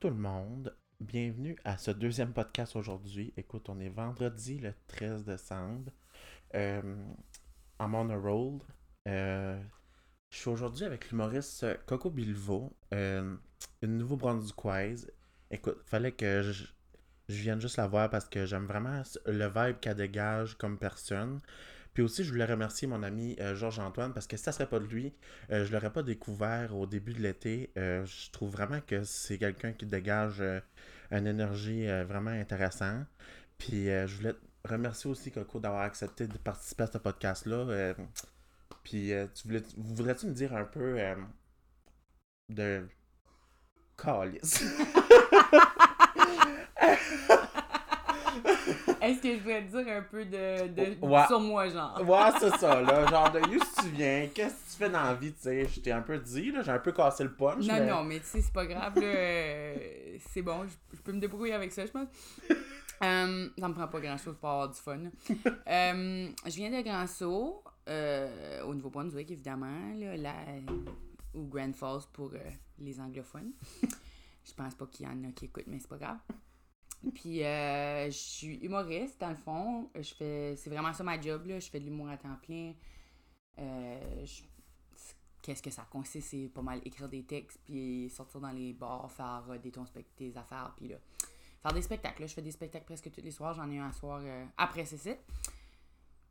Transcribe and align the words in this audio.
Tout 0.00 0.08
le 0.08 0.14
monde, 0.14 0.74
bienvenue 0.98 1.58
à 1.62 1.76
ce 1.76 1.90
deuxième 1.90 2.32
podcast 2.32 2.74
aujourd'hui. 2.74 3.34
Écoute, 3.36 3.68
on 3.68 3.78
est 3.80 3.90
vendredi 3.90 4.58
le 4.58 4.72
13 4.88 5.26
décembre. 5.26 5.92
Euh, 6.54 6.80
I'm. 7.78 8.60
Euh, 9.06 9.62
je 10.30 10.38
suis 10.38 10.48
aujourd'hui 10.48 10.86
avec 10.86 11.10
l'humoriste 11.10 11.66
Coco 11.84 12.08
Bilvo, 12.08 12.74
euh, 12.94 13.36
une 13.82 13.98
nouveau-brunswickoise. 13.98 15.12
Écoute, 15.50 15.82
fallait 15.84 16.12
que 16.12 16.40
je, 16.44 16.64
je 17.28 17.42
vienne 17.42 17.60
juste 17.60 17.76
la 17.76 17.86
voir 17.86 18.08
parce 18.08 18.26
que 18.26 18.46
j'aime 18.46 18.64
vraiment 18.64 19.02
le 19.26 19.48
vibe 19.48 19.80
qu'elle 19.80 19.96
dégage 19.96 20.56
comme 20.56 20.78
personne. 20.78 21.42
Puis 21.94 22.02
aussi, 22.02 22.24
je 22.24 22.30
voulais 22.30 22.44
remercier 22.44 22.86
mon 22.86 23.02
ami 23.02 23.36
euh, 23.40 23.54
Georges-Antoine 23.54 24.12
parce 24.12 24.26
que 24.26 24.36
si 24.36 24.44
ça 24.44 24.52
serait 24.52 24.68
pas 24.68 24.78
de 24.78 24.86
lui, 24.86 25.12
euh, 25.50 25.64
je 25.64 25.72
l'aurais 25.72 25.92
pas 25.92 26.02
découvert 26.02 26.76
au 26.76 26.86
début 26.86 27.12
de 27.12 27.20
l'été. 27.20 27.70
Euh, 27.76 28.04
je 28.06 28.30
trouve 28.30 28.50
vraiment 28.50 28.80
que 28.80 29.02
c'est 29.04 29.38
quelqu'un 29.38 29.72
qui 29.72 29.86
dégage 29.86 30.42
une 31.10 31.26
énergie 31.26 31.86
vraiment 32.04 32.30
intéressante. 32.30 33.06
Puis 33.58 33.86
je 33.86 34.16
voulais 34.16 34.34
remercier 34.64 35.10
aussi 35.10 35.32
Coco 35.32 35.58
d'avoir 35.58 35.82
accepté 35.82 36.26
de 36.26 36.38
participer 36.38 36.84
à 36.84 36.86
ce 36.86 36.98
podcast-là. 36.98 37.94
puis 38.84 39.12
tu 39.34 39.48
voulais, 39.48 39.62
voudrais-tu 39.76 40.26
me 40.26 40.32
dire 40.32 40.54
un 40.54 40.64
peu 40.64 40.98
de 42.48 42.86
calice? 43.96 44.64
Est-ce 49.00 49.20
que 49.22 49.34
je 49.34 49.38
pourrais 49.40 49.62
te 49.64 49.70
dire 49.70 49.96
un 49.96 50.02
peu 50.02 50.24
de, 50.24 50.68
de 50.68 51.06
Ouais. 51.06 51.26
sur 51.26 51.40
moi, 51.40 51.68
genre? 51.68 52.00
Ouais, 52.06 52.30
c'est 52.38 52.56
ça, 52.58 52.80
là. 52.82 53.06
Genre, 53.06 53.32
de 53.32 53.40
où 53.40 53.58
tu 53.82 53.88
viens, 53.90 54.28
qu'est-ce 54.34 54.54
que 54.54 54.70
tu 54.72 54.76
fais 54.78 54.90
dans 54.90 55.02
la 55.04 55.14
vie, 55.14 55.32
tu 55.32 55.40
sais? 55.42 55.66
Je 55.66 55.80
t'ai 55.80 55.92
un 55.92 56.02
peu 56.02 56.18
dit, 56.18 56.50
là, 56.52 56.62
j'ai 56.62 56.70
un 56.72 56.78
peu 56.78 56.92
cassé 56.92 57.24
le 57.24 57.32
punch. 57.32 57.66
Non, 57.66 57.74
mais... 57.74 57.86
non, 57.86 58.04
mais 58.04 58.18
tu 58.20 58.26
sais, 58.26 58.40
c'est 58.42 58.52
pas 58.52 58.66
grave, 58.66 58.94
là. 58.96 59.02
euh, 59.06 60.18
c'est 60.30 60.42
bon, 60.42 60.64
je, 60.66 60.96
je 60.96 61.02
peux 61.02 61.12
me 61.12 61.20
débrouiller 61.20 61.54
avec 61.54 61.72
ça, 61.72 61.86
je 61.86 61.90
pense. 61.92 62.08
Euh, 63.02 63.48
ça 63.58 63.66
me 63.66 63.72
prend 63.72 63.88
pas 63.88 63.98
grand-chose 63.98 64.36
pour 64.38 64.50
avoir 64.50 64.68
du 64.68 64.78
fun. 64.78 64.98
Euh, 65.66 66.28
je 66.44 66.50
viens 66.50 66.68
de 66.70 66.82
Grand 66.86 67.06
Sault, 67.06 67.64
euh, 67.88 68.62
au 68.64 68.74
Nouveau-Brunswick, 68.74 69.30
évidemment, 69.30 69.94
là, 69.98 70.18
là, 70.18 70.34
ou 71.32 71.44
Grand 71.48 71.72
Falls 71.74 72.02
pour 72.12 72.30
les 72.78 73.00
anglophones. 73.00 73.52
Je 74.44 74.52
pense 74.54 74.74
pas 74.74 74.84
qu'il 74.84 75.06
y 75.06 75.08
en 75.08 75.24
a 75.26 75.32
qui 75.34 75.46
écoutent, 75.46 75.64
mais 75.66 75.78
c'est 75.78 75.88
pas 75.88 75.96
grave. 75.96 76.18
Puis, 77.14 77.42
euh, 77.44 78.06
je 78.06 78.16
suis 78.16 78.56
humoriste, 78.56 79.20
dans 79.20 79.30
le 79.30 79.34
fond. 79.36 79.90
Je 79.94 80.14
fais, 80.14 80.54
c'est 80.56 80.68
vraiment 80.70 80.92
ça 80.92 81.02
ma 81.02 81.18
job, 81.20 81.46
là. 81.46 81.58
Je 81.58 81.68
fais 81.70 81.80
de 81.80 81.84
l'humour 81.86 82.08
à 82.10 82.16
temps 82.18 82.36
plein. 82.42 82.74
Euh, 83.58 84.24
je- 84.24 84.42
Qu'est-ce 85.42 85.62
que 85.62 85.70
ça 85.70 85.86
consiste? 85.90 86.28
C'est 86.28 86.50
pas 86.54 86.60
mal 86.60 86.82
écrire 86.84 87.08
des 87.08 87.22
textes, 87.24 87.58
puis 87.64 88.10
sortir 88.14 88.40
dans 88.40 88.50
les 88.50 88.74
bars, 88.74 89.10
faire 89.10 89.42
euh, 89.48 89.56
des 89.56 89.70
tons 89.70 89.86
des 90.18 90.36
affaires, 90.36 90.74
puis 90.76 90.88
là, 90.88 90.96
faire 91.62 91.72
des 91.72 91.80
spectacles. 91.80 92.20
là. 92.20 92.26
Je 92.26 92.34
fais 92.34 92.42
des 92.42 92.50
spectacles 92.50 92.84
presque 92.84 93.10
tous 93.10 93.22
les 93.22 93.30
soirs. 93.30 93.54
J'en 93.54 93.70
ai 93.70 93.78
un 93.78 93.90
soir 93.92 94.20
euh, 94.22 94.44
après 94.58 94.84
c'est 94.84 95.18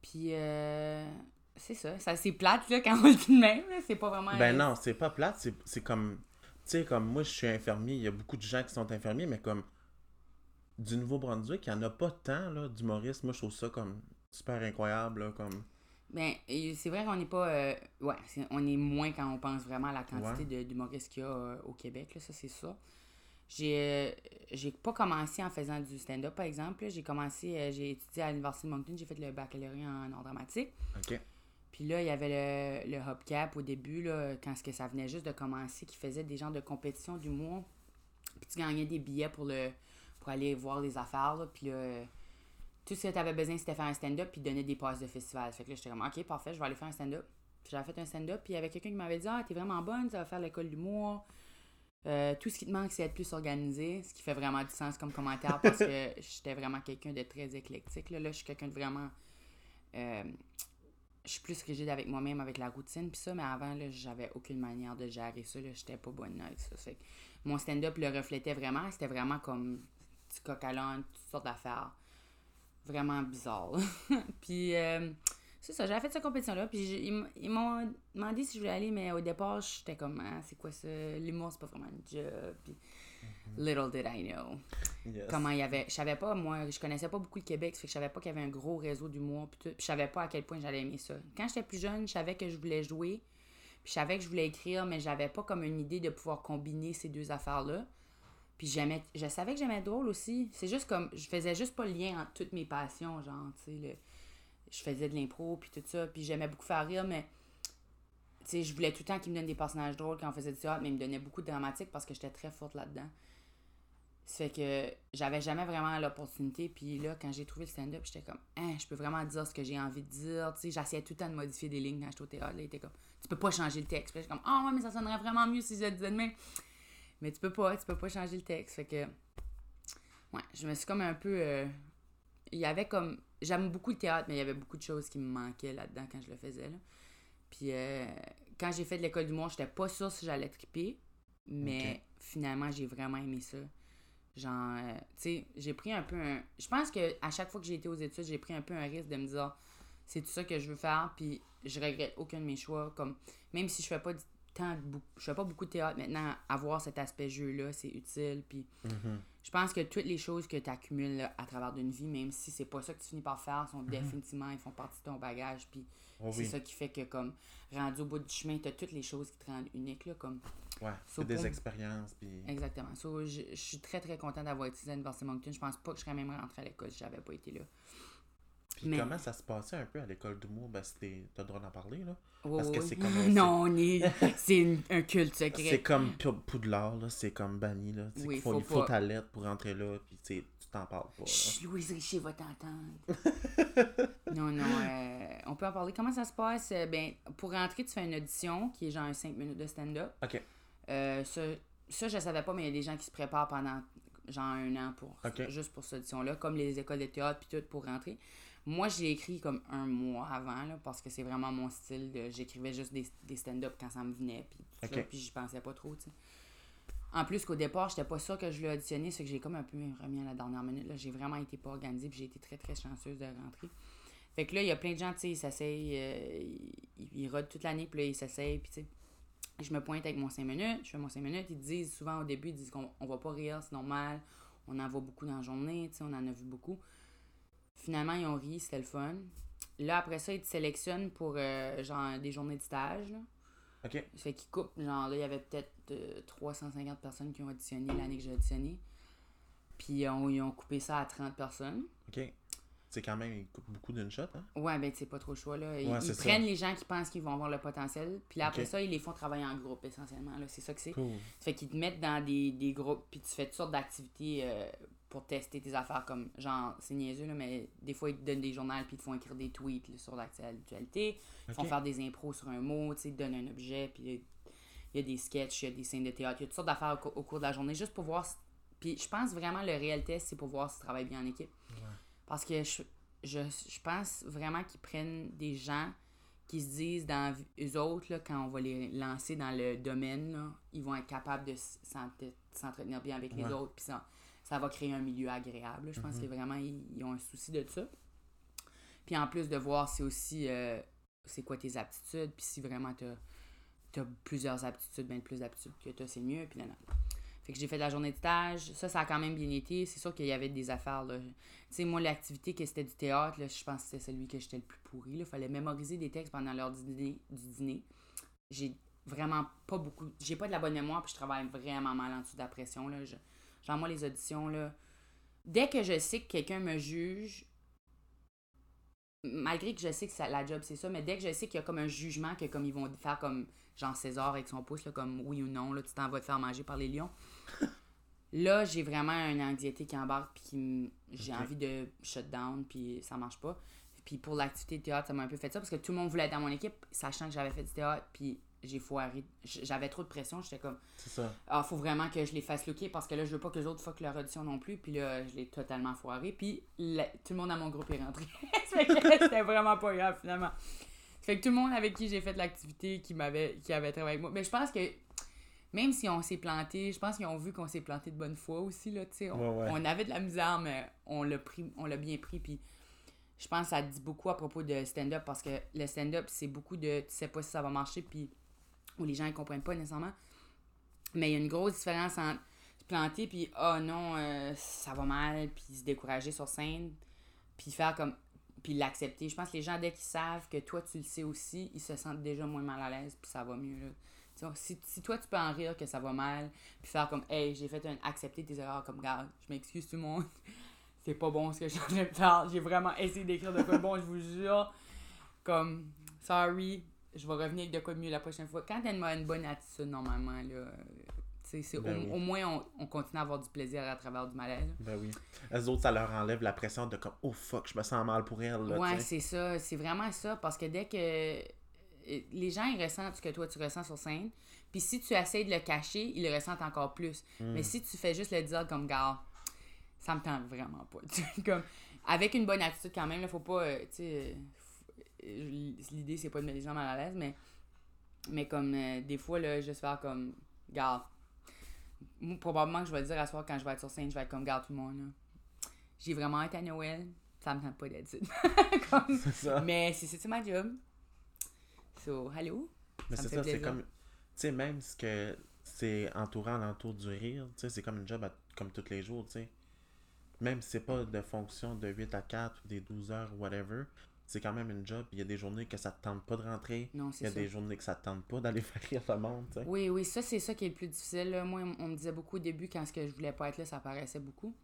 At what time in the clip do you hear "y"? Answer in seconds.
8.03-8.07, 11.69-11.73, 21.21-21.25, 32.07-32.09, 48.55-48.57, 85.57-85.61, 88.29-88.35, 132.59-132.65, 134.37-134.41, 202.67-202.69, 224.67-224.71, 245.19-245.23, 274.97-274.99, 275.69-275.71, 276.43-276.45, 310.27-310.31, 331.55-331.63, 381.33-381.35, 465.17-465.21, 467.23-467.25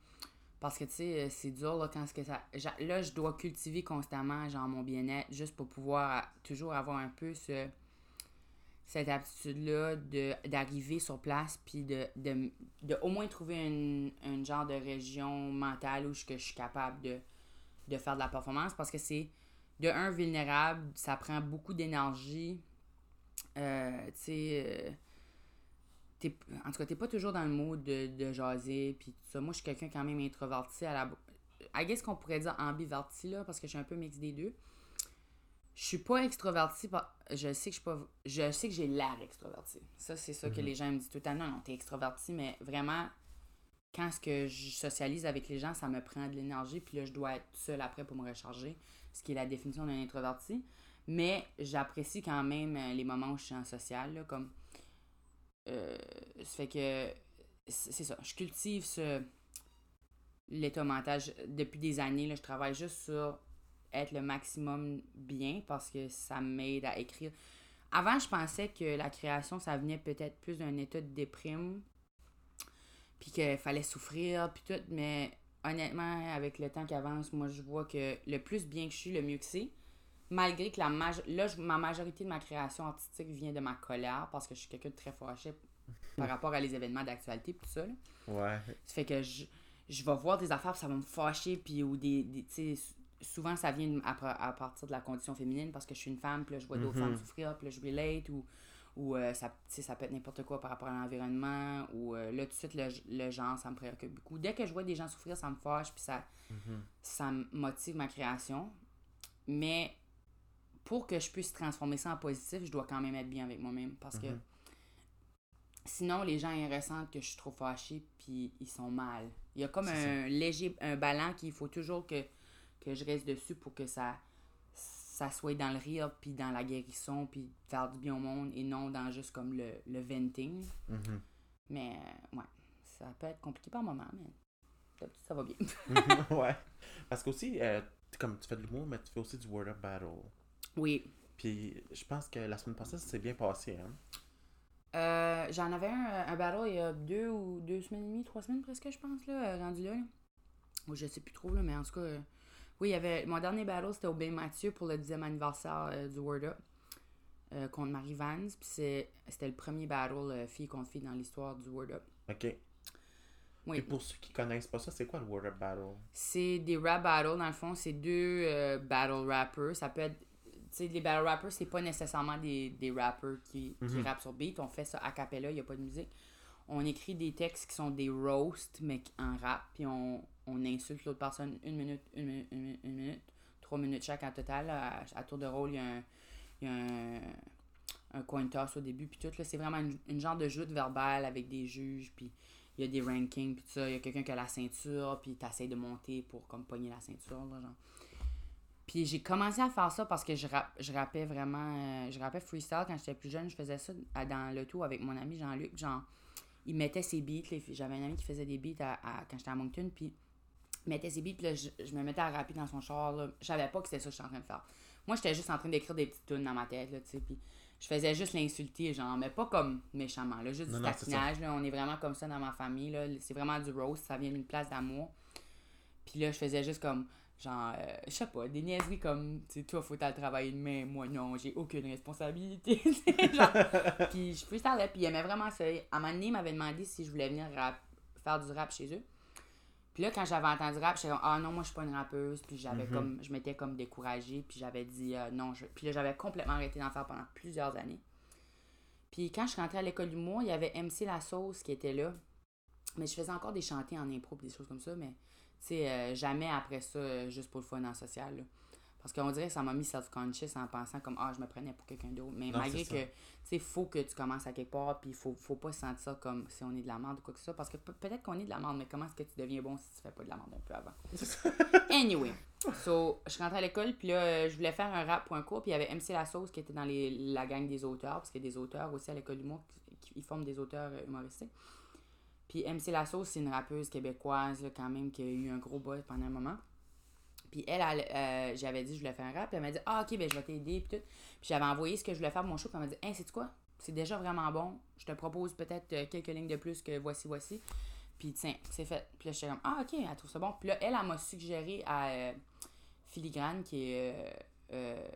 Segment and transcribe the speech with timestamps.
[0.60, 2.44] Parce que, tu sais, euh, c'est dur, là, quand ce que ça...
[2.80, 7.34] Là, je dois cultiver constamment, genre, mon bien-être, juste pour pouvoir toujours avoir un peu
[7.34, 7.68] ce...
[8.86, 12.52] cette aptitude-là de d'arriver sur place, puis de, de,
[12.84, 16.56] de au moins trouver une, une genre de région mentale où je, que je suis
[16.56, 17.18] capable de,
[17.88, 18.76] de faire de la performance.
[18.76, 19.30] Parce que c'est,
[19.80, 22.62] de un, vulnérable, ça prend beaucoup d'énergie.
[23.58, 24.96] Euh, tu sais...
[26.24, 26.30] euh,
[26.66, 29.40] en tout cas, t'es pas toujours dans le mood de, de jaser, puis tout ça.
[29.42, 31.12] Moi, je suis quelqu'un quand même introverti à la...
[31.76, 34.32] I guess qu'on pourrait dire ambiverti, là, parce que je suis un peu mix des
[34.32, 34.54] deux.
[35.76, 36.90] Je suis pas extroverti,
[37.32, 38.00] je sais que je suis pas...
[38.26, 39.80] Je sais que j'ai l'air extroverti.
[39.98, 40.66] Ça, c'est ça que Mhm.
[40.66, 41.36] les gens me disent tout le temps.
[41.36, 43.08] Non, non, t'es extroverti, mais vraiment,
[43.94, 47.06] quand ce que je socialise avec les gens, ça me prend de l'énergie, puis là,
[47.06, 48.78] je dois être seule après pour me recharger,
[49.16, 50.64] ce qui est la définition d'un introverti.
[51.08, 54.52] Mais j'apprécie quand même euh, les moments où je suis en social, là, comme...
[55.70, 55.98] Euh,
[56.44, 57.08] ça fait que...
[57.68, 59.24] C'est ça, je cultive ce...
[60.50, 61.22] L'état mental.
[61.22, 63.40] Je- Depuis des années, là, je travaille juste sur
[63.94, 67.32] être le maximum bien parce que ça m'aide à écrire.
[67.92, 71.82] Avant, je pensais que la création, ça venait peut-être plus d'un état de déprime,
[73.20, 75.32] puis qu'il fallait souffrir, puis tout, mais
[75.70, 78.98] honnêtement, avec le temps qui avance, moi, je vois que le plus bien que je
[78.98, 79.70] suis, le mieux que c'est.
[80.30, 83.74] Malgré que la maj- là, je- ma majorité de ma création artistique vient de ma
[83.76, 85.54] colère, parce que je suis quelqu'un de très fâché
[86.18, 87.86] par rapport à les événements d'actualité, tout ça.
[87.86, 87.94] là.
[88.28, 88.60] Ouais.
[88.86, 89.46] Ça fait que je,
[89.88, 92.24] je vais voir des affaires, ça va me fâcher, puis ou des.
[92.24, 92.76] des
[93.22, 96.12] souvent, ça vient à, par- à partir de la condition féminine parce que je suis
[96.12, 97.10] une femme, puis là, je vois d'autres Mhm.
[97.12, 98.44] femmes souffrir, puis là, je relate, ou,
[98.96, 102.46] ou euh, ça, ça peut être n'importe quoi par rapport à l'environnement, ou euh, là,
[102.46, 104.38] tout de suite, le, le genre, ça me préoccupe beaucoup.
[104.38, 106.82] Dès que je vois des gens souffrir, ça me fâche, puis ça, Mhm.
[107.02, 108.72] ça motive ma création.
[109.48, 109.96] Mais
[110.84, 113.60] pour que je puisse transformer ça en positif, je dois quand même être bien avec
[113.60, 114.40] moi-même parce que Mhm.
[115.86, 119.30] sinon les gens ils ressentent que je suis trop fâchée puis ils sont mal.
[119.56, 122.24] Il y a comme un léger un ballon qu'il faut toujours que,
[122.82, 124.16] que je reste dessus pour que ça
[125.16, 128.52] ça soit dans le rire puis dans la guérison puis faire du bien au monde
[128.54, 130.66] et non dans juste comme le, le venting.
[130.90, 131.22] Mhm.
[131.70, 131.94] Mais
[132.34, 132.44] euh, ouais,
[132.84, 135.56] ça peut être compliqué par moment mais ça va bien.
[136.32, 136.56] ouais.
[137.08, 137.80] Parce qu'aussi, euh,
[138.20, 140.08] comme tu fais de l'humour, mais tu fais aussi du Word Up Battle.
[140.76, 141.14] oui.
[141.38, 143.78] Puis je pense que la semaine passée, ça s'est bien passé.
[143.78, 143.94] Hein?
[144.96, 148.08] Euh, J'en avais un, euh, un battle il y a deux ou deux semaines et
[148.08, 149.96] demie, trois semaines presque, je pense, là, euh, rendu là.
[149.96, 150.02] là.
[150.88, 152.08] Ou je sais plus trop, là, mais en tout cas,
[152.80, 153.26] oui, il y avait.
[153.26, 156.58] Mon dernier battle, c'était au Bain Mathieu pour le 10e anniversaire euh, du Word Up
[157.54, 158.56] euh, contre Marie Vance.
[158.56, 162.04] Puis c'est- c'était le premier battle euh, fille contre fille dans l'histoire du Word Up.
[162.30, 162.56] OK.
[163.68, 163.78] Oui.
[163.78, 165.96] Et pour ceux qui connaissent pas ça, c'est quoi le Word Up Battle?
[166.14, 169.76] C'est des rap battles, dans le fond, c'est deux battle rappers.
[169.76, 170.20] Ça peut être.
[170.54, 174.04] Tu sais, les battle rappers, c'est pas nécessairement des, des rappers qui, qui Mhm.
[174.06, 174.60] rappent sur beat.
[174.60, 176.10] On fait ça a cappella, il n'y a pas de musique.
[176.68, 180.64] On écrit des textes qui sont des roasts, mais qui- en rap, puis on, on
[180.66, 183.22] insulte l'autre personne une minute, une minute, une minute, une minute,
[183.62, 184.70] trois minutes chaque en total.
[184.70, 186.04] À, tour de rôle, il y a un,
[186.62, 189.32] y a un, un coin toss au début, puis tout.
[189.44, 192.32] C'est vraiment une, une genre de joute verbale avec des juges, puis
[192.78, 193.90] il y a des rankings, puis tout ça.
[193.90, 196.90] Il y a quelqu'un qui a la ceinture, puis t'essayes de monter pour comme pogner
[196.90, 197.76] la ceinture, là, genre.
[198.88, 201.76] Puis j'ai commencé à faire ça parce que je, rap, je rappais vraiment.
[201.76, 203.50] euh, je freestyle quand j'étais plus jeune.
[203.50, 203.94] Je faisais ça
[204.30, 205.76] dans le tout avec mon ami Jean-Luc.
[205.78, 206.04] Genre,
[206.66, 207.44] il mettait ses beats.
[207.72, 209.90] J'avais un ami qui faisait des beats à, quand j'étais à Moncton.
[209.94, 210.14] Puis
[210.90, 211.34] mettait ses beats.
[211.38, 213.12] Puis là, je, je me mettais à rapper dans son char.
[213.14, 213.30] Là.
[213.42, 214.66] Je savais pas que c'était ça que j'étais en train de faire.
[215.08, 216.92] Moi, j'étais juste en train d'écrire des petites tunes dans ma tête.
[216.92, 217.38] Là, tu sais, puis
[217.80, 220.42] je faisais juste l'insulter, genre, mais pas comme méchamment.
[220.42, 221.00] Là, juste Non, du non, ça.
[221.00, 221.40] taquinage.
[221.40, 222.90] Là, on est vraiment comme ça dans ma famille.
[222.92, 223.06] Là.
[223.20, 224.06] C'est vraiment du roast.
[224.06, 225.12] Ça vient d'une place d'amour.
[226.06, 227.08] Puis là, je faisais juste comme,
[227.40, 230.86] genre, euh, je sais pas, des niaiseries comme, tu sais, toi, faut t'aller travailler demain,
[230.86, 232.82] moi, non, j'ai aucune responsabilité.
[233.34, 234.10] genre.
[234.12, 235.66] puis je freestylais, puis il aimait vraiment ça.
[235.92, 237.82] À un moment donné, il m'avait demandé si je voulais venir rap-
[238.24, 239.02] faire du rap chez eux.
[239.96, 241.96] Puis là, quand j'avais entendu rap, j'étais comme, ah non, moi, je suis pas une
[241.96, 242.42] rappeuse.
[242.44, 242.92] Puis j'avais Mhm.
[242.94, 245.54] comme, je m'étais comme découragée, puis j'avais dit, euh, non.
[245.56, 245.66] Je...
[245.66, 248.02] Puis là, j'avais complètement arrêté d'en faire pendant plusieurs années.
[249.10, 251.72] Puis quand je suis rentrée à l'école d'humour, il y avait MC La Sauce qui
[251.72, 252.14] était là.
[252.98, 255.14] Mais je faisais encore des chantés en impro des choses comme ça, mais
[255.62, 258.36] tu sais, euh, jamais après ça, juste pour le fun en social.
[258.38, 258.44] là.
[259.06, 261.74] Parce qu'on dirait que ça m'a mis self-conscious en pensant comme ah, je me prenais
[261.74, 262.34] pour quelqu'un d'autre.
[262.36, 263.12] Mais Non, malgré que, tu
[263.44, 266.18] sais, faut que tu commences à quelque part, puis faut, faut pas se sentir ça
[266.20, 267.54] comme si on est de la merde ou quoi que ce soit.
[267.54, 269.62] Parce que pe- peut-être qu'on est de la merde, mais comment est-ce que tu deviens
[269.62, 270.92] bon si tu fais pas de la merde un peu avant?
[271.92, 272.34] Anyway,
[272.84, 275.62] so, je rentrée à l'école, puis là, je voulais faire un rap pour un cours,
[275.62, 278.16] puis il y avait MC La Sauce qui était dans les, la gang des auteurs,
[278.16, 280.58] parce qu'il y a des auteurs aussi à l'école d'humour qui, qui ils forment des
[280.58, 281.52] auteurs euh, humoristiques.
[282.48, 285.58] Puis MC La Sauce, c'est une rappeuse québécoise, là, quand même, qui a eu un
[285.58, 286.58] gros buzz pendant un moment.
[287.56, 290.02] Puis elle, euh, j'avais dit, je voulais faire un rap, puis elle m'a dit, ah,
[290.02, 291.06] ok, ben je vais t'aider, puis tout.
[291.06, 292.98] Puis j'avais envoyé ce que je voulais faire pour mon show, puis elle m'a dit,
[293.02, 293.50] hein, c'est quoi?
[293.78, 294.78] C'est déjà vraiment bon.
[294.98, 297.62] Je te propose peut-être euh, quelques lignes de plus que voici, voici.
[298.20, 299.08] Puis tiens, c'est fait.
[299.18, 300.54] Puis là, j'étais comme, ah, ok, elle trouve ça bon.
[300.60, 302.34] Puis là, elle, elle m'a suggéré à euh,
[303.08, 304.14] Filigrane, qui est
[304.74, 305.08] euh,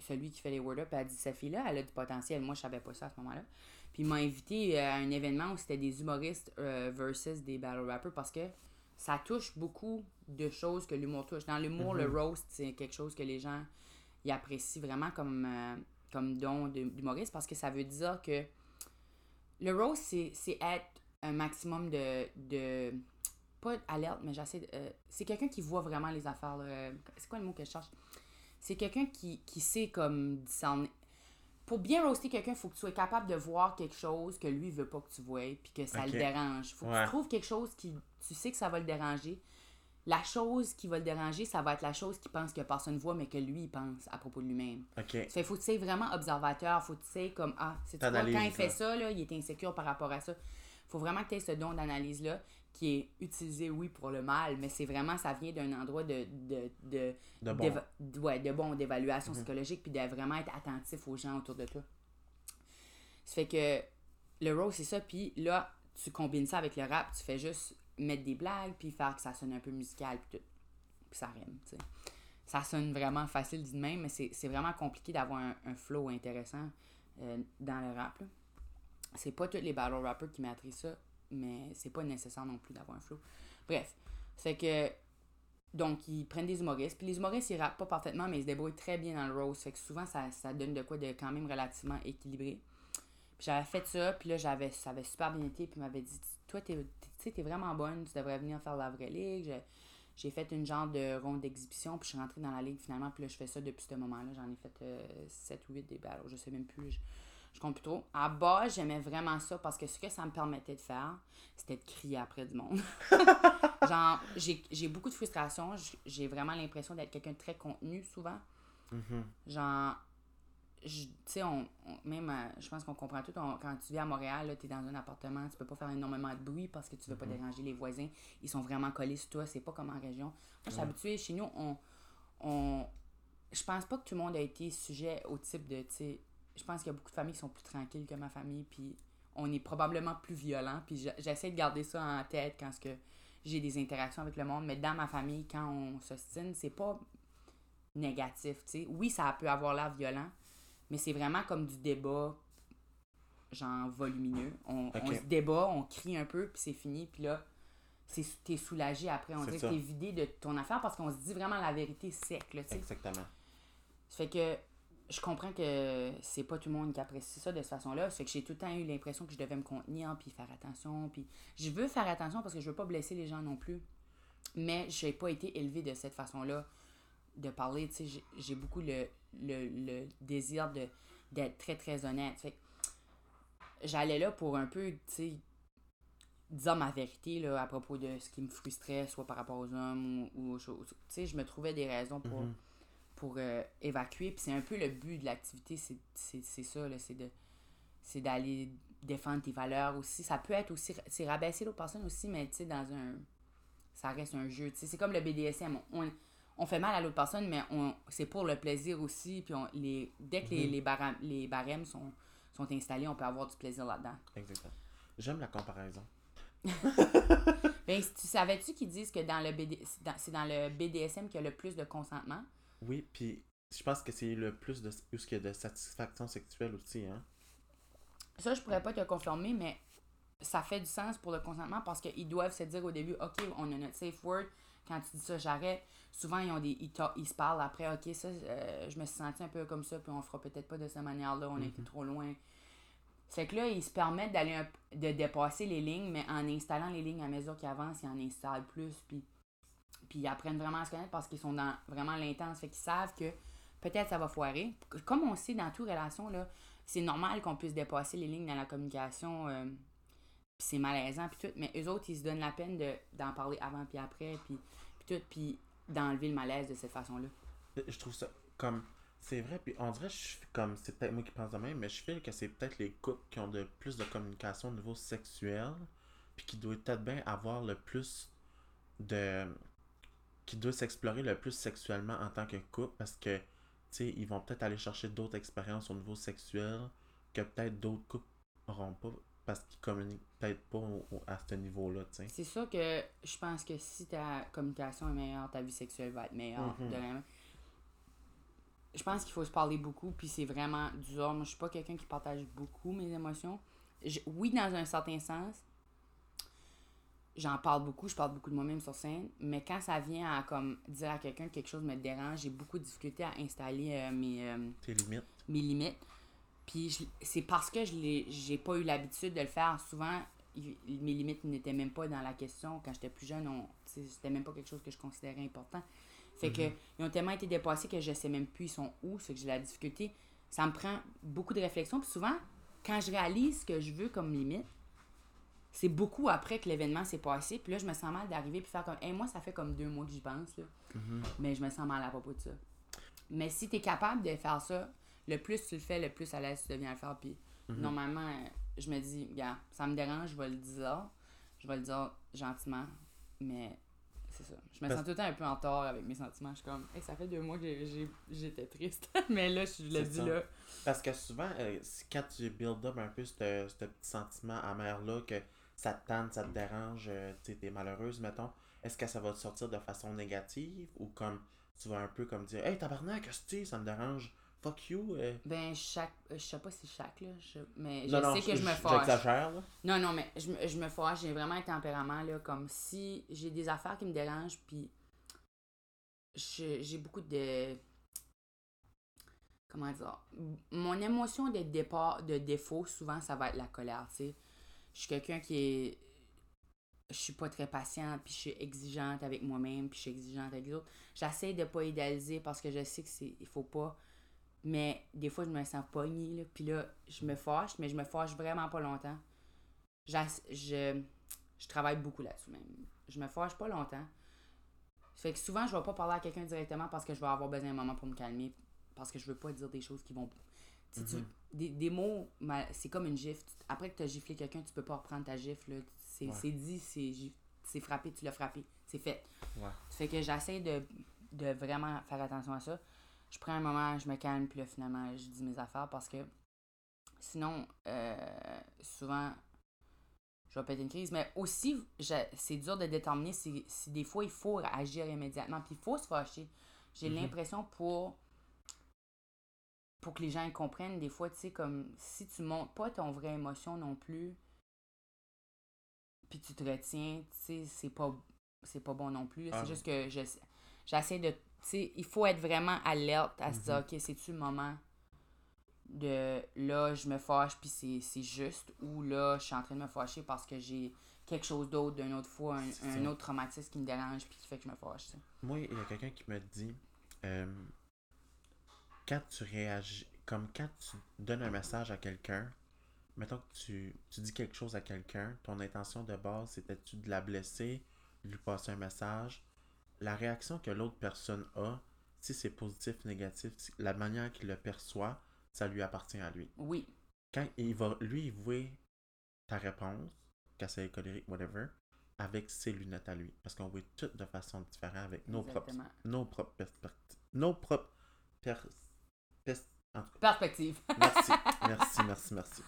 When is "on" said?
121.42-121.66, 121.86-122.08, 123.36-123.56, 131.54-131.76, 132.40-132.86, 139.36-139.52, 145.70-145.98, 154.64-154.92, 155.66-155.82, 159.34-159.44, 205.92-206.10, 206.56-206.66, 207.70-207.94, 209.54-209.66, 213.08-213.14, 233.58-233.70, 240.12-240.22, 241.50-241.60, 255.24-255.34, 269.78-269.90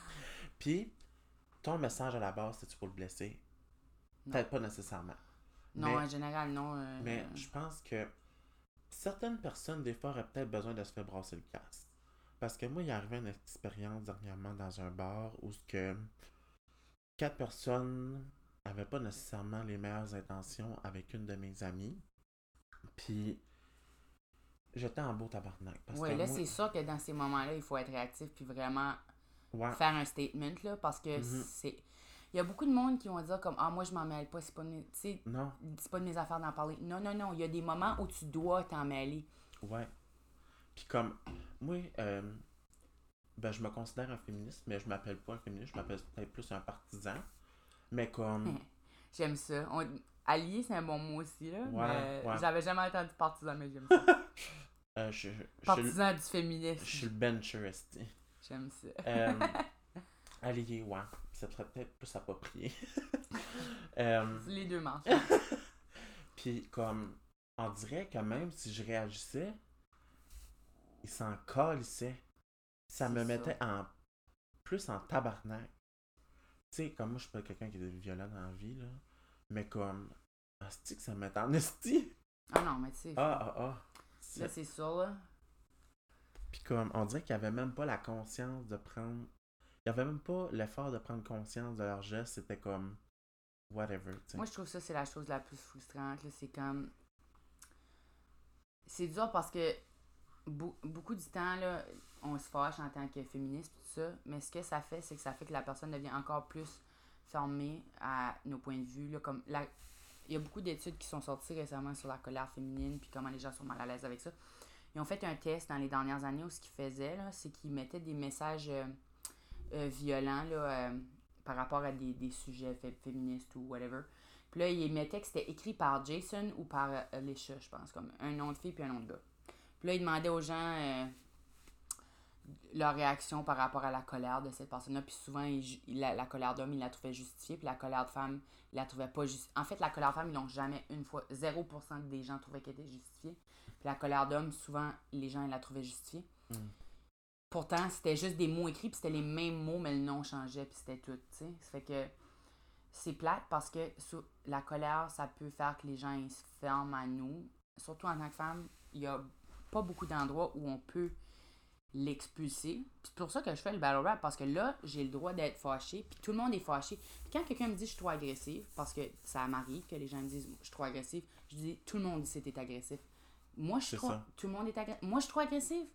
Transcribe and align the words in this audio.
Puis, 0.58 0.92
ton 1.62 1.78
message 1.78 2.14
à 2.14 2.18
la 2.20 2.32
base, 2.32 2.58
c'est-tu 2.58 2.76
pour 2.76 2.88
le 2.88 2.94
blesser? 2.94 3.40
Peut-être 4.30 4.50
pas 4.50 4.60
nécessairement. 4.60 5.14
Non, 5.76 5.88
Mais- 5.88 6.04
en 6.04 6.08
général, 6.08 6.50
non. 6.52 6.74
euh, 6.76 7.00
Mais 7.02 7.26
je 7.34 7.48
pense 7.48 7.80
que 7.82 8.06
certaines 8.88 9.38
personnes, 9.40 9.82
des 9.82 9.94
fois, 9.94 10.10
auraient 10.10 10.26
peut-être 10.26 10.50
besoin 10.50 10.74
de 10.74 10.82
se 10.82 10.92
faire 10.92 11.04
brasser 11.04 11.36
le 11.36 11.42
casse. 11.52 11.88
Parce 12.40 12.56
que 12.56 12.66
moi, 12.66 12.82
il 12.82 12.88
est 12.88 12.92
arrivé 12.92 13.18
une 13.18 13.26
expérience 13.28 14.02
dernièrement 14.02 14.54
dans 14.54 14.80
un 14.80 14.90
bar 14.90 15.32
où 15.42 15.52
ce 15.52 15.64
que 15.66 15.96
quatre 17.16 17.36
personnes 17.36 18.24
n'avaient 18.64 18.84
pas 18.84 19.00
nécessairement 19.00 19.62
les 19.62 19.78
meilleures 19.78 20.14
intentions 20.14 20.78
avec 20.82 21.12
une 21.14 21.26
de 21.26 21.34
mes 21.36 21.62
amies. 21.62 21.98
Puis, 22.96 23.40
j'étais 24.74 25.00
en 25.00 25.14
beau 25.14 25.28
tabarnak. 25.28 25.80
Oui, 25.96 26.10
là, 26.10 26.26
moi- 26.26 26.26
c'est 26.26 26.46
sûr 26.46 26.70
que 26.72 26.82
dans 26.82 26.98
ces 26.98 27.12
moments-là, 27.12 27.54
il 27.54 27.62
faut 27.62 27.76
être 27.76 27.90
réactif 27.90 28.28
puis 28.34 28.44
vraiment 28.44 28.94
Ouais. 29.52 29.72
faire 29.72 29.94
un 29.94 30.04
statement, 30.04 30.54
là, 30.62 30.76
parce 30.76 31.00
que 31.00 31.16
Mhm. 31.18 31.44
c'est... 31.46 31.76
Il 32.36 32.40
y 32.40 32.42
a 32.42 32.44
beaucoup 32.44 32.66
de 32.66 32.70
monde 32.70 32.98
qui 32.98 33.08
vont 33.08 33.22
dire 33.22 33.40
comme 33.40 33.54
«Ah, 33.58 33.70
moi, 33.70 33.82
je 33.82 33.94
m'en 33.94 34.04
mêle 34.04 34.28
pas, 34.28 34.42
c'est 34.42 34.54
pas, 34.54 34.62
de 34.62 34.68
mes... 34.68 34.82
tu 34.82 34.90
sais, 34.92 35.22
Non, 35.24 35.50
c'est 35.78 35.90
pas 35.90 35.98
de 35.98 36.04
mes 36.04 36.18
affaires 36.18 36.38
d'en 36.38 36.52
parler.» 36.52 36.76
Non, 36.82 37.00
non, 37.00 37.14
non, 37.14 37.32
il 37.32 37.38
y 37.38 37.42
a 37.42 37.48
des 37.48 37.62
moments 37.62 37.96
où 37.98 38.06
tu 38.06 38.26
dois 38.26 38.62
t'en 38.64 38.84
mêler. 38.84 39.26
ouais. 39.62 39.88
Puis 40.74 40.84
comme, 40.84 41.16
moi, 41.62 41.78
euh, 41.98 42.20
ben, 43.38 43.52
je 43.52 43.62
me 43.62 43.70
considère 43.70 44.10
un 44.10 44.18
féministe, 44.18 44.64
mais 44.66 44.78
je 44.78 44.86
m'appelle 44.86 45.16
pas 45.16 45.32
un 45.32 45.38
féministe, 45.38 45.72
je 45.72 45.78
m'appelle 45.80 45.98
peut-être 46.14 46.30
plus 46.30 46.52
un 46.52 46.60
partisan. 46.60 47.14
Mais 47.90 48.10
comme, 48.10 48.58
J'aime 49.16 49.34
ça. 49.34 49.66
On... 49.72 49.88
Allié, 50.26 50.62
c'est 50.62 50.74
un 50.74 50.82
bon 50.82 50.98
mot 50.98 51.22
aussi, 51.22 51.50
là. 51.50 51.60
Ouais. 51.72 52.36
J'avais 52.38 52.60
jamais 52.60 52.82
entendu 52.82 53.14
partisan, 53.16 53.54
mais 53.56 53.70
j'aime 53.70 53.86
ça. 53.88 54.04
euh, 54.98 55.10
je, 55.10 55.30
je, 55.30 55.34
je, 55.62 55.64
partisan 55.64 56.12
du 56.12 56.18
je 56.20 56.24
féminisme. 56.24 56.84
suis 56.84 57.06
le 57.06 57.12
bencher. 57.12 57.72
J'aime 58.46 58.68
ça. 58.70 58.88
Euh, 59.06 59.32
allié, 60.42 60.82
ouais. 60.82 61.00
Ça 61.36 61.50
serait 61.50 61.66
peut-être 61.66 61.94
plus 61.98 62.16
approprié. 62.16 62.72
euh, 63.98 64.38
Les 64.46 64.64
deux 64.64 64.80
marches. 64.80 65.06
Puis 66.36 66.66
comme, 66.70 67.18
on 67.58 67.68
dirait 67.70 68.08
que 68.08 68.16
même 68.18 68.50
si 68.52 68.72
je 68.72 68.82
réagissais, 68.82 69.52
il 71.04 71.10
s'en 71.10 71.36
calissait. 71.46 72.22
Ça 72.88 73.10
me 73.10 73.18
ça. 73.18 73.24
mettait 73.24 73.56
en 73.62 73.84
plus 74.64 74.88
en 74.88 74.98
tabarnak. 75.00 75.68
Tu 76.70 76.76
sais, 76.76 76.92
comme 76.94 77.10
moi, 77.10 77.18
je 77.18 77.24
suis 77.24 77.32
pas 77.32 77.42
quelqu'un 77.42 77.68
qui 77.70 77.76
est 77.76 77.88
violent 77.90 78.28
dans 78.28 78.40
la 78.40 78.52
vie, 78.52 78.74
là. 78.74 78.86
Mais 79.50 79.68
comme, 79.68 80.10
asti 80.60 80.96
que 80.96 81.02
ça 81.02 81.12
me 81.14 81.18
met 81.18 81.36
en 81.38 81.52
esti. 81.52 82.12
Ah 82.52 82.62
non, 82.62 82.78
mais 82.78 82.90
tu 82.92 82.96
sais, 82.98 83.14
Ah, 83.16 83.38
ah, 83.42 83.54
ah. 83.58 83.82
là, 84.38 84.48
C'est- 84.48 84.64
sûr, 84.64 84.96
là. 84.96 85.14
Puis 86.50 86.62
comme, 86.62 86.90
on 86.94 87.04
dirait 87.04 87.22
qu'il 87.22 87.34
avait 87.34 87.50
même 87.50 87.74
pas 87.74 87.84
la 87.84 87.98
conscience 87.98 88.66
de 88.68 88.76
prendre... 88.78 89.26
N'y 89.86 89.90
avait 89.90 90.04
même 90.04 90.18
pas 90.18 90.48
l'effort 90.50 90.90
de 90.90 90.98
prendre 90.98 91.22
conscience 91.22 91.76
de 91.76 91.84
leur 91.84 92.02
geste. 92.02 92.34
C'était 92.34 92.58
comme, 92.58 92.96
whatever. 93.72 94.16
Moi, 94.34 94.44
je 94.44 94.52
trouve 94.52 94.66
ça, 94.66 94.80
c'est 94.80 94.92
la 94.92 95.04
chose 95.04 95.28
la 95.28 95.38
plus 95.38 95.56
frustrante. 95.56 96.20
C'est 96.30 96.48
comme. 96.48 96.90
C'est 98.86 99.06
dur 99.06 99.30
parce 99.30 99.50
que 99.50 99.74
beau- 100.46 100.76
beaucoup 100.82 101.14
du 101.14 101.24
temps, 101.26 101.56
là, 101.56 101.84
on 102.22 102.36
se 102.38 102.48
fâche 102.48 102.78
en 102.80 102.88
tant 102.90 103.06
que 103.08 103.22
féministe, 103.24 103.72
tout 103.74 104.00
ça, 104.00 104.10
mais 104.24 104.40
ce 104.40 104.50
que 104.50 104.62
ça 104.62 104.80
fait, 104.80 105.00
c'est 105.02 105.14
que 105.14 105.20
ça 105.20 105.32
fait 105.32 105.44
que 105.44 105.52
la 105.52 105.62
personne 105.62 105.90
devient 105.92 106.12
encore 106.12 106.46
plus 106.48 106.80
fermée 107.28 107.84
à 108.00 108.36
nos 108.44 108.58
points 108.58 108.78
de 108.78 108.84
vue. 108.84 109.08
Là, 109.08 109.20
comme 109.20 109.42
la... 109.46 109.64
Il 110.28 110.32
y 110.32 110.36
a 110.36 110.40
beaucoup 110.40 110.60
d'études 110.60 110.98
qui 110.98 111.06
sont 111.06 111.20
sorties 111.20 111.54
récemment 111.54 111.94
sur 111.94 112.08
la 112.08 112.18
colère 112.18 112.50
féminine, 112.50 112.98
puis 112.98 113.08
comment 113.12 113.28
les 113.28 113.38
gens 113.38 113.52
sont 113.52 113.64
mal 113.64 113.80
à 113.80 113.86
l'aise 113.86 114.04
avec 114.04 114.20
ça. 114.20 114.32
Ils 114.94 115.00
ont 115.00 115.04
fait 115.04 115.22
un 115.22 115.36
test 115.36 115.68
dans 115.68 115.76
les 115.76 115.88
dernières 115.88 116.24
années 116.24 116.42
où 116.42 116.50
ce 116.50 116.60
qu'ils 116.60 116.72
faisaient, 116.74 117.18
c'est 117.30 117.50
qu'ils 117.52 117.70
mettaient 117.70 118.00
des 118.00 118.14
messages 118.14 118.70
euh, 119.72 119.88
violents 119.90 120.44
là, 120.44 120.88
euh, 120.90 120.98
par 121.44 121.56
rapport 121.56 121.80
à 121.84 121.92
des, 121.92 122.12
des 122.14 122.30
sujets 122.30 122.74
fé- 122.74 122.96
féministes 123.02 123.54
ou 123.56 123.60
whatever. 123.68 124.00
Puis 124.50 124.60
là, 124.60 124.68
ils 124.70 124.92
mettaient 124.92 125.20
que 125.20 125.26
c'était 125.26 125.50
écrit 125.50 125.74
par 125.74 126.04
Jason 126.04 126.52
ou 126.56 126.64
par 126.64 126.90
euh, 126.90 127.00
Alicia, 127.12 127.56
je 127.58 127.68
pense, 127.68 127.92
comme 127.92 128.10
un 128.20 128.32
nom 128.32 128.52
de 128.52 128.58
fille 128.58 128.72
puis 128.72 128.82
un 128.84 128.88
nom 128.88 129.00
de 129.00 129.08
gars. 129.08 129.20
Puis 129.78 129.88
là, 129.88 129.94
ils 129.94 130.00
demandaient 130.00 130.28
aux 130.30 130.40
gens 130.40 131.08
leur 132.74 132.94
réaction 132.94 133.42
par 133.42 133.56
rapport 133.56 133.84
à 133.84 133.90
la 133.90 134.02
colère 134.02 134.42
de 134.42 134.50
cette 134.50 134.68
personne-là. 134.68 135.02
Puis 135.02 135.14
souvent, 135.14 135.44
ju- 135.60 135.78
la, 135.88 136.14
la 136.14 136.26
colère 136.26 136.54
d'homme, 136.54 136.72
ils 136.74 136.78
la 136.78 136.90
trouvaient 136.90 137.12
justifiée, 137.14 137.56
puis 137.56 137.64
la 137.64 137.74
colère 137.74 138.04
de 138.06 138.10
femme, 138.10 138.40
ils 138.72 138.76
la 138.76 138.84
trouvaient 138.84 139.08
pas 139.08 139.24
justifiée. 139.26 139.52
En 139.56 139.64
fait, 139.64 139.80
la 139.80 139.90
colère 139.90 140.10
de 140.10 140.14
femme, 140.14 140.28
ils 140.30 140.34
l'ont 140.34 140.48
jamais 140.48 140.84
une 140.90 141.04
fois. 141.04 141.24
0% 141.32 142.08
des 142.08 142.22
gens 142.22 142.38
trouvaient 142.38 142.60
qu'elle 142.60 142.74
était 142.74 142.88
justifiée. 142.88 143.36
Puis 143.66 143.84
la 143.84 143.94
colère 143.94 144.26
d'homme, 144.28 144.52
souvent, 144.52 144.90
les 145.12 145.28
gens, 145.28 145.44
ils 145.44 145.50
la 145.50 145.58
trouvaient 145.58 145.82
justifiée. 145.82 146.24
Mm. 146.50 146.54
Pourtant, 147.50 147.88
c'était 147.90 148.16
juste 148.16 148.36
des 148.36 148.48
mots 148.48 148.68
écrits, 148.68 148.88
puis 148.88 148.96
c'était 148.96 149.10
les 149.10 149.22
mêmes 149.22 149.62
mots, 149.62 149.78
mais 149.78 149.92
le 149.92 150.00
nom 150.00 150.22
changeait, 150.22 150.64
puis 150.64 150.76
c'était 150.76 150.98
tout, 150.98 151.16
tu 151.16 151.22
sais. 151.30 151.54
Ça 151.60 151.70
fait 151.70 151.82
que 151.82 152.04
c'est 152.90 153.12
plate 153.12 153.44
parce 153.50 153.70
que 153.70 153.92
la 154.46 154.62
colère, 154.62 155.10
ça 155.10 155.26
peut 155.26 155.50
faire 155.50 155.76
que 155.76 155.86
les 155.86 155.96
gens 155.96 156.12
ils 156.12 156.30
se 156.30 156.42
ferment 156.60 156.96
à 156.96 157.06
nous. 157.06 157.48
Surtout 157.76 158.06
en 158.06 158.16
tant 158.16 158.28
que 158.28 158.34
femme, 158.34 158.68
il 158.92 159.02
y 159.02 159.06
a 159.06 159.22
pas 159.70 159.82
beaucoup 159.82 160.06
d'endroits 160.06 160.50
où 160.56 160.68
on 160.68 160.78
peut 160.78 161.10
l'expulser. 161.94 162.86
C'est 163.02 163.14
pour 163.14 163.30
ça 163.30 163.42
que 163.42 163.50
je 163.50 163.56
fais 163.56 163.72
le 163.72 163.78
battle 163.78 164.04
rap 164.06 164.20
parce 164.20 164.36
que 164.36 164.44
là, 164.44 164.76
j'ai 164.82 165.04
le 165.04 165.10
droit 165.10 165.32
d'être 165.32 165.58
fâché, 165.58 166.06
puis 166.10 166.18
tout 166.20 166.32
le 166.32 166.38
monde 166.38 166.54
est 166.54 166.60
fâché. 166.60 166.96
Puis 166.96 167.30
quand 167.32 167.44
quelqu'un 167.44 167.68
me 167.68 167.74
dit 167.74 167.84
je 167.84 167.90
suis 167.90 167.98
trop 167.98 168.08
agressive, 168.08 168.64
parce 168.74 168.92
que 168.92 169.02
ça 169.24 169.46
m'arrive 169.46 169.86
que 169.86 169.96
les 169.96 170.08
gens 170.08 170.20
me 170.20 170.28
disent 170.28 170.48
je 170.58 170.64
suis 170.64 170.72
trop 170.72 170.84
agressive, 170.84 171.22
je 171.48 171.56
dis 171.56 171.78
tout 171.86 171.98
le 171.98 172.04
monde 172.04 172.22
dit 172.22 172.30
c'était 172.30 172.58
agressif. 172.58 173.00
Moi, 173.56 173.78
je 173.80 173.86
suis 173.86 173.96
trop. 173.96 174.12
Tout 174.36 174.48
le 174.48 174.52
monde 174.52 174.68
est 174.68 174.76
agressif. 174.76 175.02
Moi, 175.02 175.20
je 175.20 175.24
suis 175.24 175.30
trop 175.30 175.40
agressive. 175.40 175.86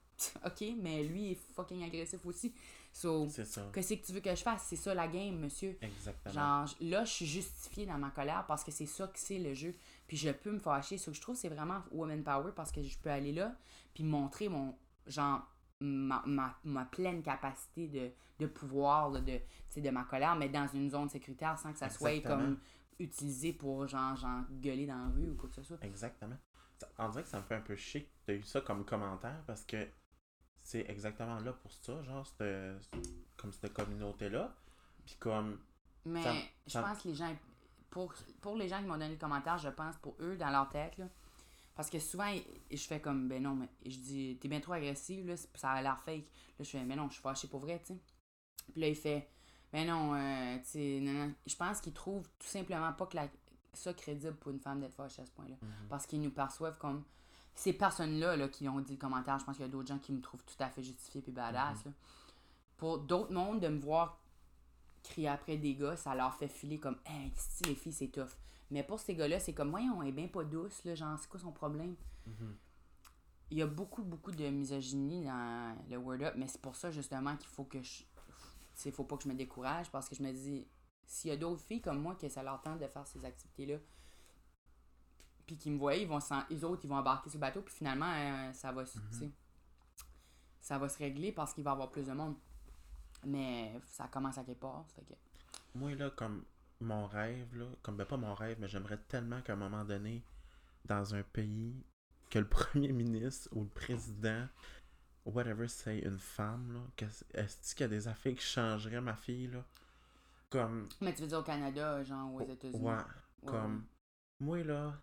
Ok, 0.45 0.63
mais 0.81 1.03
lui 1.03 1.31
est 1.31 1.39
fucking 1.55 1.83
agressif 1.83 2.25
aussi. 2.25 2.53
So, 2.93 3.27
C'est 3.29 3.45
ça. 3.45 3.69
qu'est-ce 3.73 3.93
que 3.93 4.05
tu 4.05 4.11
veux 4.11 4.19
que 4.19 4.35
je 4.35 4.41
fasse? 4.41 4.63
C'est 4.67 4.75
ça 4.75 4.93
la 4.93 5.07
game, 5.07 5.37
monsieur. 5.39 5.77
Exactement. 5.81 6.33
Genre, 6.33 6.75
là, 6.81 7.05
je 7.05 7.11
suis 7.11 7.25
justifiée 7.25 7.85
dans 7.85 7.97
ma 7.97 8.09
colère 8.11 8.45
parce 8.47 8.63
que 8.65 8.71
c'est 8.71 8.85
ça 8.85 9.07
que 9.07 9.17
c'est 9.17 9.39
le 9.39 9.53
jeu. 9.53 9.73
Puis 10.07 10.17
je 10.17 10.29
peux 10.29 10.51
me 10.51 10.59
fâcher. 10.59 10.97
Ce 10.97 11.09
que 11.09 11.15
je 11.15 11.21
trouve, 11.21 11.37
c'est 11.37 11.47
vraiment 11.47 11.81
woman 11.91 12.21
power 12.21 12.51
parce 12.53 12.69
que 12.71 12.81
je 12.83 12.97
peux 12.97 13.09
aller 13.09 13.31
là 13.31 13.55
puis 13.93 14.03
montrer 14.03 14.49
mon, 14.49 14.75
genre, 15.07 15.41
ma, 15.79 16.21
ma, 16.25 16.53
ma 16.65 16.83
pleine 16.85 17.23
capacité 17.23 17.87
de, 17.87 18.11
de 18.39 18.45
pouvoir, 18.47 19.09
là, 19.09 19.21
de, 19.21 19.39
de 19.77 19.89
ma 19.89 20.03
colère, 20.03 20.35
mais 20.35 20.49
dans 20.49 20.67
une 20.73 20.89
zone 20.89 21.07
sécuritaire 21.09 21.57
sans 21.57 21.71
que 21.71 21.79
ça 21.79 21.89
soit 21.89 22.21
comme 22.21 22.59
utilisé 22.99 23.53
pour, 23.53 23.87
genre, 23.87 24.15
genre, 24.17 24.43
gueuler 24.51 24.85
dans 24.85 24.97
la 24.97 25.13
rue 25.13 25.29
ou 25.29 25.35
quoi 25.35 25.49
que 25.49 25.55
ce 25.55 25.63
soit. 25.63 25.77
Exactement. 25.81 26.35
On 26.97 27.09
dirait 27.09 27.23
que 27.23 27.29
ça 27.29 27.37
me 27.37 27.43
fait 27.43 27.55
un 27.55 27.61
peu 27.61 27.75
chier 27.75 28.03
que 28.25 28.31
tu 28.33 28.39
eu 28.39 28.43
ça 28.43 28.59
comme 28.61 28.83
commentaire 28.85 29.41
parce 29.47 29.63
que 29.63 29.87
c'est 30.63 30.85
exactement 30.89 31.39
là 31.39 31.53
pour 31.53 31.71
ça, 31.71 32.01
genre, 32.03 32.25
cette, 32.25 32.91
comme 33.37 33.51
cette 33.51 33.73
communauté-là. 33.73 34.53
Puis 35.05 35.15
comme. 35.19 35.59
Mais 36.05 36.23
Ça- 36.23 36.33
je 36.67 36.71
ça- 36.71 36.81
pense 36.83 37.01
que 37.01 37.07
les 37.09 37.15
gens, 37.15 37.35
pour, 37.89 38.13
pour 38.41 38.55
les 38.55 38.67
gens 38.67 38.79
qui 38.79 38.85
m'ont 38.85 38.93
donné 38.97 39.09
le 39.09 39.15
commentaire, 39.17 39.57
je 39.57 39.69
pense 39.69 39.95
pour 39.97 40.15
eux, 40.19 40.35
dans 40.37 40.49
leur 40.49 40.69
tête, 40.69 40.97
là, 40.97 41.05
parce 41.75 41.89
que 41.89 41.99
souvent, 41.99 42.31
je 42.69 42.77
fais 42.77 42.99
comme, 42.99 43.27
ben 43.27 43.41
non, 43.43 43.55
mais 43.55 43.67
je 43.85 43.97
dis, 43.97 44.37
t'es 44.39 44.47
bien 44.47 44.59
trop 44.59 44.73
agressive, 44.73 45.27
là, 45.27 45.35
ça 45.55 45.71
a 45.71 45.81
l'air 45.81 45.99
fake. 45.99 46.25
Là, 46.59 46.65
je 46.65 46.69
fais, 46.69 46.83
ben 46.83 46.95
non, 46.97 47.07
je 47.09 47.13
suis 47.13 47.21
fâchée 47.21 47.47
pour 47.47 47.59
vrai, 47.59 47.79
tu 47.79 47.93
sais. 47.93 47.99
Puis 48.71 48.81
là, 48.81 48.87
il 48.87 48.95
fait, 48.95 49.27
ben 49.71 49.87
non, 49.87 50.13
euh, 50.15 50.57
tu 50.59 50.65
sais, 50.69 50.99
non, 51.01 51.13
non. 51.13 51.33
Je 51.45 51.55
pense 51.55 51.81
qu'ils 51.81 51.93
trouvent 51.93 52.27
tout 52.39 52.47
simplement 52.47 52.91
pas 52.93 53.05
que 53.07 53.15
la, 53.15 53.27
ça 53.73 53.93
crédible 53.93 54.35
pour 54.35 54.51
une 54.51 54.59
femme 54.59 54.79
d'être 54.81 54.93
fâchée 54.95 55.21
à 55.21 55.25
ce 55.25 55.31
point-là. 55.31 55.55
Mhm. 55.61 55.87
Parce 55.89 56.05
qu'ils 56.05 56.21
nous 56.21 56.31
perçoivent 56.31 56.77
comme. 56.77 57.03
Ces 57.55 57.73
personnes-là 57.73 58.35
là, 58.37 58.47
qui 58.47 58.67
ont 58.67 58.79
dit 58.79 58.93
le 58.93 58.97
commentaire, 58.99 59.37
je 59.39 59.45
pense 59.45 59.55
qu'il 59.57 59.65
y 59.65 59.69
a 59.69 59.71
d'autres 59.71 59.87
gens 59.87 59.99
qui 59.99 60.11
me 60.13 60.21
trouvent 60.21 60.43
tout 60.43 60.61
à 60.63 60.69
fait 60.69 60.81
justifié 60.83 61.21
puis 61.21 61.31
badass. 61.31 61.85
là. 61.85 61.91
Pour 62.77 62.99
d'autres 62.99 63.31
mondes, 63.33 63.59
de 63.59 63.67
me 63.67 63.79
voir 63.79 64.19
crier 65.03 65.27
après 65.27 65.57
des 65.57 65.75
gars, 65.75 65.95
ça 65.95 66.15
leur 66.15 66.33
fait 66.35 66.47
filer 66.47 66.79
comme 66.79 66.97
Hey, 67.05 67.31
si 67.35 67.63
les 67.65 67.75
filles, 67.75 67.93
c'est 67.93 68.07
tough. 68.07 68.31
Mais 68.71 68.83
pour 68.83 68.99
ces 68.99 69.15
gars-là, 69.15 69.39
c'est 69.39 69.53
comme 69.53 69.69
Voyons, 69.69 70.01
elle 70.01 70.09
est 70.09 70.13
bien 70.13 70.27
pas 70.27 70.43
douce, 70.43 70.83
là, 70.85 70.95
genre, 70.95 71.17
c'est 71.19 71.29
quoi 71.29 71.39
son 71.39 71.51
problème? 71.51 71.95
Mhm. 72.25 72.55
Il 73.51 73.57
y 73.57 73.61
a 73.61 73.67
beaucoup, 73.67 74.01
beaucoup 74.03 74.31
de 74.31 74.47
misogynie 74.47 75.25
dans 75.25 75.75
le 75.89 75.97
Word 75.97 76.21
Up, 76.21 76.35
mais 76.37 76.47
c'est 76.47 76.61
pour 76.61 76.75
ça 76.77 76.89
justement 76.89 77.35
qu'il 77.35 77.49
faut 77.49 77.65
que 77.65 77.81
je. 77.83 78.03
Il 78.85 78.91
faut 78.93 79.03
pas 79.03 79.17
que 79.17 79.23
je 79.23 79.29
me 79.29 79.35
décourage 79.35 79.91
parce 79.91 80.07
que 80.07 80.15
je 80.15 80.23
me 80.23 80.31
dis, 80.31 80.65
s'il 81.05 81.29
y 81.29 81.33
a 81.33 81.37
d'autres 81.37 81.61
filles 81.61 81.81
comme 81.81 82.01
moi 82.01 82.15
que 82.15 82.29
ça 82.29 82.41
leur 82.41 82.61
tente 82.61 82.79
de 82.79 82.87
faire 82.87 83.05
ces 83.05 83.23
activités-là, 83.25 83.75
puis 85.51 85.57
qui 85.57 85.69
me 85.69 85.77
voient, 85.77 85.95
ils 85.95 86.07
vont 86.07 86.21
s'en- 86.21 86.43
les 86.49 86.63
autres, 86.63 86.85
ils 86.85 86.87
vont 86.87 86.95
embarquer 86.95 87.29
sur 87.29 87.37
le 87.37 87.41
bateau, 87.41 87.61
puis 87.61 87.73
finalement, 87.75 88.09
euh, 88.13 88.53
ça 88.53 88.71
va, 88.71 88.85
se- 88.85 88.97
tu 88.99 89.17
sais, 89.17 89.31
ça 90.61 90.77
va 90.77 90.87
se 90.87 90.97
régler 90.97 91.33
parce 91.33 91.53
qu'il 91.53 91.63
va 91.63 91.71
y 91.71 91.73
avoir 91.73 91.91
plus 91.91 92.07
de 92.07 92.13
monde. 92.13 92.35
Mais 93.25 93.79
ça 93.85 94.07
commence 94.07 94.37
à 94.37 94.43
quelque 94.43 94.61
part, 94.61 94.85
fait 94.95 95.01
que. 95.03 95.13
Moi, 95.75 95.93
là, 95.95 96.09
comme 96.11 96.45
mon 96.79 97.05
rêve, 97.05 97.53
là, 97.57 97.65
comme 97.83 97.97
ben 97.97 98.05
pas 98.05 98.15
mon 98.17 98.33
rêve, 98.33 98.57
mais 98.61 98.67
j'aimerais 98.69 98.97
tellement 99.09 99.41
qu'à 99.41 99.53
un 99.53 99.57
moment 99.57 99.83
donné, 99.83 100.23
dans 100.85 101.13
un 101.13 101.21
pays, 101.23 101.75
que 102.29 102.39
le 102.39 102.47
premier 102.49 102.93
ministre 102.93 103.49
ou 103.51 103.63
le 103.63 103.69
président, 103.69 104.47
whatever, 105.25 105.67
c'est 105.67 105.99
une 105.99 106.17
femme, 106.17 106.73
là, 106.73 107.07
est-ce 107.33 107.75
qu'il 107.75 107.83
y 107.83 107.85
a 107.85 107.89
des 107.89 108.07
affaires 108.07 108.33
qui 108.35 108.41
changeraient 108.45 109.01
ma 109.01 109.15
fille, 109.15 109.47
là? 109.47 109.65
Comme, 110.49 110.87
Mais 111.01 111.13
tu 111.13 111.21
veux 111.21 111.27
dire 111.27 111.39
au 111.39 111.43
Canada, 111.43 112.03
genre 112.03 112.33
aux 112.33 112.41
États-Unis? 112.41 112.83
ouais, 112.83 112.93
Ouais, 112.93 113.03
comme, 113.45 113.85
moi, 114.39 114.63
là, 114.63 114.93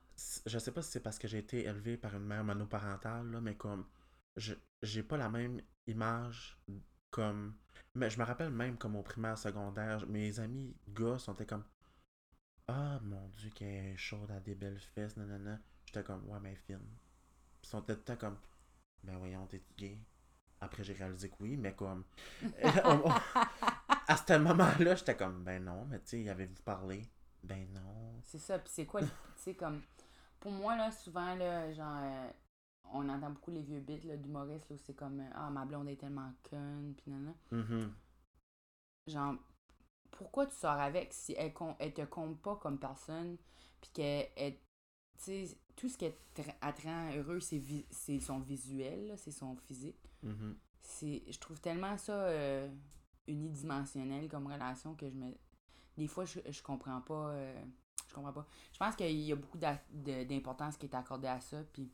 je 0.46 0.58
sais 0.58 0.72
pas 0.72 0.82
si 0.82 0.90
c'est 0.92 1.00
parce 1.00 1.18
que 1.18 1.28
j'ai 1.28 1.38
été 1.38 1.64
élevé 1.64 1.96
par 1.96 2.14
une 2.14 2.24
mère 2.24 2.44
monoparentale, 2.44 3.30
là, 3.30 3.40
mais 3.40 3.56
comme, 3.56 3.86
je 4.36 4.54
j'ai 4.82 5.02
pas 5.02 5.16
la 5.16 5.28
même 5.28 5.60
image 5.86 6.58
comme 7.10 7.56
mais 7.94 8.10
je 8.10 8.18
me 8.20 8.24
rappelle 8.24 8.50
même 8.50 8.76
comme 8.78 8.96
au 8.96 9.02
primaire 9.02 9.38
secondaire 9.38 10.06
mes 10.06 10.38
amis 10.40 10.76
gars 10.88 11.18
sont 11.18 11.34
comme 11.34 11.64
ah 12.68 13.00
mon 13.02 13.28
dieu 13.30 13.50
qu'elle 13.50 13.86
est 13.92 13.96
chaude 13.96 14.30
à 14.30 14.40
des 14.40 14.54
belles 14.54 14.78
fesses 14.94 15.16
nanana 15.16 15.58
j'étais 15.86 16.04
comme 16.04 16.24
ouais 16.28 16.38
mais 16.40 16.54
fine 16.54 16.80
ils 17.62 17.68
sont 17.68 17.80
tout 17.82 17.92
le 17.92 18.00
temps 18.02 18.16
comme 18.16 18.38
ben 19.04 19.18
voyons 19.18 19.46
t'es 19.46 19.62
gay 19.76 19.98
après 20.60 20.84
j'ai 20.84 20.94
réalisé 20.94 21.30
que 21.30 21.36
oui 21.40 21.56
mais 21.56 21.74
comme 21.74 22.04
à 24.08 24.16
ce 24.16 24.38
moment 24.38 24.70
là 24.80 24.94
j'étais 24.94 25.16
comme 25.16 25.44
ben 25.44 25.64
non 25.64 25.86
mais 25.86 26.00
tu 26.00 26.08
sais 26.08 26.22
y 26.22 26.28
avez-vous 26.28 26.62
parlé 26.64 27.08
ben 27.42 27.66
non. 27.72 28.20
C'est 28.24 28.38
ça, 28.38 28.58
puis 28.58 28.70
c'est 28.72 28.86
quoi, 28.86 29.00
le- 29.00 29.06
tu 29.06 29.12
sais, 29.36 29.54
comme, 29.54 29.80
pour 30.40 30.52
moi, 30.52 30.76
là, 30.76 30.90
souvent, 30.90 31.34
là, 31.34 31.72
genre, 31.72 31.98
euh, 32.02 32.30
on 32.92 33.08
entend 33.08 33.30
beaucoup 33.30 33.50
les 33.50 33.62
vieux 33.62 33.80
bits, 33.80 33.98
d'humoristes, 34.18 34.70
où 34.70 34.76
c'est 34.76 34.94
comme, 34.94 35.20
euh, 35.20 35.30
ah, 35.34 35.50
ma 35.50 35.64
blonde 35.64 35.88
est 35.88 35.96
tellement 35.96 36.32
conne, 36.48 36.94
puis 36.96 37.10
nan, 37.10 37.24
nan. 37.24 37.60
Mhm. 37.62 37.92
Genre, 39.06 39.34
pourquoi 40.10 40.46
tu 40.46 40.54
sors 40.56 40.78
avec 40.78 41.12
si 41.12 41.34
elle, 41.36 41.52
elle 41.78 41.94
te 41.94 42.04
compte 42.04 42.40
pas 42.40 42.56
comme 42.56 42.78
personne, 42.78 43.36
puis 43.80 43.90
qu'elle, 43.92 44.28
elle- 44.36 44.58
tu 45.18 45.46
sais, 45.46 45.58
tout 45.76 45.88
ce 45.88 45.96
qui 45.96 46.04
est 46.06 46.18
te 46.34 46.42
rend 46.86 47.10
heureux, 47.14 47.40
c'est 47.40 47.58
vi- 47.58 47.86
son 48.20 48.38
visuel, 48.40 49.14
c'est 49.16 49.30
son 49.32 49.56
physique. 49.56 49.96
Mhm. 50.22 50.56
c'est 50.80 51.22
je 51.30 51.38
trouve 51.38 51.60
tellement 51.60 51.96
ça 51.98 52.12
euh, 52.28 52.68
unidimensionnel 53.28 54.28
comme 54.28 54.46
relation 54.46 54.94
que 54.94 55.08
je 55.08 55.14
me 55.14 55.32
des 55.96 56.06
fois 56.08 56.24
je, 56.24 56.40
je 56.48 56.62
comprends 56.62 57.00
pas 57.02 57.30
euh, 57.32 57.64
je 58.06 58.14
comprends 58.14 58.32
pas 58.32 58.46
je 58.72 58.78
pense 58.78 58.94
qu'il 58.96 59.10
y 59.20 59.32
a 59.32 59.36
beaucoup 59.36 59.58
d'importance 59.58 60.76
qui 60.76 60.86
est 60.86 60.94
accordée 60.94 61.28
à 61.28 61.40
ça 61.40 61.62
puis 61.72 61.90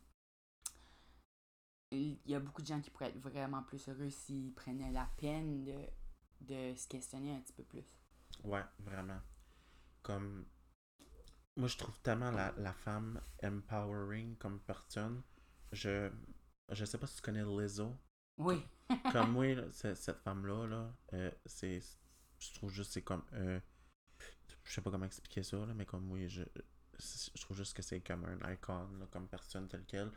il 1.92 2.18
y 2.26 2.34
a 2.34 2.40
beaucoup 2.40 2.62
de 2.62 2.66
gens 2.66 2.80
qui 2.80 2.90
pourraient 2.90 3.10
être 3.10 3.18
vraiment 3.20 3.62
plus 3.62 3.88
heureux 3.88 4.10
s'ils 4.10 4.52
prenaient 4.52 4.90
la 4.90 5.08
peine 5.16 5.64
de, 5.64 5.78
de 6.40 6.74
se 6.74 6.88
questionner 6.88 7.34
un 7.34 7.40
petit 7.40 7.52
peu 7.52 7.62
plus 7.62 7.84
Ouais, 8.42 8.64
vraiment. 8.80 9.20
Comme. 10.02 10.44
Moi, 11.56 11.68
je 11.68 11.76
trouve 11.78 11.98
tellement 12.00 12.32
la, 12.32 12.52
la 12.56 12.72
femme 12.72 13.20
empowering 13.42 14.36
comme 14.36 14.60
personne. 14.60 15.22
Je. 15.72 16.10
Je 16.70 16.84
sais 16.84 16.98
pas 16.98 17.06
si 17.06 17.16
tu 17.16 17.22
connais 17.22 17.44
Lizzo. 17.44 17.94
oui 18.38 18.60
Comme 19.12 19.32
moi, 19.32 19.46
cette 19.70 20.18
femme-là, 20.22 20.66
là, 20.66 20.94
euh, 21.12 21.30
c'est. 21.46 21.80
Je 22.40 22.54
trouve 22.54 22.70
juste 22.70 22.92
c'est 22.92 23.02
comme. 23.02 23.24
euh, 23.34 23.60
je 24.64 24.72
sais 24.72 24.80
pas 24.80 24.90
comment 24.90 25.06
expliquer 25.06 25.42
ça, 25.42 25.56
là, 25.58 25.74
mais 25.74 25.86
comme 25.86 26.10
oui, 26.10 26.28
je. 26.28 26.42
Je 26.96 27.40
trouve 27.42 27.56
juste 27.56 27.74
que 27.74 27.82
c'est 27.82 28.00
comme 28.00 28.24
un 28.24 28.52
icon, 28.52 28.88
là, 29.00 29.06
comme 29.10 29.26
personne 29.26 29.66
telle 29.66 29.84
qu'elle, 29.84 30.12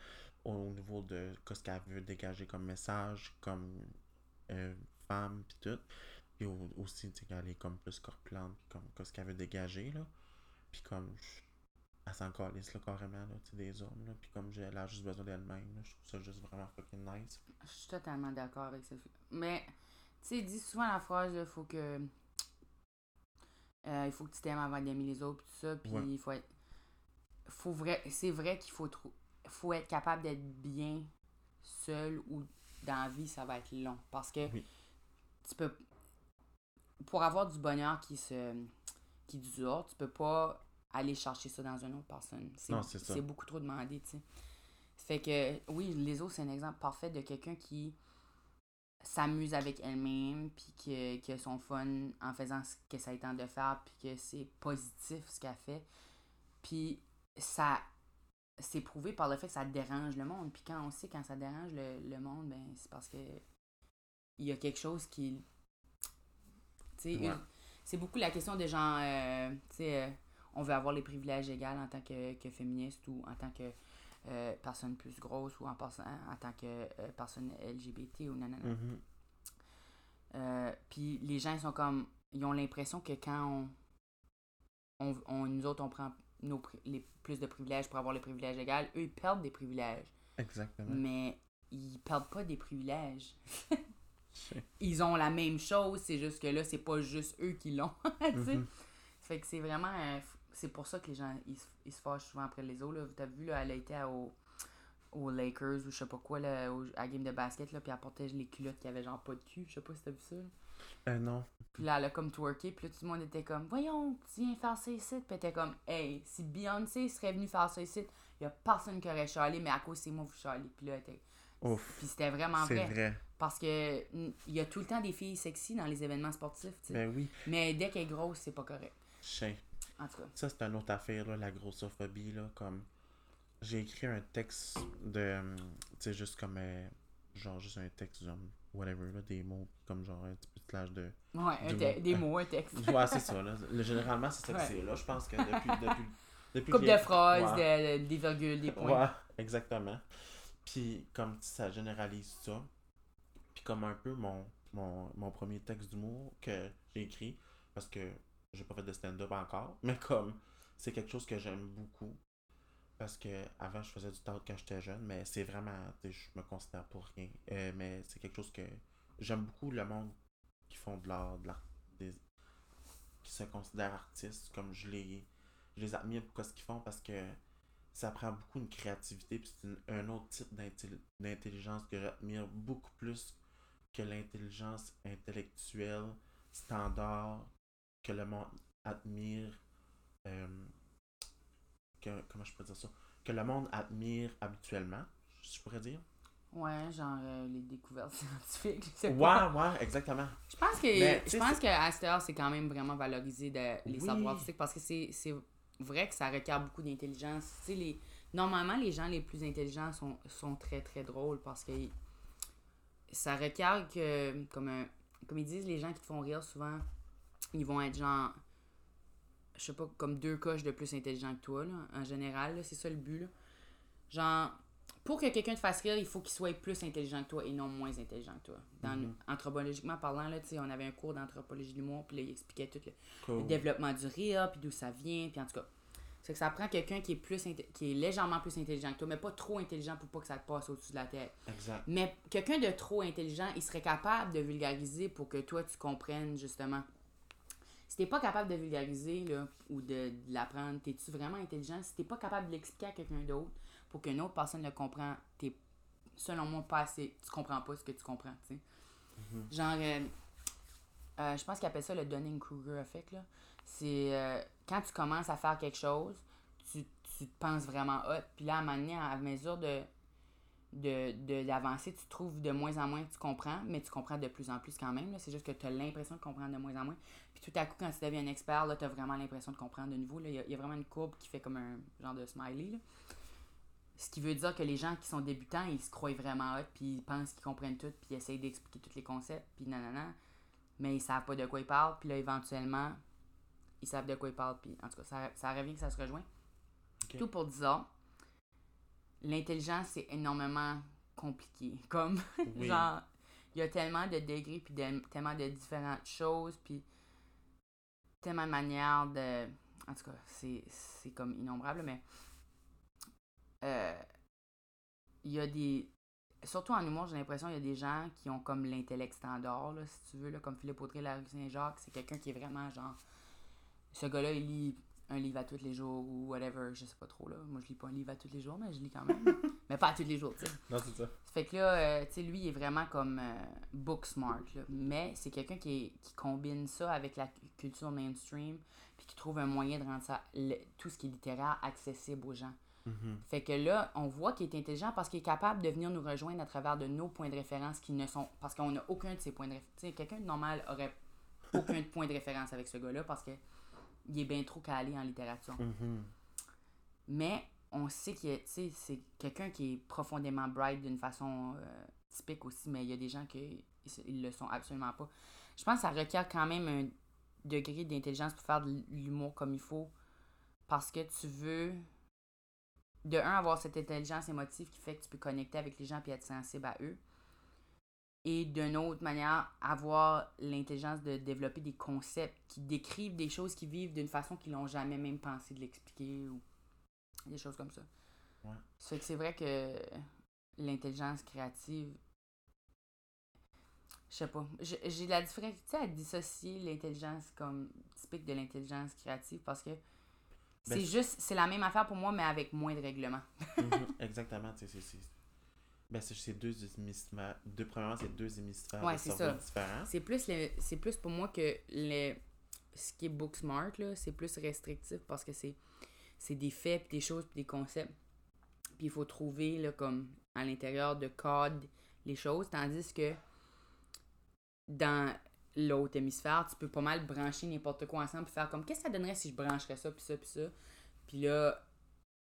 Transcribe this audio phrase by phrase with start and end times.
[0.45, 3.81] au niveau de ce qu'elle veut dégager comme message, comme
[4.51, 4.75] euh,
[5.07, 5.79] femme, puis tout.
[6.35, 9.89] Puis au- aussi, tu sais, qu'elle est comme plus corpulente, comme ce qu'elle veut dégager,
[9.91, 10.05] là.
[10.71, 11.15] Puis comme,
[12.05, 14.13] elle s'en calisse, là, carrément, là, tu sais, des hommes, là.
[14.21, 17.41] Puis comme elle a juste besoin d'elle-même, là, je trouve ça juste vraiment fucking nice.
[17.63, 18.95] Je suis totalement d'accord avec ça.
[19.31, 19.65] Mais,
[20.21, 21.99] tu sais, dit souvent la phrase, il faut que.
[23.87, 25.75] Euh, il faut que tu t'aimes avant d'aimer les autres, puis tout ça.
[25.77, 26.03] Puis Ouais.
[26.07, 26.47] il faut être.
[27.47, 29.13] Faut vrai, c'est vrai qu'il faut, trou-
[29.47, 31.03] faut être capable d'être bien
[31.61, 32.43] seul ou
[32.83, 33.97] dans la vie, ça va être long.
[34.11, 34.65] Parce que Oui.
[35.47, 35.71] tu peux.
[37.05, 38.53] Pour avoir du bonheur qui se
[39.27, 42.49] qui dure, tu peux pas aller chercher ça dans une autre personne.
[42.69, 43.13] Non, c'est ça.
[43.13, 44.21] C'est beaucoup trop demandé, tu sais.
[44.95, 47.93] Fait que, oui, les autres, c'est un exemple parfait de quelqu'un qui
[49.07, 53.47] s'amuse avec elle-même, puis que, que son fun en faisant ce que ça tente de
[53.47, 55.83] faire, puis que c'est positif ce qu'elle fait.
[56.61, 56.99] Puis
[57.37, 57.79] ça,
[58.59, 60.51] c'est prouvé par le fait que ça dérange le monde.
[60.51, 63.17] Puis quand on sait quand ça dérange le, le monde, ben c'est parce que
[64.39, 65.43] il y a quelque chose qui...
[66.97, 67.25] Tu sais, Ouais.
[67.27, 67.39] une-
[67.83, 70.09] c'est beaucoup la question de genre, euh, tu sais, euh,
[70.53, 73.71] on veut avoir les privilèges égaux en tant que, que féministe ou en tant que
[74.27, 75.89] euh, personne plus grosse ou en, tant
[76.53, 78.63] que euh, personne LGBT ou nanana.
[78.63, 78.99] Mhm.
[80.35, 82.07] Euh, Puis les gens, ils sont comme.
[82.33, 83.69] Ils ont l'impression que quand
[84.99, 86.11] on, on, on- Nous autres, on prend
[86.43, 90.05] nos, les plus de privilèges pour avoir les privilèges égaux, eux, ils perdent des privilèges.
[90.37, 90.89] Exactement.
[90.93, 91.39] Mais
[91.71, 93.35] ils perdent pas des privilèges.
[94.79, 97.89] Ils ont la même chose, c'est juste que là, c'est pas juste eux qui l'ont.
[98.21, 98.57] sais.
[98.57, 98.67] Mhm.
[99.23, 99.91] Fait que c'est vraiment.
[100.59, 102.99] C'est pour ça que les gens ils, se- ils se fâchent souvent après les autres.
[102.99, 103.05] Là.
[103.15, 104.33] T'as vu, là, elle a été à- au,
[105.11, 107.79] aux Lakers ou je sais pas quoi, là, au- à la game de basket, là,
[107.79, 109.65] puis elle portait les culottes qui avaient genre pas de cul.
[109.67, 110.35] Je sais pas si t'as vu ça.
[110.35, 110.41] là.
[111.09, 111.43] Euh, non.
[111.73, 114.41] Puis là, elle a comme twerké, puis là, tout le monde était comme, voyons, tu
[114.41, 115.15] viens faire ça ici.
[115.15, 118.05] Puis elle était comme, hey, si Beyoncé serait venue faire ça ici,
[118.39, 120.69] il y a personne qui aurait chialé, mais à cause c'est moi, vous chialez.
[120.75, 121.21] Puis là, elle était.
[121.61, 121.95] Ouf.
[121.99, 122.87] Puis c'était vraiment C'est vrai.
[122.93, 123.13] vrai.
[123.39, 126.73] Parce que il y a tout le temps des filles sexy dans les événements sportifs,
[126.81, 126.93] tu sais.
[126.93, 127.29] Ben oui.
[127.47, 128.93] Mais dès qu'elle est grosse, c'est pas correct.
[129.21, 129.55] Chien.
[129.99, 130.27] En tout cas.
[130.35, 132.83] Ça, c'est une autre affaire, là, la grossophobie, là, comme...
[133.61, 135.37] J'ai écrit un texte de...
[135.39, 136.57] hum, Tu sais, juste comme...
[136.57, 136.87] euh,
[137.33, 138.37] genre, juste un texte, genre,
[138.73, 141.11] whatever, là, des mots, comme genre un petit peu de slash de...
[141.33, 142.77] Ouais, des mots, un texte.
[142.87, 143.55] Ouais, c'est ça, là.
[143.71, 144.65] Le- Généralement, c'est ça que Ouais.
[144.67, 144.93] c'est, là.
[144.95, 145.69] Je pense que depuis...
[145.87, 146.03] depuis,
[146.53, 147.97] depuis Coupe de phrases, Ouais.
[147.97, 149.01] de- de- des virgules, des points.
[149.05, 149.97] Ouais, exactement.
[150.63, 152.63] Puis, comme ça généralise ça.
[153.55, 157.39] Puis, comme un peu mon, mon, mon premier texte d'humour que j'ai écrit,
[157.73, 158.11] parce que
[158.57, 160.39] j'ai pas fait de stand-up encore, mais comme
[160.77, 162.17] c'est quelque chose que j'aime beaucoup.
[162.97, 165.93] Parce que avant je faisais du théâtre quand j'étais jeune, mais c'est vraiment.
[166.03, 167.29] Je me considère pour rien.
[167.51, 168.63] Euh, mais c'est quelque chose que
[169.19, 170.11] j'aime beaucoup le monde
[170.69, 171.63] qui font de l'art, de l'art,
[173.21, 174.51] qui se considèrent artistes.
[174.53, 175.27] Comme je les,
[175.75, 177.23] je les admire pour ce qu'ils font parce que
[177.93, 179.39] ça prend beaucoup de créativité.
[179.39, 183.35] Puis c'est une- un autre type d'intelli- d'intelligence que j'admire beaucoup plus
[183.93, 186.07] que l'intelligence intellectuelle
[186.51, 187.45] standard
[188.07, 188.47] que le monde
[188.85, 189.53] admire.
[190.27, 190.47] euh,
[192.01, 192.89] que, comment je peux dire ça?
[193.23, 195.05] Que le monde admire habituellement,
[195.43, 196.01] je pourrais dire.
[196.53, 198.85] Ouais, genre euh, les découvertes scientifiques.
[198.85, 199.51] je sais Ouais, pas.
[199.53, 200.27] ouais, exactement.
[200.49, 203.77] Je pense que Mais, je pense qu'à cette heure, c'est quand même vraiment valorisé de,
[203.89, 203.99] les Oui.
[203.99, 205.35] savoirs artistiques parce que c'est c'est
[205.79, 207.45] vrai que ça requiert beaucoup d'intelligence.
[207.61, 208.01] Tu sais, les,
[208.33, 211.73] normalement, les gens les plus intelligents sont, sont très très drôles parce que
[213.11, 214.85] ça requiert que, comme, un,
[215.27, 216.79] comme ils disent, les gens qui te font rire souvent,
[217.53, 218.33] ils vont être genre,
[219.55, 222.63] je sais pas, comme deux coches de plus intelligents que toi, là, en général.
[222.63, 223.19] C'est ça le but.
[223.19, 223.27] Là.
[224.09, 224.51] Genre,
[225.03, 227.53] pour que quelqu'un te fasse rire, il faut qu'il soit plus intelligent que toi et
[227.53, 228.57] non moins intelligent que toi.
[228.81, 229.15] Dans, Mhm.
[229.27, 232.29] Anthropologiquement parlant, là, tu sais, on avait un cours d'anthropologie de l'humour, puis là, il
[232.31, 232.81] expliquait tout
[233.29, 235.65] le, développement du rire, puis d'où ça vient, puis en tout cas.
[236.23, 237.41] C'est que ça prend quelqu'un qui est plus
[237.73, 240.37] qui est légèrement plus intelligent que toi, mais pas trop intelligent pour pas que ça
[240.37, 241.31] te passe au-dessus de la tête.
[241.47, 241.83] Exact.
[241.87, 246.37] Mais quelqu'un de trop intelligent, il serait capable de vulgariser pour que toi, tu comprennes,
[246.37, 246.83] justement.
[247.87, 251.81] Si t'es pas capable de vulgariser, là, ou de, de l'apprendre, t'es-tu vraiment intelligent?
[251.81, 253.51] Si t'es pas capable de l'expliquer à quelqu'un d'autre
[253.89, 255.55] pour qu'une autre personne le comprenne, t'es,
[256.15, 257.15] selon moi, pas assez...
[257.23, 258.59] Tu comprends pas ce que tu comprends, tu sais.
[259.31, 259.47] Mhm.
[259.51, 260.05] Genre, euh,
[261.19, 263.23] euh, je pense qu'il appelle ça le Dunning-Kruger effect, là.
[263.65, 266.15] C'est euh, quand tu commences à faire quelque chose,
[266.71, 266.85] tu,
[267.17, 269.81] tu te penses vraiment hot, puis là, à un moment donné, à mesure de
[270.73, 274.17] de, de, d'avancer, tu trouves de moins en moins que tu comprends, mais tu comprends
[274.17, 275.15] de plus en plus quand même.
[275.17, 276.97] C'est juste que tu as l'impression de comprendre de moins en moins.
[277.33, 279.57] Puis tout à coup, quand tu deviens un expert, là, tu as vraiment l'impression de
[279.57, 280.19] comprendre de nouveau.
[280.19, 282.71] Il y, y a vraiment une courbe qui fait comme un genre de smiley.
[282.71, 282.77] là.
[283.97, 286.65] Ce qui veut dire que les gens qui sont débutants, ils se croient vraiment hot,
[286.75, 290.13] puis ils pensent qu'ils comprennent tout, puis ils essayent d'expliquer tous les concepts, puis nanana.
[290.79, 292.91] Mais ils savent pas de quoi ils parlent, puis là, éventuellement,
[293.81, 295.89] ils savent de quoi ils parlent, puis en tout cas, ça, ça revient que ça
[295.89, 296.23] se rejoint.
[297.17, 297.85] Tout pour dire,
[299.23, 300.81] l'intelligence, c'est énormément
[301.15, 301.77] compliqué.
[301.89, 302.19] Comme,
[302.55, 302.67] Oui.
[302.67, 303.01] genre,
[303.55, 306.83] il y a tellement de degrés, puis de- tellement de différentes choses, puis
[308.21, 309.45] tellement de manières de...
[309.87, 312.01] en tout cas, c'est c'est comme innombrable, mais.
[313.63, 313.93] euh,
[315.23, 315.89] Il y a des.
[316.43, 319.73] Surtout en humour, j'ai l'impression qu'il y a des gens qui ont comme l'intellect standard,
[319.73, 321.79] là, si tu veux, là, comme Philippe Audrey, la rue Saint-Jacques.
[321.79, 322.95] C'est quelqu'un qui est vraiment genre.
[323.93, 324.77] Ce gars-là, il lit
[325.09, 327.37] un livre à tous les jours ou whatever, je sais pas trop, là.
[327.47, 329.23] Moi, je lis pas un livre à tous les jours, mais je lis quand même.
[329.69, 330.51] mais pas à tous les jours, tu sais.
[330.69, 331.05] Non, c'est ça.
[331.05, 333.33] Ça fait que là, euh, tu sais, lui, il est vraiment comme euh,
[333.73, 334.61] book smart, là.
[334.69, 338.57] Mais c'est quelqu'un qui, est- qui combine ça avec la culture mainstream,
[338.97, 342.27] puis qui trouve un moyen de rendre ça, le- tout ce qui est littéraire, accessible
[342.27, 342.53] aux gens.
[342.85, 343.19] Mhm.
[343.27, 346.01] Fait que là, on voit qu'il est intelligent parce qu'il est capable de venir nous
[346.01, 348.27] rejoindre à travers de nos points de référence qui ne sont.
[348.39, 349.73] Parce qu'on n'a aucun de ces points de référence.
[349.77, 350.93] Tu sais, quelqu'un de normal aurait
[351.53, 353.31] aucun point de référence avec ce gars-là parce que
[354.07, 355.55] il est bien trop calé en littérature.
[355.59, 356.03] Mhm.
[357.09, 362.69] Mais on sait que c'est quelqu'un qui est profondément bright d'une façon euh, typique aussi,
[362.69, 363.63] mais il y a des gens qui
[364.05, 365.09] ils le sont absolument pas.
[365.55, 366.87] Je pense que ça requiert quand même un
[367.45, 369.89] degré d'intelligence pour faire de l'humour comme il faut.
[370.67, 371.73] Parce que tu veux,
[373.05, 376.01] de un, avoir cette intelligence émotive qui fait que tu peux connecter avec les gens
[376.05, 376.97] et être sensible à eux.
[378.29, 383.69] Et d'une autre manière, avoir l'intelligence de développer des concepts qui décrivent des choses qu'ils
[383.69, 386.41] vivent d'une façon qu'ils n'ont jamais même pensé de l'expliquer ou
[387.25, 387.81] des choses comme ça.
[388.43, 388.51] Ouais.
[388.79, 389.79] Ça fait que c'est vrai que
[390.57, 391.95] l'intelligence créative,
[394.09, 399.39] je sais pas, j'ai de la difficulté à dissocier l'intelligence comme typique de l'intelligence créative
[399.45, 399.71] parce que
[400.63, 403.21] c'est Ben, juste, c'est la même affaire pour moi, mais avec moins de règlements.
[403.99, 404.99] Exactement, tu sais, c'est- c'est.
[405.89, 407.39] Ben, c'est deux hémisphères.
[407.45, 409.31] Deux, premièrement, c'est deux hémisphères Ouais, c'est ça.
[409.33, 409.85] différents.
[409.85, 412.13] C'est plus, le- c'est plus pour moi que le,
[412.75, 415.55] ce qui est book smart, là, c'est plus restrictif parce que c'est,
[416.17, 417.93] c'est des faits, puis des choses, puis des concepts.
[418.77, 421.67] Puis il faut trouver, là, comme à l'intérieur de code,
[422.05, 422.49] les choses.
[422.49, 423.13] Tandis que
[424.67, 425.15] dans
[425.55, 428.87] l'autre hémisphère, tu peux pas mal brancher n'importe quoi ensemble, puis faire comme qu'est-ce que
[428.87, 430.41] ça donnerait si je brancherais ça, puis ça, puis ça?
[431.07, 431.65] Puis là,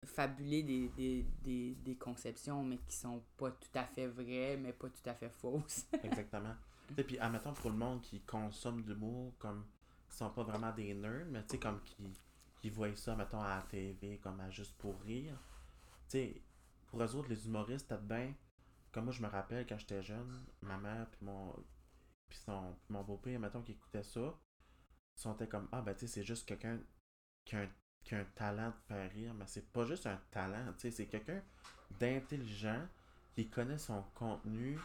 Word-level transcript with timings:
fabuler 0.06 0.64
des, 0.64 0.90
des, 0.90 1.26
des, 1.44 1.76
des 1.76 1.96
conceptions, 1.96 2.64
mais 2.64 2.78
qui 2.78 2.96
sont 2.96 3.24
pas 3.38 3.52
tout 3.52 3.78
à 3.78 3.86
fait 3.86 4.08
vraies, 4.08 4.58
mais 4.58 4.74
pas 4.74 4.90
tout 4.90 5.10
à 5.10 5.14
fait 5.14 5.30
fausses. 5.30 5.88
Exactement. 6.04 6.56
Sais, 6.96 7.04
puis, 7.04 7.18
admettons, 7.20 7.54
pour 7.54 7.72
le 7.72 7.78
monde 7.78 8.02
qui 8.02 8.22
consomme 8.22 8.84
de 8.84 8.94
l'humour, 8.94 9.34
comme, 9.40 9.66
qui 10.10 10.18
sont 10.18 10.30
pas 10.30 10.44
vraiment 10.44 10.72
des 10.72 10.94
nerds, 10.94 11.26
mais 11.30 11.42
tu 11.44 11.52
sais, 11.52 11.60
comme, 11.60 11.82
qui, 11.82 11.96
qui 12.62 12.70
voient 12.70 12.96
ça, 12.96 13.16
mettons, 13.16 13.42
à 13.42 13.58
la 13.58 13.62
TV, 13.64 14.20
comme, 14.20 14.40
à 14.40 14.50
juste 14.50 14.78
pour 14.78 15.00
rire. 15.02 15.38
Tu 16.10 16.18
sais, 16.18 16.42
pour 16.88 17.02
eux 17.02 17.16
autres, 17.16 17.30
les 17.30 17.46
humoristes, 17.48 17.88
peut-être 17.88 18.08
bien, 18.08 18.34
comme 18.92 19.06
moi, 19.06 19.14
je 19.14 19.22
me 19.22 19.28
rappelle, 19.28 19.66
quand 19.66 19.78
j'étais 19.78 20.04
jeune, 20.04 20.46
ma 20.62 20.78
mère, 20.78 21.10
puis 21.10 21.26
mon, 21.26 21.52
puis 22.30 22.38
son, 22.38 22.76
mon 22.90 23.04
beau-père, 23.04 23.40
mettons, 23.40 23.62
qui 23.62 23.72
écoutait 23.72 24.04
ça, 24.04 24.40
ils 25.18 25.22
sont 25.22 25.36
comme, 25.50 25.68
ah, 25.72 25.82
ben, 25.82 25.94
tu 25.94 26.02
sais, 26.02 26.08
c'est 26.08 26.24
juste 26.24 26.48
quelqu'un 26.48 26.80
qui 27.46 27.56
a, 27.56 27.62
un, 27.62 27.70
qui 28.04 28.16
a 28.16 28.20
un 28.20 28.26
talent 28.36 28.70
de 28.70 28.76
faire 28.88 29.12
rire, 29.12 29.34
mais 29.34 29.46
c'est 29.48 29.72
pas 29.72 29.86
juste 29.86 30.08
un 30.08 30.20
talent, 30.32 30.74
tu 30.74 30.82
sais, 30.82 30.92
c'est 30.92 31.06
quelqu'un 31.06 31.42
d'intelligent 32.00 32.88
qui 33.36 33.50
connaît 33.50 33.78
son 33.78 34.04
contenu, 34.14 34.78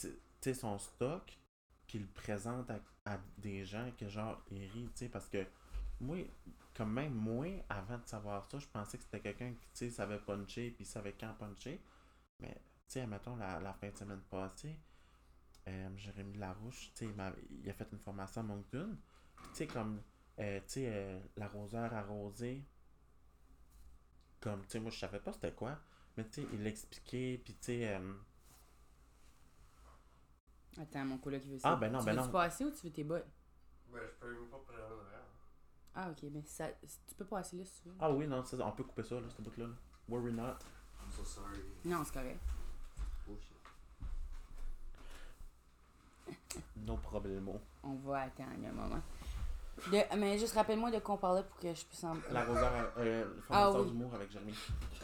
tu 0.00 0.08
sais, 0.40 0.54
son 0.54 0.78
stock, 0.78 1.38
puis 1.86 1.98
il 1.98 2.02
le 2.02 2.08
présente 2.08 2.70
à, 3.04 3.18
des 3.38 3.64
gens 3.64 3.90
que 3.96 4.08
genre, 4.08 4.42
ils 4.50 4.66
rient, 4.68 4.90
tu 4.94 5.04
sais, 5.04 5.08
parce 5.08 5.28
que 5.28 5.46
moi, 6.00 6.16
comme 6.74 6.92
même 6.92 7.14
moi, 7.14 7.46
avant 7.68 7.98
de 7.98 8.06
savoir 8.06 8.46
ça, 8.50 8.58
je 8.58 8.66
pensais 8.66 8.98
que 8.98 9.04
c'était 9.04 9.20
quelqu'un 9.20 9.52
qui, 9.52 9.68
tu 9.68 9.68
sais, 9.74 9.90
savait 9.90 10.18
puncher, 10.18 10.70
puis 10.70 10.84
savait 10.84 11.14
quand 11.18 11.32
puncher, 11.34 11.80
mais, 12.40 12.54
tu 12.54 12.94
sais, 12.94 13.06
mettons, 13.06 13.36
la, 13.36 13.60
la 13.60 13.72
fin 13.74 13.90
de 13.90 13.96
semaine 13.96 14.22
passée, 14.30 14.76
euh, 15.68 15.88
Jérémy 15.96 16.38
Larouche, 16.38 16.92
tu 16.94 17.06
sais, 17.06 17.12
il, 17.12 17.60
il 17.62 17.70
a 17.70 17.72
fait 17.72 17.88
une 17.92 17.98
formation 17.98 18.40
à 18.40 18.44
Moncton, 18.44 18.96
tu 19.36 19.48
sais, 19.52 19.66
comme, 19.66 20.00
euh, 20.38 20.58
tu 20.60 20.64
sais, 20.66 20.86
euh, 20.92 21.18
l'arroseur 21.36 21.92
arrosé, 21.94 22.64
comme, 24.40 24.62
tu 24.62 24.70
sais, 24.70 24.80
moi, 24.80 24.90
je 24.90 24.98
savais 24.98 25.20
pas 25.20 25.32
c'était 25.32 25.52
quoi, 25.52 25.78
mais, 26.16 26.24
tu 26.28 26.42
sais, 26.42 26.48
il 26.52 26.62
l'expliquait, 26.62 27.40
puis, 27.44 27.54
tu 27.54 27.64
sais, 27.66 27.94
euh, 27.94 28.12
Attends, 30.78 31.04
mon 31.06 31.18
coloc 31.18 31.40
qui 31.40 31.48
veut 31.48 31.58
Ah, 31.62 31.76
ben 31.76 31.90
non, 31.90 32.00
tu 32.00 32.04
ben 32.04 32.14
non. 32.14 32.28
passer 32.28 32.64
ou 32.66 32.70
tu 32.70 32.86
veux 32.86 32.92
tes 32.92 33.02
bottes? 33.04 33.26
Ben, 33.90 34.00
je 34.04 34.20
peux 34.20 34.30
même 34.32 34.48
pas 34.50 34.58
prendre. 34.58 35.02
Ah, 35.94 36.10
ok, 36.10 36.24
mais 36.30 36.42
ça, 36.42 36.68
tu 37.08 37.14
peux 37.16 37.24
passer 37.24 37.56
là 37.56 37.64
si 37.64 37.80
tu 37.82 37.88
veux. 37.88 37.94
Ah 37.98 38.10
oui, 38.12 38.26
non, 38.26 38.44
ça, 38.44 38.58
on 38.60 38.72
peut 38.72 38.84
couper 38.84 39.02
ça, 39.02 39.14
là, 39.18 39.26
ce 39.30 39.40
bout-là. 39.40 39.66
là. 39.66 39.72
Worry 40.08 40.32
not. 40.34 40.58
I'm 41.02 41.10
so 41.10 41.24
sorry. 41.24 41.60
Non, 41.86 42.04
c'est 42.04 42.12
correct. 42.12 42.40
Oh 43.30 43.36
shit. 43.40 43.56
No 46.76 46.96
problemo. 46.98 47.58
On 47.82 47.94
va 47.94 48.20
attendre 48.22 48.50
un 48.66 48.72
moment. 48.72 49.00
De, 49.92 50.16
mais 50.18 50.38
juste 50.38 50.54
rappelle-moi 50.54 50.90
de 50.90 50.98
quoi 51.00 51.14
on 51.14 51.18
parlait 51.18 51.42
pour 51.42 51.58
que 51.58 51.72
je 51.74 51.84
puisse 51.84 52.02
en. 52.04 52.14
L'arroseur, 52.32 52.92
euh, 52.98 53.24
le 53.24 53.42
Ah 53.50 53.70
oui. 53.70 53.86
d'humour 53.88 54.14
avec 54.14 54.30
Jérémy. 54.30 54.54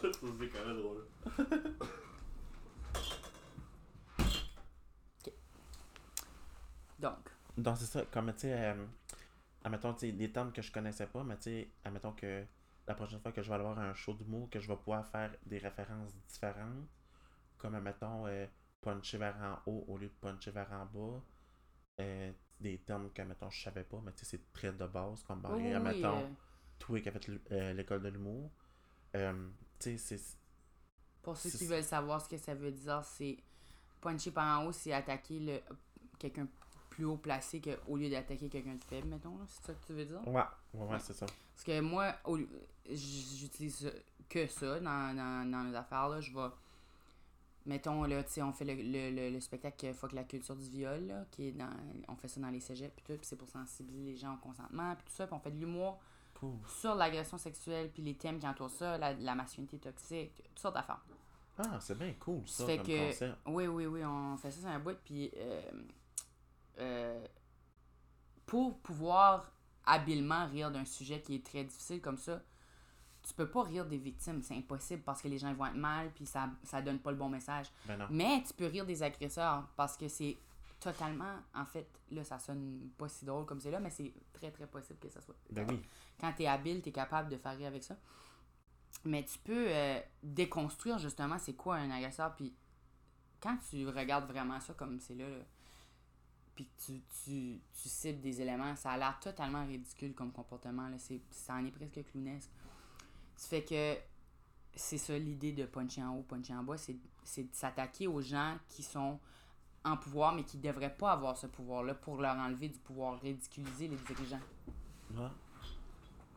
Je 0.03 0.09
trouve 0.09 0.39
ça 0.39 0.47
quand 0.53 0.67
même 0.67 0.77
drôle. 0.79 1.07
Donc, 6.99 7.17
Donc, 7.57 7.77
c'est 7.79 7.87
ça, 7.87 8.05
comme, 8.07 8.33
tu 8.33 8.41
sais, 8.41 8.53
euh, 8.55 8.87
admettons, 9.65 9.93
tu 9.95 10.07
sais, 10.07 10.13
des 10.13 10.31
termes 10.33 10.53
que 10.53 10.63
je 10.63 10.71
connaissais 10.73 11.07
pas, 11.07 11.23
mais 11.25 11.37
tu 11.37 11.43
sais, 11.45 11.71
admettons 11.85 12.13
que 12.13 12.45
la 12.87 12.95
prochaine 12.95 13.21
fois 13.21 13.33
que 13.33 13.43
je 13.43 13.49
vais 13.49 13.55
aller 13.55 13.65
voir 13.65 13.79
un 13.79 13.95
show 13.95 14.15
d'humour, 14.15 14.49
que 14.51 14.61
je 14.61 14.69
vais 14.69 14.77
pouvoir 14.77 15.07
faire 15.07 15.31
des 15.45 15.59
références 15.59 16.15
différentes, 16.29 16.89
comme, 17.59 17.75
admettons, 17.75 18.27
euh, 18.27 18.47
puncher 18.81 19.19
vers 19.19 19.37
en 19.37 19.71
haut 19.71 19.85
au 19.89 19.99
lieu 19.99 20.09
de 20.09 20.15
puncher 20.21 20.51
vers 20.51 20.71
en 20.73 20.87
bas, 20.87 21.21
euh, 22.01 22.33
des 22.63 22.79
termes 22.79 23.11
que, 23.11 23.21
admettons, 23.23 23.51
je 23.51 23.63
savais 23.63 23.85
pas, 23.85 24.01
mais 24.05 24.13
tu 24.13 24.25
sais, 24.25 24.37
c'est 24.37 24.53
très 24.53 24.73
de 24.73 24.87
base, 24.87 25.23
comme, 25.25 25.45
oui, 25.51 25.63
oui, 25.65 25.75
admettons, 25.75 26.19
euh, 26.19 26.29
toi 26.79 27.01
qui 27.01 27.09
a 27.09 27.13
fait 27.13 27.31
euh, 27.51 27.73
l'école 27.75 28.03
de 28.03 28.09
l'humour, 28.09 28.51
euh, 29.17 29.49
tu 29.79 29.99
sais, 29.99 30.17
c'est... 30.17 30.39
pour 31.23 31.37
ceux 31.37 31.51
qui 31.51 31.67
veulent 31.67 31.85
savoir 31.85 32.21
ce 32.21 32.29
que 32.29 32.39
ça 32.39 32.55
veut 32.55 32.73
dire, 32.73 33.05
c'est 33.05 33.37
puncher 34.01 34.31
par 34.31 34.61
en 34.61 34.67
haut, 34.67 34.73
c'est 34.73 34.93
attaquer 34.93 35.39
le 35.39 35.61
quelqu'un 36.19 36.47
plus 36.91 37.05
haut 37.05 37.17
placé 37.17 37.61
que, 37.61 37.71
au 37.89 37.97
lieu 37.97 38.11
d'attaquer 38.11 38.49
quelqu'un 38.49 38.75
de 38.75 38.85
faible, 38.85 39.09
mettons. 39.09 39.37
là. 39.39 39.45
C'est 39.49 39.67
ça 39.67 39.75
que 39.75 39.87
tu 39.87 39.93
veux 39.95 40.05
dire? 40.05 40.21
Ouais, 40.29 40.43
ouais, 40.75 40.87
ouais, 40.87 40.99
c'est 41.01 41.15
ça. 41.15 41.27
Parce 41.27 41.65
que 41.65 41.81
moi, 41.81 42.15
au 42.25 42.39
j'utilise 42.87 43.91
que 44.29 44.47
ça 44.47 44.79
dans, 44.81 45.17
dans, 45.17 45.51
dans 45.51 45.65
mes 45.65 45.75
affaires. 45.75 46.09
Là. 46.09 46.21
Je 46.21 46.33
vais. 46.33 46.49
Mettons, 47.65 48.03
là, 48.05 48.25
tu 48.25 48.33
sais, 48.33 48.43
on 48.43 48.53
fait 48.53 48.65
le, 48.65 48.75
le, 48.75 49.15
le, 49.15 49.31
le 49.31 49.41
spectacle 49.41 49.95
Fuck 49.95 50.13
la 50.13 50.25
culture 50.25 50.57
du 50.57 50.69
viol, 50.69 51.07
là, 51.07 51.25
qui 51.31 51.49
est 51.49 51.53
dans. 51.53 51.71
On 52.09 52.17
fait 52.17 52.29
ça 52.29 52.41
dans 52.41 52.49
les 52.51 52.61
cégeps, 52.61 52.93
puis 52.97 53.05
tout, 53.07 53.19
puis 53.19 53.27
c'est 53.27 53.37
pour 53.37 53.49
sensibiliser 53.49 54.05
les 54.13 54.17
gens 54.17 54.35
au 54.35 54.39
consentement, 54.39 54.95
puis 54.97 55.05
tout 55.07 55.13
ça, 55.13 55.27
puis 55.27 55.35
on 55.37 55.41
fait 55.41 55.53
de 55.53 55.59
l'humour 55.59 56.01
sur 56.67 56.97
l'agression 56.97 57.39
sexuelle, 57.39 57.91
puis 57.93 58.03
les 58.03 58.17
thèmes 58.17 58.41
qui 58.41 58.47
entourent 58.49 58.69
ça, 58.71 58.99
la, 58.99 59.13
la 59.13 59.35
masculinité 59.37 59.79
toxique, 59.79 60.43
toutes 60.49 60.59
sortes 60.59 60.75
d'affaires. 60.75 61.05
Ah, 61.59 61.79
c'est 61.81 61.97
bien 61.97 62.13
cool, 62.19 62.43
ça, 62.49 62.67
fait 62.67 62.79
comme 62.79 62.87
que- 62.87 63.07
concept. 63.13 63.39
Oui, 63.47 63.67
oui, 63.69 63.87
oui, 63.87 64.05
on 64.05 64.37
fait 64.39 64.51
ça 64.51 64.61
sur 64.61 64.69
un 64.69 64.81
bout, 64.81 64.97
puis 65.05 65.31
euh, 65.37 65.63
euh, 66.79 67.25
pour 68.47 68.79
pouvoir 68.81 69.53
habilement 69.85 70.47
rire 70.47 70.71
d'un 70.71 70.85
sujet 70.85 71.21
qui 71.21 71.37
est 71.37 71.47
très 71.47 71.63
difficile 71.65 72.01
comme 72.01 72.19
ça, 72.19 72.43
tu 73.23 73.35
peux 73.35 73.49
pas 73.49 73.63
rire 73.63 73.87
des 73.87 73.99
victimes, 73.99 74.43
c'est 74.43 74.57
impossible 74.57 75.03
parce 75.03 75.23
que 75.23 75.29
les 75.29 75.39
gens 75.39 75.53
vont 75.55 75.67
être 75.67 75.77
mal, 75.77 76.11
puis 76.15 76.27
ça, 76.27 76.51
ça 76.65 76.83
donne 76.83 76.99
pas 76.99 77.11
le 77.11 77.17
bon 77.17 77.29
message. 77.29 77.67
Ben 77.87 77.97
non. 77.97 78.07
Mais 78.11 78.43
tu 78.47 78.53
peux 78.53 78.67
rire 78.67 78.85
des 78.85 79.03
agresseurs 79.03 79.69
parce 79.77 79.97
que 79.97 80.09
c'est 80.09 80.37
totalement, 80.81 81.37
en 81.55 81.65
fait, 81.65 81.89
là, 82.11 82.25
ça 82.25 82.39
sonne 82.39 82.91
pas 82.99 83.09
si 83.09 83.25
drôle 83.25 83.47
comme 83.47 83.61
c'est 83.61 83.71
là, 83.71 83.79
mais 83.79 83.91
c'est 83.91 84.13
très, 84.33 84.51
très 84.51 84.67
possible 84.67 84.99
que 84.99 85.09
ça 85.09 85.21
soit. 85.21 85.37
Ben 85.51 85.65
oui. 85.69 85.81
Quand 86.21 86.33
tu 86.33 86.43
es 86.43 86.47
habile, 86.47 86.83
tu 86.83 86.89
es 86.89 86.93
capable 86.93 87.29
de 87.29 87.37
faire 87.37 87.57
rire 87.57 87.69
avec 87.69 87.85
ça. 87.85 87.97
Mais 89.05 89.25
tu 89.25 89.39
peux 89.39 89.67
euh, 89.69 90.01
déconstruire 90.23 90.99
justement 90.99 91.39
c'est 91.39 91.55
quoi 91.55 91.77
un 91.77 91.91
agresseur. 91.91 92.35
Puis 92.35 92.55
quand 93.41 93.57
tu 93.71 93.89
regardes 93.89 94.29
vraiment 94.29 94.61
ça 94.61 94.75
comme 94.75 94.99
c'est 95.01 95.15
là, 95.15 95.29
là, 95.29 95.45
puis 96.55 96.67
que 96.67 96.85
tu, 96.85 97.03
tu, 97.25 97.61
tu 97.81 97.89
cibles 97.89 98.21
des 98.21 98.41
éléments, 98.41 98.77
ça 98.77 98.91
a 98.91 98.99
l'air 98.99 99.19
totalement 99.21 99.65
ridicule 99.65 100.15
comme 100.15 100.33
comportement. 100.33 100.89
Là. 100.89 100.99
C'est, 100.99 101.21
ça 101.31 101.55
en 101.55 101.65
est 101.65 101.71
presque 101.71 102.05
clownesque. 102.11 102.51
Ça 103.43 103.49
fait 103.49 103.65
que 103.65 103.97
c'est 104.77 104.99
ça 104.99 105.19
l'idée 105.19 105.51
de 105.51 105.65
puncher 105.65 106.01
en 106.01 106.15
haut, 106.15 106.23
puncher 106.23 106.55
en 106.55 106.63
bas, 106.63 106.79
c'est, 106.79 106.95
c'est 107.25 107.43
de 107.43 107.53
s'attaquer 107.53 108.07
aux 108.07 108.21
gens 108.21 108.57
qui 108.69 108.85
sont 108.85 109.19
en 109.85 109.97
pouvoir, 109.97 110.33
mais 110.33 110.45
qui 110.45 110.59
ne 110.59 110.63
devraient 110.63 110.95
pas 110.95 111.11
avoir 111.11 111.37
ce 111.37 111.49
pouvoir-là 111.49 111.97
pour 111.97 112.21
leur 112.21 112.37
enlever 112.37 112.69
du 112.69 112.79
pouvoir, 112.79 113.21
ridiculiser 113.21 113.89
les 113.89 113.97
dirigeants. 113.97 114.39
Ah. 115.19 115.33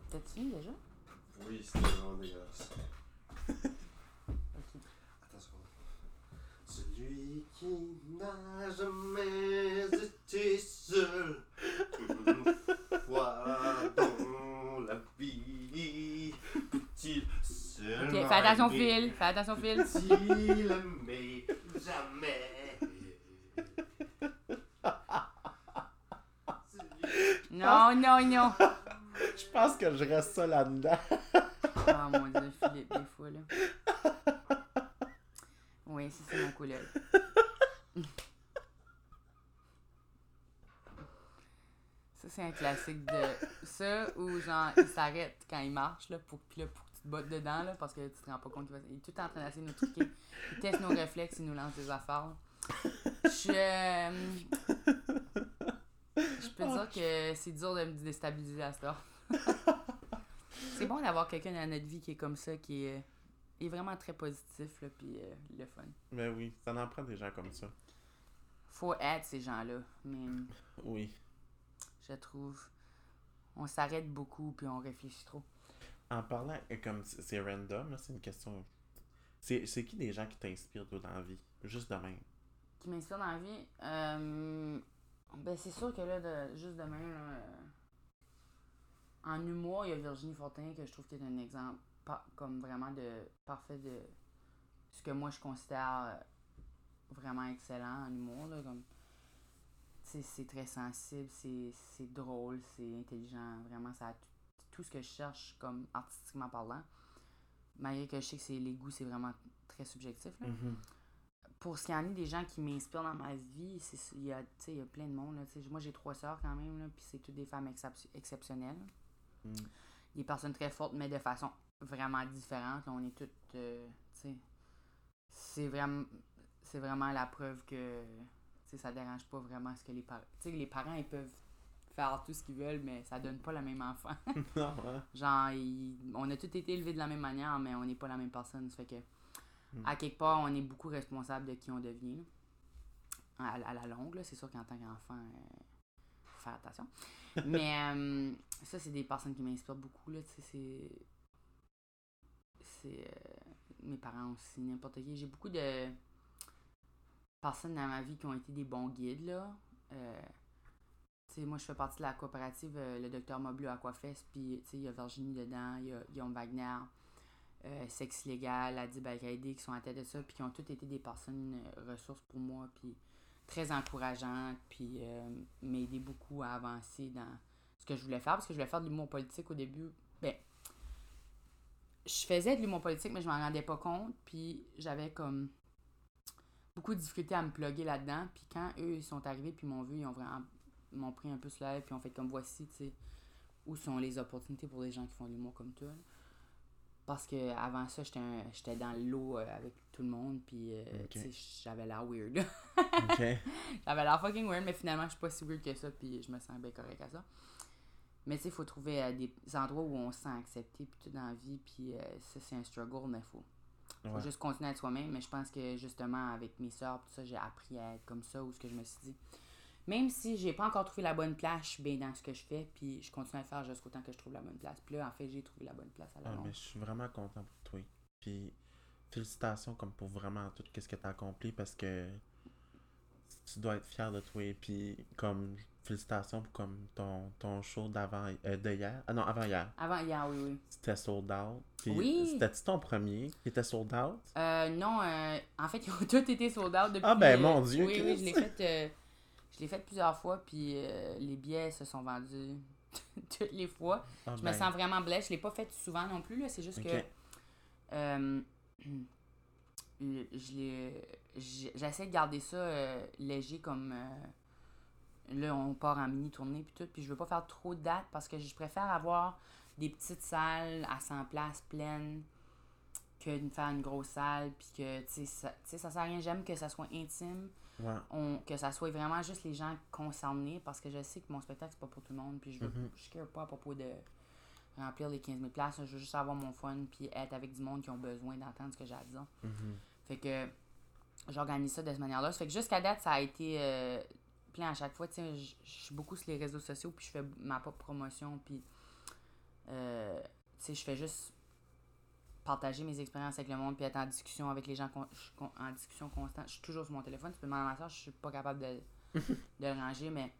T'as-tu 0.09 0.31
fini 0.31 0.51
déjà? 0.51 0.71
Oui, 1.47 1.61
c'était 1.63 1.79
vraiment 1.79 2.15
dégueulasse. 2.15 2.71
Ok. 3.49 4.81
Attention. 5.29 5.59
Celui 6.65 7.45
qui 7.53 7.99
n'a 8.17 8.71
jamais 8.71 9.85
été 9.91 10.57
seul. 10.57 11.43
Une 11.99 12.55
fois 13.05 13.93
dans 13.95 14.79
la 14.79 14.99
vie. 15.19 15.44
Ok, 17.85 18.11
fais 18.11 18.33
attention? 18.33 18.69
Phil. 18.69 19.11
Fais 19.13 19.25
attention, 19.25 19.55
Phil. 19.57 19.85
Jamais? 21.85 22.55
Non, 27.51 27.95
non, 27.95 28.25
non. 28.25 28.53
Je 29.37 29.45
pense 29.51 29.77
que 29.77 29.95
je 29.95 30.03
reste 30.03 30.33
ça 30.35 30.45
là-dedans. 30.45 30.99
Oh 31.33 32.09
mon 32.11 32.27
dieu, 32.27 32.51
Philippe, 32.61 32.91
des 32.91 33.05
fois, 33.15 33.29
là. 33.29 33.39
Oui, 35.87 36.09
ça, 36.11 36.23
c'est 36.29 36.43
mon 36.43 36.51
couleur. 36.51 36.81
Ça, 42.15 42.27
c'est 42.29 42.43
un 42.43 42.51
classique 42.51 43.05
de. 43.05 43.23
Ça, 43.63 44.07
où 44.17 44.39
genre, 44.41 44.71
il 44.75 44.87
s'arrête 44.87 45.37
quand 45.49 45.59
il 45.59 45.71
marche, 45.71 46.09
là, 46.09 46.17
pour, 46.27 46.39
puis 46.39 46.61
là, 46.61 46.67
pour 46.67 46.84
te 47.05 47.09
bottes 47.09 47.29
dedans, 47.29 47.63
là, 47.63 47.75
parce 47.75 47.93
que 47.93 48.07
tu 48.07 48.21
te 48.21 48.29
rends 48.29 48.39
pas 48.39 48.49
compte 48.49 48.67
qu'il 48.67 48.75
va. 48.75 48.81
Il 48.89 48.97
est 48.97 48.99
tout 48.99 49.19
en 49.19 49.29
train 49.29 49.43
d'essayer 49.45 49.61
de 49.63 49.67
nous 49.67 49.73
truquer. 49.73 50.09
Il 50.53 50.59
teste 50.59 50.81
nos 50.81 50.89
réflexes, 50.89 51.37
il 51.39 51.45
nous 51.45 51.53
lance 51.53 51.73
des 51.75 51.89
affaires. 51.89 52.35
Je. 53.23 53.51
euh, 53.51 54.35
Je 56.17 56.49
peux 56.55 56.65
dire 56.67 56.89
que 56.89 57.33
c'est 57.35 57.51
dur 57.51 57.75
de 57.75 57.85
me 57.85 57.91
déstabiliser 57.91 58.63
à 58.63 58.73
ce 58.73 58.85
C'est 60.77 60.85
bon 60.85 61.01
d'avoir 61.01 61.27
quelqu'un 61.27 61.53
dans 61.53 61.69
notre 61.69 61.85
vie 61.85 61.99
qui 62.01 62.11
est 62.11 62.15
comme 62.15 62.35
ça, 62.35 62.55
qui 62.57 62.85
est, 62.85 63.03
est 63.59 63.69
vraiment 63.69 63.95
très 63.97 64.13
positif, 64.13 64.81
là, 64.81 64.89
puis 64.97 65.17
euh, 65.19 65.33
le 65.57 65.65
fun. 65.65 65.83
Mais 66.11 66.27
oui, 66.29 66.53
ça 66.63 66.73
en 66.73 66.87
prend 66.87 67.03
des 67.03 67.17
gens 67.17 67.31
comme 67.31 67.51
ça. 67.51 67.67
Faut 68.67 68.93
être 68.95 69.25
ces 69.25 69.39
gens-là, 69.41 69.79
mais 70.03 70.43
Oui. 70.83 71.11
je 72.07 72.13
trouve, 72.15 72.59
on 73.55 73.67
s'arrête 73.67 74.11
beaucoup 74.13 74.51
puis 74.57 74.67
on 74.67 74.79
réfléchit 74.79 75.23
trop. 75.25 75.43
En 76.11 76.21
parlant, 76.23 76.57
euh, 76.71 76.77
comme 76.83 77.03
c'est 77.03 77.39
random, 77.39 77.95
c'est 77.97 78.13
une 78.13 78.21
question. 78.21 78.65
C'est 79.39 79.85
qui 79.85 79.95
des 79.95 80.11
gens 80.11 80.25
qui 80.27 80.37
t'inspirent 80.37 80.87
toi, 80.87 80.99
dans 80.99 81.09
la 81.09 81.21
vie? 81.21 81.39
Juste 81.63 81.89
de 81.89 81.95
même. 81.95 82.19
Qui 82.79 82.89
m'inspire 82.89 83.17
dans 83.17 83.25
la 83.25 83.37
vie, 83.37 83.67
euh, 83.83 84.79
ben 85.37 85.57
c'est 85.57 85.71
sûr 85.71 85.93
que 85.93 86.01
là, 86.01 86.19
de, 86.19 86.55
juste 86.55 86.77
demain, 86.77 86.99
là, 86.99 87.31
euh, 87.31 87.61
en 89.23 89.41
humour, 89.45 89.85
il 89.85 89.89
y 89.89 89.93
a 89.93 89.95
Virginie 89.97 90.35
Fortin 90.35 90.73
que 90.73 90.85
je 90.85 90.91
trouve 90.91 91.05
qui 91.05 91.15
est 91.15 91.23
un 91.23 91.37
exemple 91.37 91.79
comme 92.35 92.61
vraiment 92.61 92.91
de 92.91 93.27
parfait 93.47 93.79
de 93.79 93.99
ce 94.91 95.01
que 95.01 95.09
moi 95.09 95.31
je 95.31 95.39
considère 95.39 96.19
vraiment 97.09 97.45
excellent 97.45 98.05
en 98.07 98.13
humour. 98.13 98.45
Là, 98.47 98.61
comme, 98.61 98.83
c'est 100.03 100.47
très 100.47 100.67
sensible, 100.67 101.29
c'est 101.31 102.13
drôle, 102.13 102.61
c'est 102.75 102.99
intelligent, 102.99 103.61
vraiment, 103.67 103.93
ça 103.93 104.09
a 104.09 104.13
tout, 104.13 104.34
tout 104.75 104.83
ce 104.83 104.89
que 104.91 105.01
je 105.01 105.07
cherche 105.07 105.55
comme 105.57 105.87
artistiquement 105.93 106.49
parlant. 106.49 106.83
Malgré 107.79 108.07
que 108.07 108.19
je 108.19 108.25
sais 108.25 108.35
que 108.37 108.41
c'est 108.43 108.59
les 108.59 108.73
goûts, 108.73 108.91
c'est 108.91 109.05
vraiment 109.05 109.33
très 109.67 109.85
subjectif. 109.85 110.33
Là 110.41 110.47
Mhm. 110.47 110.75
pour 111.59 111.77
ce 111.79 111.85
qui 111.87 111.95
en 111.95 112.05
est 112.05 112.13
des 112.13 112.25
gens 112.27 112.43
qui 112.45 112.61
m'inspirent 112.61 113.01
dans 113.03 113.15
ma 113.15 113.33
vie, 113.35 113.79
c'est 113.79 113.97
il 114.15 114.25
y 114.25 114.33
a 114.33 114.43
tu 114.43 114.49
sais, 114.59 114.71
il 114.73 114.77
y 114.77 114.81
a 114.81 114.85
plein 114.85 115.07
de 115.07 115.13
monde 115.13 115.35
là, 115.35 115.43
moi 115.71 115.79
j'ai 115.79 115.91
trois 115.91 116.13
sœurs 116.13 116.39
quand 116.41 116.55
même 116.55 116.77
là, 116.79 116.85
puis 116.93 117.03
c'est 117.03 117.19
toutes 117.19 117.33
des 117.35 117.45
femmes 117.45 117.67
excep- 117.67 118.07
exceptionnelles. 118.13 118.77
Mm. 119.45 119.53
Des 120.15 120.23
personnes 120.23 120.53
très 120.53 120.69
fortes 120.69 120.93
mais 120.93 121.09
de 121.09 121.17
façon 121.17 121.49
vraiment 121.81 122.23
différente, 122.25 122.85
là, 122.85 122.91
on 122.91 123.03
est 123.03 123.15
toutes 123.15 123.55
euh, 123.55 123.87
c'est 125.31 125.67
vraiment 125.67 126.03
c'est 126.63 126.79
vraiment 126.79 127.11
la 127.11 127.25
preuve 127.25 127.63
que 127.65 128.03
ça 128.77 128.91
dérange 128.91 129.23
pas 129.25 129.39
vraiment 129.39 129.73
ce 129.75 129.83
que 129.85 129.91
les 129.93 130.01
parents 130.03 130.21
les 130.45 130.67
parents 130.67 130.93
ils 130.95 131.07
peuvent 131.07 131.33
faire 131.95 132.23
tout 132.25 132.33
ce 132.33 132.43
qu'ils 132.43 132.55
veulent 132.55 132.81
mais 132.83 133.03
ça 133.05 133.19
donne 133.19 133.37
pas 133.39 133.51
le 133.53 133.61
même 133.61 133.81
enfant. 133.81 134.15
non, 134.55 134.75
hein? 134.85 135.03
Genre, 135.13 135.49
il- 135.51 135.97
on 136.13 136.29
a 136.29 136.35
tous 136.37 136.47
été 136.47 136.73
élevés 136.73 136.93
de 136.93 136.97
la 136.97 137.07
même 137.07 137.19
manière, 137.19 137.57
mais 137.59 137.73
on 137.75 137.85
n'est 137.85 137.95
pas 137.95 138.07
la 138.07 138.17
même 138.17 138.31
personne. 138.31 138.69
Ça 138.69 138.77
fait 138.77 138.85
que, 138.85 138.95
Mm. 139.73 139.81
à 139.85 139.95
quelque 139.97 140.17
part, 140.17 140.39
on 140.39 140.47
est 140.55 140.61
beaucoup 140.61 140.87
responsable 140.87 141.47
de 141.47 141.53
qui 141.55 141.69
on 141.71 141.79
devient. 141.79 142.23
À, 143.37 143.55
à 143.55 143.73
la 143.73 143.85
longue, 143.87 144.15
là. 144.15 144.23
c'est 144.23 144.35
sûr 144.35 144.49
qu'en 144.49 144.63
tant 144.63 144.77
qu'enfant, 144.77 145.15
euh, 145.17 145.63
faut 146.23 146.39
faire 146.43 146.53
attention. 146.53 146.87
mais 147.45 147.75
euh, 147.93 148.31
ça, 148.63 148.79
c'est 148.79 148.91
des 148.91 149.03
personnes 149.03 149.35
qui 149.35 149.41
m'inspirent 149.41 149.75
beaucoup. 149.75 150.11
Là, 150.11 150.19
c'est. 150.23 150.89
C'est. 152.61 152.87
euh, 152.87 153.51
mes 153.83 153.97
parents 153.97 154.31
aussi, 154.31 154.61
n'importe 154.61 154.95
qui. 155.03 155.15
J'ai 155.17 155.27
beaucoup 155.27 155.49
de 155.49 155.89
personnes 157.41 157.75
dans 157.75 157.87
ma 157.87 158.01
vie 158.01 158.15
qui 158.15 158.25
ont 158.25 158.33
été 158.33 158.51
des 158.53 158.63
bons 158.63 158.87
guides. 158.89 159.25
Là. 159.25 159.53
Euh, 159.91 160.21
moi, 161.37 161.57
je 161.57 161.65
fais 161.65 161.75
partie 161.75 161.97
de 161.97 162.03
la 162.03 162.13
coopérative 162.13 162.77
euh, 162.77 162.99
Le 162.99 163.09
Docteur 163.09 163.39
Mobleu 163.39 163.69
Aquafest, 163.69 164.25
puis 164.31 164.61
il 164.73 164.81
y 164.81 164.87
a 164.87 164.91
Virginie 164.91 165.33
dedans, 165.33 165.75
il 165.77 165.87
y 165.87 165.93
a 165.93 165.99
Guillaume 166.09 166.33
Wagner, 166.33 166.77
euh, 167.65 167.85
Sexe 167.89 168.25
Légal, 168.25 168.77
Adib 168.77 169.07
qui 169.55 169.63
sont 169.63 169.73
à 169.73 169.81
tête 169.81 169.97
de 169.97 170.03
ça, 170.03 170.21
puis 170.21 170.35
qui 170.35 170.43
ont 170.43 170.51
toutes 170.51 170.69
été 170.69 170.85
des 170.85 170.99
personnes 170.99 171.59
euh, 171.77 171.91
ressources 171.91 172.21
pour 172.29 172.39
moi, 172.39 172.69
puis 172.75 172.95
très 173.47 173.71
encourageantes, 173.71 174.57
puis 174.69 174.99
euh, 175.01 175.29
m'aider 175.63 175.99
beaucoup 175.99 176.43
à 176.43 176.49
avancer 176.49 177.09
dans 177.09 177.37
ce 177.79 177.85
que 177.85 177.95
je 177.95 178.03
voulais 178.03 178.19
faire, 178.19 178.33
parce 178.33 178.45
que 178.45 178.53
je 178.53 178.59
voulais 178.59 178.69
faire 178.69 178.81
de 178.81 178.87
l'humour 178.87 179.09
politique 179.09 179.49
au 179.49 179.55
début. 179.55 179.89
Ben, 180.21 180.35
je 182.05 182.25
faisais 182.27 182.55
de 182.55 182.61
l'humour 182.61 182.81
politique, 182.81 183.11
mais 183.11 183.21
je 183.21 183.27
m'en 183.27 183.39
rendais 183.39 183.63
pas 183.63 183.77
compte, 183.77 184.13
puis 184.25 184.63
j'avais 184.77 185.09
comme 185.09 185.49
beaucoup 186.75 186.93
de 186.93 186.99
difficultés 186.99 187.33
à 187.33 187.41
me 187.41 187.49
plugger 187.49 187.83
là-dedans, 187.83 188.27
puis 188.31 188.45
quand 188.51 188.69
eux, 188.77 188.97
ils 188.97 189.03
sont 189.03 189.25
arrivés, 189.25 189.51
puis 189.51 189.65
m'ont 189.65 189.81
vu, 189.81 190.01
ils 190.01 190.05
ont 190.05 190.11
vraiment 190.11 190.41
m'ont 190.97 191.11
pris 191.11 191.29
un 191.29 191.37
peu 191.37 191.49
sur 191.49 191.65
l'aile, 191.65 191.83
puis 191.83 191.93
ont 191.93 191.99
fait 191.99 192.11
comme 192.11 192.29
voici, 192.29 192.67
tu 192.67 192.75
sais, 192.75 192.93
où 193.65 193.75
sont 193.75 193.97
les 193.97 194.17
opportunités 194.17 194.67
pour 194.67 194.81
les 194.81 194.91
gens 194.91 195.05
qui 195.07 195.15
font 195.15 195.25
de 195.25 195.31
l'humour 195.31 195.53
comme 195.53 195.71
toi. 195.73 195.89
Parce 197.05 197.27
que 197.27 197.51
avant 197.55 197.87
ça, 197.87 198.01
j'étais 198.03 198.75
dans 198.75 198.93
l'eau 198.93 199.37
euh, 199.37 199.55
avec 199.55 199.73
tout 199.91 200.01
le 200.01 200.09
monde, 200.09 200.39
puis 200.47 200.73
euh, 200.73 200.83
j'avais 201.63 201.85
l'air 201.85 202.03
weird. 202.05 202.43
J'avais 203.17 204.03
l'air 204.03 204.19
fucking 204.19 204.47
weird, 204.47 204.65
mais 204.65 204.73
finalement, 204.73 205.03
je 205.05 205.09
suis 205.11 205.19
pas 205.19 205.29
si 205.29 205.45
weird 205.45 205.61
que 205.61 205.73
ça, 205.73 205.91
puis 205.91 206.21
je 206.21 206.31
me 206.31 206.39
sens 206.39 206.59
bien 206.59 206.71
correct 206.71 206.99
à 207.01 207.09
ça. 207.09 207.23
Mais 208.25 208.37
tu 208.37 208.43
sais, 208.43 208.49
il 208.49 208.51
faut 208.53 208.63
trouver 208.65 209.03
euh, 209.03 209.11
des 209.13 209.31
endroits 209.55 209.83
où 209.83 209.95
on 209.95 210.11
se 210.11 210.19
sent 210.21 210.29
accepté, 210.39 210.85
puis 210.85 210.99
tout 211.03 211.09
dans 211.11 211.27
la 211.27 211.35
vie, 211.35 211.57
puis 211.57 211.93
euh, 211.95 212.01
ça, 212.21 212.39
c'est 212.39 212.55
un 212.55 212.63
struggle, 212.63 213.07
mais 213.07 213.21
faut, 213.21 213.43
faut 214.03 214.09
Ouais. 214.09 214.21
juste 214.21 214.39
continuer 214.39 214.69
à 214.69 214.71
être 214.71 214.79
soi-même. 214.79 215.11
Mais 215.11 215.21
je 215.21 215.29
pense 215.29 215.51
que 215.51 215.77
justement, 215.77 216.33
avec 216.33 216.59
mes 216.59 216.71
soeurs, 216.71 216.99
tout 217.01 217.09
ça, 217.11 217.23
j'ai 217.23 217.37
appris 217.37 217.77
à 217.77 217.93
être 217.95 218.05
comme 218.05 218.23
ça, 218.23 218.43
ou 218.43 218.51
ce 218.51 218.59
que 218.59 218.67
je 218.67 218.73
me 218.73 218.83
suis 218.83 218.99
dit. 219.03 219.15
Même 219.87 220.09
si 220.09 220.35
j'ai 220.37 220.51
pas 220.53 220.65
encore 220.67 220.85
trouvé 220.85 221.03
la 221.03 221.13
bonne 221.13 221.35
place, 221.35 221.63
je 221.65 221.69
suis 221.71 221.83
bien 221.83 221.95
dans 221.95 222.13
ce 222.15 222.23
que 222.23 222.33
je 222.33 222.43
fais, 222.43 222.67
puis 222.73 223.01
je 223.03 223.11
continue 223.11 223.39
à 223.39 223.43
le 223.43 223.47
faire 223.47 223.63
jusqu'au 223.65 223.89
temps 223.89 224.01
que 224.01 224.11
je 224.11 224.17
trouve 224.17 224.33
la 224.33 224.41
bonne 224.41 224.57
place. 224.57 224.79
Puis 224.85 224.95
là, 224.95 225.07
en 225.07 225.11
fait, 225.11 225.27
j'ai 225.29 225.43
trouvé 225.43 225.65
la 225.65 225.73
bonne 225.73 225.89
place 225.89 226.09
à 226.15 226.21
la 226.21 226.29
Ah, 226.31 226.35
longue. 226.35 226.45
mais 226.47 226.53
je 226.53 226.59
suis 226.59 226.79
vraiment 226.79 227.07
content 227.09 227.43
pour 227.43 227.71
toi. 227.71 227.79
Puis 228.19 228.51
félicitations 229.11 229.75
comme 229.75 229.91
pour 229.93 230.07
vraiment 230.07 230.49
tout 230.55 230.63
ce 230.77 230.87
que 230.87 230.95
tu 230.95 231.05
as 231.05 231.09
accompli 231.09 231.51
parce 231.51 231.75
que 231.75 232.07
tu 233.45 233.59
dois 233.59 233.75
être 233.75 233.87
fier 233.87 234.11
de 234.11 234.19
toi. 234.21 234.41
Puis 234.59 234.97
comme 235.15 235.55
félicitations 235.83 236.41
pour 236.41 236.51
comme 236.51 236.87
ton, 236.95 237.31
ton 237.37 237.61
show 237.61 237.87
d'avant 237.87 238.25
euh, 238.45 238.57
de 238.57 238.71
hier. 238.73 239.03
Ah 239.05 239.13
non, 239.13 239.21
avant 239.21 239.43
hier. 239.43 239.71
Avant, 239.77 239.99
hier, 240.03 240.25
oui, 240.31 240.37
oui. 240.41 240.59
C'était 240.67 240.95
sold 240.95 241.31
out. 241.31 241.61
Puis 241.77 241.91
Oui. 241.91 242.29
c'était-tu 242.33 242.63
ton 242.63 242.79
premier 242.79 243.29
qui 243.43 243.49
était 243.49 243.61
sold 243.61 243.93
out? 243.93 244.19
Euh, 244.35 244.69
non, 244.69 244.99
euh, 245.03 245.37
en 245.59 245.67
fait, 245.69 245.77
ils 245.87 245.91
ont 245.93 246.05
tous 246.09 246.31
été 246.31 246.49
sold 246.49 246.75
out 246.75 246.91
depuis. 246.91 247.01
Ah, 247.05 247.13
ben, 247.15 247.39
mon 247.39 247.61
Dieu, 247.61 247.85
Oui, 247.85 248.01
oui, 248.03 248.17
je 248.17 248.23
l'ai 248.25 248.33
fait, 248.33 248.55
euh, 248.61 248.89
je 249.55 249.59
l'ai 249.61 249.67
fait 249.67 249.79
plusieurs 249.79 250.19
fois, 250.19 250.43
puis 250.45 250.73
euh, 250.75 251.17
les 251.19 251.35
billets 251.35 251.71
se 251.71 251.85
sont 251.85 252.01
vendus 252.01 252.57
toutes 253.37 253.51
les 253.51 253.67
fois. 253.67 254.05
Ah, 254.27 254.35
Je 254.35 254.41
ben, 254.41 254.51
me 254.51 254.57
sens 254.57 254.73
vraiment 254.73 255.01
blessée. 255.01 255.27
Je 255.27 255.33
l'ai 255.35 255.41
pas 255.41 255.51
fait 255.51 255.71
souvent 255.73 256.05
non 256.07 256.21
plus. 256.21 256.43
C'est 256.49 256.61
juste 256.63 256.83
que. 256.83 257.03
euh, 257.93 258.41
j'essaie 261.35 262.05
de 262.05 262.11
garder 262.11 262.39
ça 262.39 262.57
euh, 262.57 263.05
léger 263.17 263.59
comme 263.59 263.93
là 265.29 265.55
on 265.55 265.73
part 265.73 265.97
en 265.97 266.07
mini 266.09 266.29
tournée 266.29 266.63
puis 266.63 266.73
tout 266.75 266.87
puis 266.91 267.01
je 267.01 267.07
veux 267.09 267.15
pas 267.15 267.25
faire 267.25 267.45
trop 267.47 267.73
de 267.73 267.79
dates 267.81 268.05
parce 268.11 268.27
que 268.27 268.37
je 268.37 268.53
préfère 268.53 268.91
avoir 268.91 269.39
des 269.77 269.89
petites 269.89 270.21
salles 270.21 270.85
à 270.89 270.99
100 270.99 271.25
places 271.25 271.61
pleines 271.69 272.23
que 273.19 273.37
de 273.37 273.49
faire 273.49 273.69
une 273.69 273.81
grosse 273.81 274.07
salle 274.09 274.51
puis 274.59 274.67
que 274.77 274.99
tu 275.01 275.05
sais 275.07 275.25
ça, 275.25 275.53
ça 275.63 275.77
sert 275.89 275.97
à 276.01 276.03
rien 276.03 276.19
j'aime 276.19 276.43
que 276.43 276.55
ça 276.55 276.67
soit 276.69 276.87
intime 276.93 277.49
Ouais. 277.79 277.93
on, 278.11 278.37
que 278.45 278.55
ça 278.55 278.71
soit 278.71 278.89
vraiment 278.91 279.21
juste 279.21 279.43
les 279.43 279.53
gens 279.53 279.75
concernés 279.91 280.61
parce 280.63 280.79
que 280.79 280.89
je 280.89 281.01
sais 281.03 281.19
que 281.19 281.31
mon 281.33 281.41
spectacle 281.41 281.71
c'est 281.73 281.79
pas 281.79 281.87
pour 281.87 282.01
tout 282.03 282.13
le 282.13 282.19
monde 282.19 282.39
puis 282.39 282.53
je 282.53 282.59
veux 282.59 282.69
Mhm. 282.69 282.89
je 282.95 283.09
care 283.09 283.27
pas 283.27 283.41
à 283.41 283.45
propos 283.45 283.73
de 283.73 283.83
remplir 284.77 285.09
les 285.09 285.19
15 285.19 285.37
000 285.39 285.49
places 285.49 285.75
je 285.83 285.91
veux 285.93 285.99
juste 285.99 286.15
avoir 286.15 286.35
mon 286.35 286.53
fun 286.53 286.77
puis 286.89 287.09
être 287.11 287.33
avec 287.33 287.51
du 287.53 287.61
monde 287.61 287.81
qui 287.81 287.89
ont 287.89 287.97
besoin 287.97 288.37
d'entendre 288.37 288.71
ce 288.73 288.77
que 288.77 288.85
j'ai 288.85 288.93
à 288.95 289.03
dire 289.03 289.25
Mhm. 289.43 289.77
fait 290.07 290.17
que 290.17 290.47
j'organise 291.29 291.73
ça 291.73 291.81
de 291.81 291.89
cette 291.89 291.99
manière-là. 291.99 292.31
Fait 292.33 292.45
que 292.45 292.51
jusqu'à 292.53 292.79
date, 292.81 293.01
ça 293.01 293.11
a 293.13 293.19
été 293.21 293.57
euh, 293.59 294.01
plein 294.53 294.69
à 294.69 294.73
chaque 294.73 294.93
fois. 294.93 295.07
Tu 295.07 295.15
sais, 295.15 295.35
je 295.37 295.55
je 295.63 295.71
suis 295.85 295.95
beaucoup 295.95 296.15
sur 296.17 296.29
les 296.29 296.37
réseaux 296.37 296.59
sociaux, 296.59 296.91
puis 296.91 297.05
je 297.05 297.11
fais 297.11 297.23
ma 297.39 297.59
propre 297.59 297.77
promotion, 297.77 298.37
puis 298.45 298.61
euh, 299.69 300.21
tu 300.59 300.65
sais, 300.65 300.73
je 300.75 300.83
fais 300.83 300.95
juste 300.95 301.33
partager 302.45 302.83
mes 302.83 302.99
expériences 302.99 303.37
avec 303.39 303.49
le 303.49 303.57
monde, 303.57 303.75
puis 303.75 303.85
être 303.85 303.97
en 303.97 304.05
discussion 304.05 304.49
avec 304.49 304.67
les 304.67 304.75
gens, 304.75 304.89
je 305.11 305.19
suis 305.19 305.31
en 305.39 305.71
discussion 305.71 306.09
constante. 306.09 306.45
Je 306.47 306.53
suis 306.53 306.61
toujours 306.61 306.85
sur 306.85 306.93
mon 306.93 307.01
téléphone. 307.01 307.31
Tu 307.33 307.39
peux 307.39 307.47
demander 307.47 307.63
à 307.63 307.71
ma 307.71 307.77
soeur, 307.77 307.89
je 307.89 307.95
suis 307.95 308.11
pas 308.11 308.31
capable 308.31 308.59
de, 308.59 309.19
de 309.19 309.23
le 309.59 309.73
ranger, 309.73 310.11
mais 310.11 310.31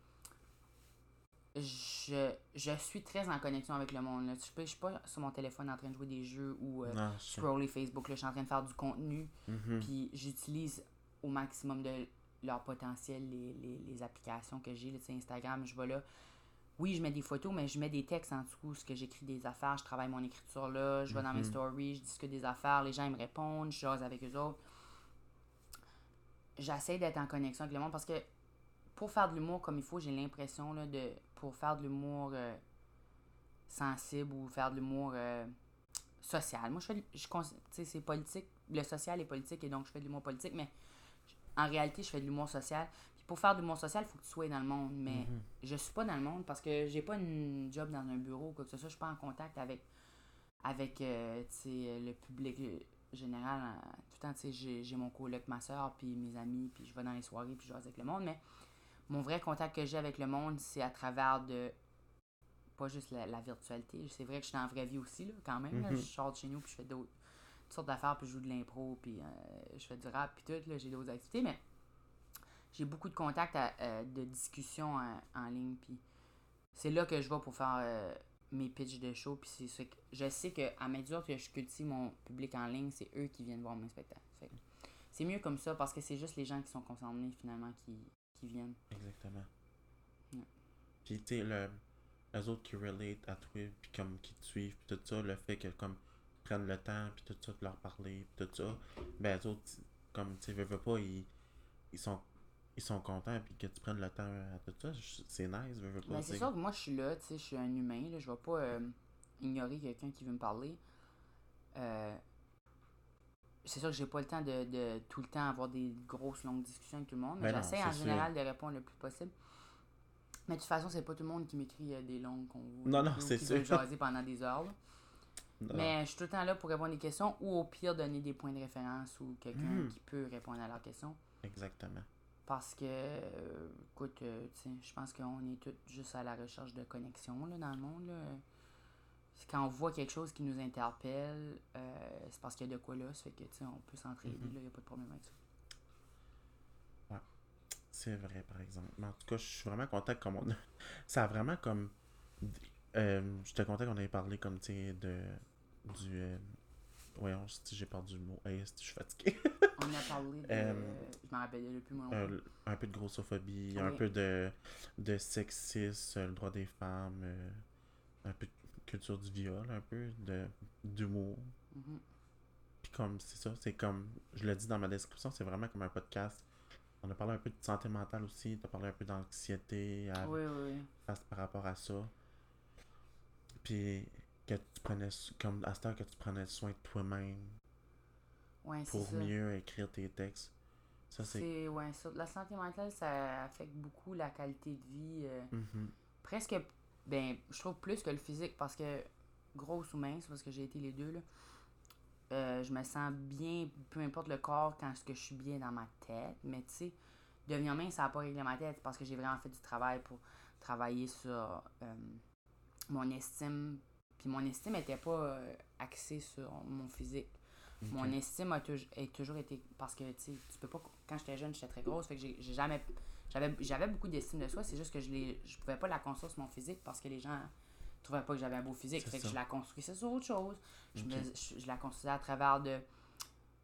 je, 1.55 2.31
je 2.53 2.77
suis 2.77 3.01
très 3.01 3.27
en 3.27 3.39
connexion 3.39 3.73
avec 3.73 3.91
le 3.91 4.01
monde. 4.01 4.27
Là. 4.27 4.33
Je, 4.35 4.61
je 4.61 4.67
suis 4.67 4.77
pas 4.77 5.01
sur 5.05 5.21
mon 5.21 5.31
téléphone 5.31 5.69
en 5.69 5.77
train 5.77 5.89
de 5.89 5.95
jouer 5.95 6.05
des 6.05 6.23
jeux 6.23 6.55
ou 6.59 6.83
euh, 6.83 6.93
sais. 7.17 7.39
scroller 7.39 7.67
Facebook. 7.67 8.07
Là, 8.09 8.15
je 8.15 8.19
suis 8.19 8.27
en 8.27 8.31
train 8.31 8.43
de 8.43 8.47
faire 8.47 8.63
du 8.63 8.73
contenu. 8.73 9.27
Mhm. 9.47 9.79
Puis 9.79 10.09
j'utilise 10.13 10.83
au 11.23 11.29
maximum 11.29 11.81
de 11.81 12.07
leur 12.43 12.63
potentiel 12.63 13.27
les, 13.29 13.53
les, 13.53 13.77
les 13.79 14.03
applications 14.03 14.59
que 14.59 14.75
j'ai. 14.75 14.99
Instagram, 15.09 15.65
je 15.65 15.75
vais 15.75 15.87
là. 15.87 16.03
Oui, 16.77 16.93
je 16.95 17.01
mets 17.01 17.11
des 17.11 17.21
photos, 17.21 17.53
mais 17.53 17.67
je 17.69 17.79
mets 17.79 17.89
des 17.89 18.05
textes 18.05 18.33
en 18.33 18.41
dessous, 18.41 18.73
ce 18.75 18.83
que 18.83 18.93
j'écris 18.95 19.25
des 19.25 19.45
affaires, 19.45 19.77
je 19.77 19.83
travaille 19.85 20.09
mon 20.09 20.21
écriture 20.23 20.67
là, 20.67 21.05
je 21.05 21.13
vais 21.13 21.23
dans 21.23 21.33
mes 21.33 21.39
Mhm. 21.39 21.45
stories, 21.45 21.95
je 21.95 22.01
discute 22.01 22.29
des 22.29 22.43
affaires, 22.43 22.83
les 22.83 22.91
gens 22.91 23.05
ils 23.05 23.11
me 23.13 23.17
répondent, 23.17 23.71
je 23.71 23.79
jase 23.79 24.03
avec 24.03 24.21
eux 24.23 24.37
autres. 24.37 24.59
J'essaie 26.57 26.97
d'être 26.97 27.17
en 27.17 27.27
connexion 27.27 27.63
avec 27.63 27.73
le 27.73 27.79
monde 27.79 27.91
parce 27.91 28.05
que 28.05 28.21
pour 28.95 29.11
faire 29.11 29.29
de 29.29 29.35
l'humour 29.35 29.61
comme 29.61 29.77
il 29.77 29.83
faut, 29.83 29.99
j'ai 29.99 30.11
l'impression 30.11 30.73
de 30.73 31.11
pour 31.35 31.55
faire 31.55 31.77
de 31.77 31.83
l'humour 31.83 32.31
euh, 32.33 32.55
sensible 33.67 34.33
ou 34.33 34.47
faire 34.47 34.71
de 34.71 34.75
l'humour 34.77 35.11
euh, 35.15 35.45
social. 36.21 36.71
Moi, 36.71 36.79
je 36.79 36.85
fais, 36.87 36.95
de- 36.95 37.03
je, 37.13 37.27
cons- 37.27 37.41
tu 37.41 37.51
sais, 37.71 37.85
c'est 37.85 38.01
politique, 38.01 38.45
le 38.69 38.83
social 38.83 39.19
est 39.19 39.25
politique 39.25 39.63
et 39.65 39.69
donc 39.69 39.85
je 39.85 39.91
fais 39.91 39.99
de 39.99 40.05
l'humour 40.05 40.21
politique, 40.21 40.53
mais 40.53 40.69
en 41.57 41.67
réalité, 41.69 42.03
je 42.03 42.09
fais 42.09 42.21
de 42.21 42.25
l'humour 42.25 42.47
social. 42.49 42.87
Pour 43.27 43.39
faire 43.39 43.55
de 43.55 43.61
l'humour 43.61 43.77
social, 43.77 44.03
il 44.07 44.11
faut 44.11 44.17
que 44.19 44.23
tu 44.23 44.29
sois 44.29 44.47
dans 44.47 44.59
le 44.59 44.65
monde, 44.67 44.93
mais 44.93 45.25
Mhm. 45.27 45.41
je 45.63 45.75
suis 45.75 45.93
pas 45.93 46.05
dans 46.05 46.15
le 46.15 46.21
monde 46.21 46.45
parce 46.45 46.61
que 46.61 46.85
j'ai 46.87 47.01
pas 47.01 47.15
une 47.15 47.71
job 47.71 47.89
dans 47.89 47.99
un 48.07 48.17
bureau 48.17 48.49
ou 48.49 48.51
quoi 48.53 48.65
que 48.65 48.71
ce 48.71 48.77
soit. 48.77 48.87
Je 48.89 48.93
suis 48.93 48.99
pas 48.99 49.09
en 49.11 49.15
contact 49.15 49.57
avec, 49.57 49.83
avec 50.63 51.01
euh, 51.01 51.43
sais, 51.49 51.99
le 51.99 52.13
public 52.13 52.59
euh, 52.59 52.79
général. 53.13 53.61
euh, 53.61 53.79
Tout 54.11 54.15
le 54.15 54.19
temps, 54.19 54.33
tu 54.33 54.53
sais, 54.53 54.83
j'ai 54.83 54.95
mon 54.95 55.09
coloc, 55.09 55.47
ma 55.47 55.59
soeur, 55.59 55.93
puis 55.95 56.15
mes 56.15 56.37
amis, 56.37 56.69
puis 56.73 56.85
je 56.85 56.93
vais 56.93 57.03
dans 57.03 57.13
les 57.13 57.21
soirées, 57.23 57.55
puis 57.55 57.67
je 57.67 57.73
jase 57.73 57.83
avec 57.85 57.97
le 57.97 58.03
monde. 58.03 58.23
Mais 58.25 58.39
mon 59.09 59.21
vrai 59.21 59.39
contact 59.39 59.75
que 59.75 59.85
j'ai 59.85 59.97
avec 59.97 60.17
le 60.19 60.27
monde, 60.27 60.59
c'est 60.59 60.81
à 60.81 60.89
travers 60.91 61.43
de 61.45 61.71
pas 62.77 62.87
juste 62.89 63.11
la, 63.11 63.25
la 63.25 63.41
virtualité. 63.41 64.05
C'est 64.09 64.25
vrai 64.25 64.37
que 64.39 64.43
je 64.43 64.49
suis 64.49 64.53
dans 64.57 64.63
la 64.63 64.67
vraie 64.67 64.85
vie 64.85 64.97
aussi, 64.99 65.25
là, 65.25 65.33
quand 65.43 65.59
même. 65.59 65.81
là. 65.81 65.89
Mhm. 65.91 65.95
Je 65.97 66.01
sors 66.01 66.31
de 66.31 66.37
chez 66.37 66.47
nous, 66.47 66.59
puis 66.59 66.71
je 66.71 66.75
fais 66.75 66.83
d'autres 66.83 67.09
toutes 67.63 67.73
sortes 67.73 67.87
d'affaires, 67.87 68.15
puis 68.17 68.27
je 68.27 68.33
joue 68.33 68.39
de 68.41 68.47
l'impro, 68.47 68.99
puis 69.01 69.19
euh, 69.19 69.23
je 69.75 69.83
fais 69.87 69.97
du 69.97 70.07
rap, 70.09 70.35
puis 70.35 70.43
tout. 70.43 70.69
là, 70.69 70.77
J'ai 70.77 70.89
d'autres 70.91 71.09
activités, 71.09 71.41
mais 71.41 71.57
j'ai 72.77 72.85
beaucoup 72.85 73.09
de 73.09 73.15
contacts, 73.15 73.55
à- 73.55 73.73
euh, 73.81 74.03
de 74.03 74.23
discussions 74.25 74.95
en, 74.95 75.21
en 75.35 75.49
ligne, 75.49 75.75
puis 75.75 75.97
c'est 76.73 76.91
là 76.91 77.05
que 77.05 77.21
je 77.21 77.29
vais 77.29 77.39
pour 77.39 77.55
faire 77.55 77.79
euh, 77.81 78.13
mes 78.51 78.69
pitchs 78.69 78.99
de 78.99 79.13
show, 79.13 79.35
puis 79.37 79.49
c'est 79.49 79.67
ce 79.67 79.83
que 79.83 79.95
je 80.11 80.29
sais 80.29 80.51
que 80.51 80.61
à 80.79 80.87
mesure 80.87 81.25
que 81.25 81.37
je 81.37 81.49
cultive 81.49 81.87
mon 81.87 82.11
public 82.25 82.53
en 82.55 82.67
ligne, 82.67 82.91
c'est 82.91 83.09
eux 83.15 83.27
qui 83.27 83.43
viennent 83.43 83.61
voir 83.61 83.75
mes 83.75 83.87
spectacles. 83.87 84.21
C'est 85.11 85.23
mieux 85.23 85.39
comme 85.39 85.57
ça 85.57 85.73
parce 85.75 85.93
que 85.93 86.01
c'est 86.01 86.17
juste 86.17 86.35
les 86.35 86.43
gens 86.43 86.61
qui 86.61 86.69
sont 86.69 86.81
concernés 86.81 87.31
finalement 87.39 87.71
qui, 87.85 87.97
qui 88.33 88.47
viennent. 88.47 88.73
Exactement. 88.91 89.45
Ouais. 90.33 90.43
Puis, 91.05 91.21
tu 91.21 91.37
sais, 91.37 91.43
le, 91.43 91.69
les 92.33 92.49
autres 92.49 92.63
qui 92.63 92.75
relate 92.75 93.27
à 93.29 93.37
toi, 93.37 93.61
puis 93.81 93.91
comme 93.95 94.19
qui 94.19 94.33
te 94.33 94.43
suivent, 94.43 94.75
puis 94.75 94.97
tout 94.97 94.99
ça, 95.05 95.21
le 95.21 95.37
fait 95.37 95.55
que, 95.57 95.69
comme, 95.69 95.95
prennent 96.43 96.67
le 96.67 96.77
temps, 96.77 97.07
puis 97.15 97.23
tout 97.25 97.37
ça, 97.39 97.53
de 97.53 97.57
leur 97.61 97.77
parler, 97.77 98.27
puis 98.35 98.45
tout 98.45 98.53
ça, 98.55 98.77
ben, 99.21 99.37
les 99.39 99.47
autres, 99.47 99.61
comme, 100.11 100.37
tu 100.39 100.51
veux, 100.51 100.65
veux 100.65 100.79
pas, 100.79 100.99
ils, 100.99 101.25
ils 101.93 101.99
sont 101.99 102.19
ils 102.77 102.83
sont 102.83 102.99
contents, 102.99 103.39
puis 103.45 103.55
que 103.55 103.67
tu 103.67 103.79
prennes 103.79 103.99
le 103.99 104.09
temps 104.09 104.23
à 104.23 104.59
tout 104.59 104.73
ça, 104.79 104.91
c'est 105.27 105.47
nice, 105.47 105.77
veux, 105.77 105.89
veux 105.89 106.01
pas. 106.01 106.13
Ben, 106.15 106.21
c'est 106.21 106.37
sûr 106.37 106.51
que 106.51 106.57
moi, 106.57 106.71
je 106.71 106.77
suis 106.79 106.95
là, 106.95 107.15
tu 107.15 107.25
sais, 107.25 107.37
je 107.37 107.43
suis 107.43 107.57
un 107.57 107.73
humain, 107.73 108.09
là, 108.11 108.19
je 108.19 108.29
vais 108.29 108.37
pas 108.37 108.59
euh, 108.59 108.79
ignorer 109.41 109.79
quelqu'un 109.79 110.11
qui 110.11 110.23
veut 110.25 110.33
me 110.33 110.37
parler. 110.37 110.77
Euh, 111.77 112.15
c'est 113.63 113.79
sûr 113.79 113.89
que 113.89 113.95
j'ai 113.95 114.05
pas 114.05 114.19
le 114.19 114.25
temps 114.27 114.41
de, 114.41 114.63
de 114.65 114.99
tout 115.09 115.21
le 115.21 115.27
temps 115.27 115.49
avoir 115.49 115.67
des 115.69 115.95
grosses 116.07 116.43
longues 116.43 116.63
discussions 116.63 116.97
avec 116.97 117.09
tout 117.09 117.15
le 117.15 117.21
monde, 117.21 117.39
mais 117.41 117.51
Ben 117.51 117.61
j'essaie 117.61 117.83
en 117.83 117.91
général 117.91 118.33
de 118.33 118.39
répondre 118.39 118.73
le 118.73 118.81
plus 118.81 118.95
possible. 118.95 119.31
Mais 120.47 120.55
de 120.55 120.59
toute 120.59 120.69
façon, 120.69 120.89
c'est 120.89 121.01
pas 121.01 121.15
tout 121.15 121.23
le 121.23 121.29
monde 121.29 121.47
qui 121.47 121.55
m'écrit 121.57 121.95
euh, 121.95 122.01
des 122.03 122.19
longues 122.19 122.47
convos. 122.47 122.83
Non, 122.85 123.01
non, 123.01 123.15
c'est 123.19 123.39
sûr. 123.39 123.63
jaser 123.65 123.97
pendant 123.97 124.21
des 124.21 124.43
heures. 124.43 124.71
Mais 125.61 126.01
je 126.01 126.09
suis 126.09 126.17
tout 126.17 126.25
le 126.25 126.29
temps 126.29 126.43
là 126.43 126.53
pour 126.53 126.69
répondre 126.69 126.91
des 126.91 126.97
questions 126.99 127.35
ou 127.39 127.55
au 127.57 127.63
pire 127.63 127.95
donner 127.95 128.19
des 128.21 128.33
points 128.33 128.51
de 128.51 128.59
référence 128.59 129.17
ou 129.21 129.35
quelqu'un 129.39 129.61
Mhm. 129.61 129.89
qui 129.89 129.99
peut 130.01 130.27
répondre 130.29 130.61
à 130.61 130.67
leurs 130.67 130.81
questions. 130.81 131.15
Exactement. 131.41 132.01
Parce 132.45 132.75
que, 132.75 132.85
euh, 132.85 133.69
écoute, 133.91 134.21
euh, 134.21 134.47
je 134.81 134.93
pense 134.93 135.11
qu'on 135.13 135.39
est 135.51 135.59
tous 135.59 135.73
juste 135.87 136.13
à 136.15 136.23
la 136.23 136.35
recherche 136.35 136.73
de 136.73 136.83
connexion 136.83 137.45
là, 137.47 137.57
dans 137.57 137.71
le 137.71 137.77
monde. 137.77 138.07
Là. 138.07 138.21
Quand 139.49 139.65
on 139.65 139.67
voit 139.67 139.91
quelque 139.91 140.11
chose 140.11 140.31
qui 140.31 140.43
nous 140.43 140.59
interpelle, 140.59 141.59
euh, 141.75 142.19
c'est 142.29 142.41
parce 142.41 142.55
qu'il 142.55 142.69
y 142.69 142.73
a 142.73 142.77
de 142.77 142.81
quoi 142.81 142.95
là. 142.95 143.11
Ça 143.13 143.23
fait 143.23 143.31
que, 143.31 143.43
tu 143.43 143.57
sais, 143.57 143.65
on 143.65 143.79
peut 143.87 143.97
s'entraider, 143.97 144.37
il 144.41 144.61
n'y 144.61 144.67
a 144.67 144.69
pas 144.69 144.81
de 144.81 144.85
problème 144.85 145.09
avec 145.11 145.23
ça. 145.23 145.31
C'est 147.91 148.17
vrai, 148.17 148.43
par 148.49 148.59
exemple. 148.59 148.91
Mais 148.97 149.07
en 149.07 149.13
tout 149.13 149.25
cas, 149.25 149.37
je 149.37 149.45
suis 149.45 149.69
vraiment 149.69 149.87
content 149.87 150.13
comme 150.15 150.35
on 150.35 150.51
a... 150.51 150.55
Ça 151.07 151.23
a 151.23 151.27
vraiment 151.27 151.55
comme... 151.55 151.89
Euh, 152.97 153.39
J'étais 153.45 153.63
content 153.63 153.85
qu'on 153.85 153.95
ait 153.97 154.09
parlé 154.09 154.37
comme, 154.37 154.59
tu 154.59 154.73
sais, 154.73 154.93
de... 154.93 155.21
Du... 155.85 156.09
Euh... 156.11 156.37
Voyons, 157.15 157.47
si 157.47 157.73
j'ai 157.73 157.85
perdu 157.85 158.15
le 158.15 158.19
mot. 158.19 158.41
Hey, 158.45 158.61
si 158.65 158.73
je 158.79 158.83
suis 158.83 158.93
fatigué. 158.93 159.39
On 159.85 159.93
a 159.93 160.01
parlé 160.07 160.41
de. 160.41 160.47
Euh, 160.51 160.73
je 161.23 161.31
m'en 161.31 161.39
rappelle 161.39 161.81
moi. 161.91 162.09
un, 162.65 162.75
peu 162.75 162.87
de 162.87 162.91
grossophobie, 162.91 163.77
un 163.79 163.91
peu 163.91 164.09
de, 164.09 164.49
de 164.97 165.17
sexisme, 165.17 166.21
le 166.27 166.33
droit 166.33 166.51
des 166.51 166.65
femmes, 166.65 167.21
euh, 167.23 167.49
un 168.25 168.33
peu 168.33 168.45
de 168.45 168.51
culture 168.85 169.17
du 169.17 169.31
viol, 169.31 169.69
un 169.69 169.81
peu 169.81 170.11
de 170.19 170.47
d'humour. 170.83 171.37
Mhm. 171.75 171.99
Puis 172.81 172.91
comme, 172.91 173.19
c'est 173.19 173.37
ça, 173.37 173.53
c'est 173.59 173.73
comme, 173.73 174.09
je 174.33 174.45
l'ai 174.45 174.55
dit 174.55 174.67
dans 174.67 174.79
ma 174.79 174.87
description, 174.87 175.31
c'est 175.31 175.43
vraiment 175.43 175.67
comme 175.67 175.81
un 175.81 175.89
podcast. 175.89 176.43
On 177.03 177.11
a 177.11 177.15
parlé 177.15 177.33
un 177.33 177.37
peu 177.37 177.49
de 177.49 177.55
santé 177.61 177.87
mentale 177.89 178.23
aussi, 178.23 178.57
tu 178.57 178.65
as 178.65 178.67
parlé 178.67 178.87
un 178.87 178.91
peu 178.91 179.05
d'anxiété 179.05 180.09
à- 180.11 180.27
Oui, 180.27 180.41
oui, 180.41 180.81
par 181.29 181.37
rapport 181.37 181.65
à 181.65 181.75
ça. 181.75 181.93
Puis 183.63 184.07
que 184.47 184.55
tu 184.55 184.81
prenais, 184.83 185.09
comme 185.39 185.63
à 185.65 185.73
cette 185.73 185.85
heure 185.87 185.95
que 185.95 186.03
tu 186.03 186.15
prenais 186.17 186.45
soin 186.47 186.69
de 186.71 186.75
toi-même 186.83 187.37
Ouais, 188.65 188.83
pour 188.83 189.05
ça. 189.07 189.15
mieux 189.17 189.55
écrire 189.55 189.91
tes 189.91 190.09
textes. 190.09 190.51
Ça, 191.09 191.23
c'est... 191.23 191.67
Ouais, 191.67 191.93
ça. 191.93 192.09
La 192.15 192.25
santé 192.25 192.55
mentale, 192.55 192.91
ça 192.91 193.43
affecte 193.43 193.73
beaucoup 193.73 194.13
la 194.13 194.29
qualité 194.29 194.71
de 194.71 194.81
vie. 194.91 195.21
euh, 195.25 195.41
Mhm. 195.51 195.89
presque, 196.23 196.55
ben, 197.05 197.37
je 197.49 197.59
trouve 197.59 197.75
plus 197.75 198.01
que 198.01 198.09
le 198.09 198.17
physique 198.17 198.57
parce 198.57 198.75
que, 198.75 199.03
grosse 199.55 199.93
ou 199.93 199.97
mince, 199.97 200.25
parce 200.27 200.43
que 200.43 200.51
j'ai 200.51 200.63
été 200.63 200.79
les 200.79 200.91
deux, 200.91 201.11
là, 201.11 201.19
euh, 202.31 202.63
je 202.63 202.73
me 202.73 202.83
sens 202.83 203.13
bien, 203.13 203.69
peu 203.91 203.99
importe 204.01 204.27
le 204.27 204.37
corps, 204.37 204.75
quand 204.77 204.91
est-ce 204.91 205.05
que 205.05 205.13
je 205.13 205.21
suis 205.21 205.35
bien 205.35 205.59
dans 205.59 205.71
ma 205.71 205.87
tête. 206.05 206.37
Mais 206.43 206.61
tu 206.63 206.73
sais, 206.73 206.93
devenir 207.47 207.75
mince, 207.75 207.93
ça 207.93 208.03
n'a 208.03 208.09
pas 208.09 208.19
réglé 208.19 208.41
ma 208.43 208.57
tête 208.57 208.81
parce 208.81 208.97
que 208.97 209.05
j'ai 209.05 209.15
vraiment 209.15 209.37
fait 209.37 209.49
du 209.49 209.59
travail 209.61 210.01
pour 210.01 210.19
travailler 210.59 211.07
sur 211.07 211.31
euh, 211.83 211.93
mon 212.89 213.09
estime. 213.11 213.79
Puis 214.17 214.27
mon 214.27 214.43
estime 214.45 214.73
n'était 214.73 214.97
pas 214.97 215.39
axée 215.77 216.19
sur 216.19 216.51
mon 216.65 216.87
physique. 216.87 217.34
Mon 217.81 218.05
estime 218.13 218.51
a, 218.53 218.55
a 218.55 219.07
toujours 219.13 219.37
été. 219.37 219.61
Parce 219.77 219.93
que, 219.95 220.03
tu 220.13 220.21
sais, 220.21 220.31
tu 220.49 220.57
peux 220.57 220.67
pas. 220.67 220.81
Quand 221.07 221.17
j'étais 221.17 221.37
jeune, 221.37 221.53
j'étais 221.53 221.67
très 221.67 221.83
grosse. 221.83 222.07
Fait 222.07 222.15
que 222.15 222.21
j'ai 222.21 222.53
jamais. 222.53 222.83
J'avais 223.59 223.87
beaucoup 223.87 224.07
d'estime 224.07 224.39
de 224.39 224.47
soi. 224.47 224.63
C'est 224.63 224.77
juste 224.77 224.93
que 224.93 224.99
je, 224.99 225.09
l'ai- 225.09 225.39
je 225.45 225.57
pouvais 225.59 225.77
pas 225.77 225.87
la 225.87 225.99
construire 225.99 226.31
sur 226.31 226.41
mon 226.41 226.47
physique 226.49 226.79
parce 226.83 227.01
que 227.01 227.07
les 227.09 227.19
gens 227.19 227.39
trouvaient 228.01 228.21
pas 228.23 228.33
que 228.33 228.39
j'avais 228.39 228.55
un 228.55 228.61
beau 228.61 228.73
physique. 228.73 229.07
Fait 229.07 229.19
que 229.19 229.27
je 229.27 229.33
la 229.35 229.45
construisais 229.45 229.93
sur 229.95 230.11
autre 230.11 230.25
chose. 230.25 230.55
Je, 230.95 231.03
me- 231.03 231.09
je, 231.33 231.59
je 231.59 231.67
la 231.67 231.75
construisais 231.77 232.09
à 232.13 232.19
travers 232.19 232.61
de 232.61 232.79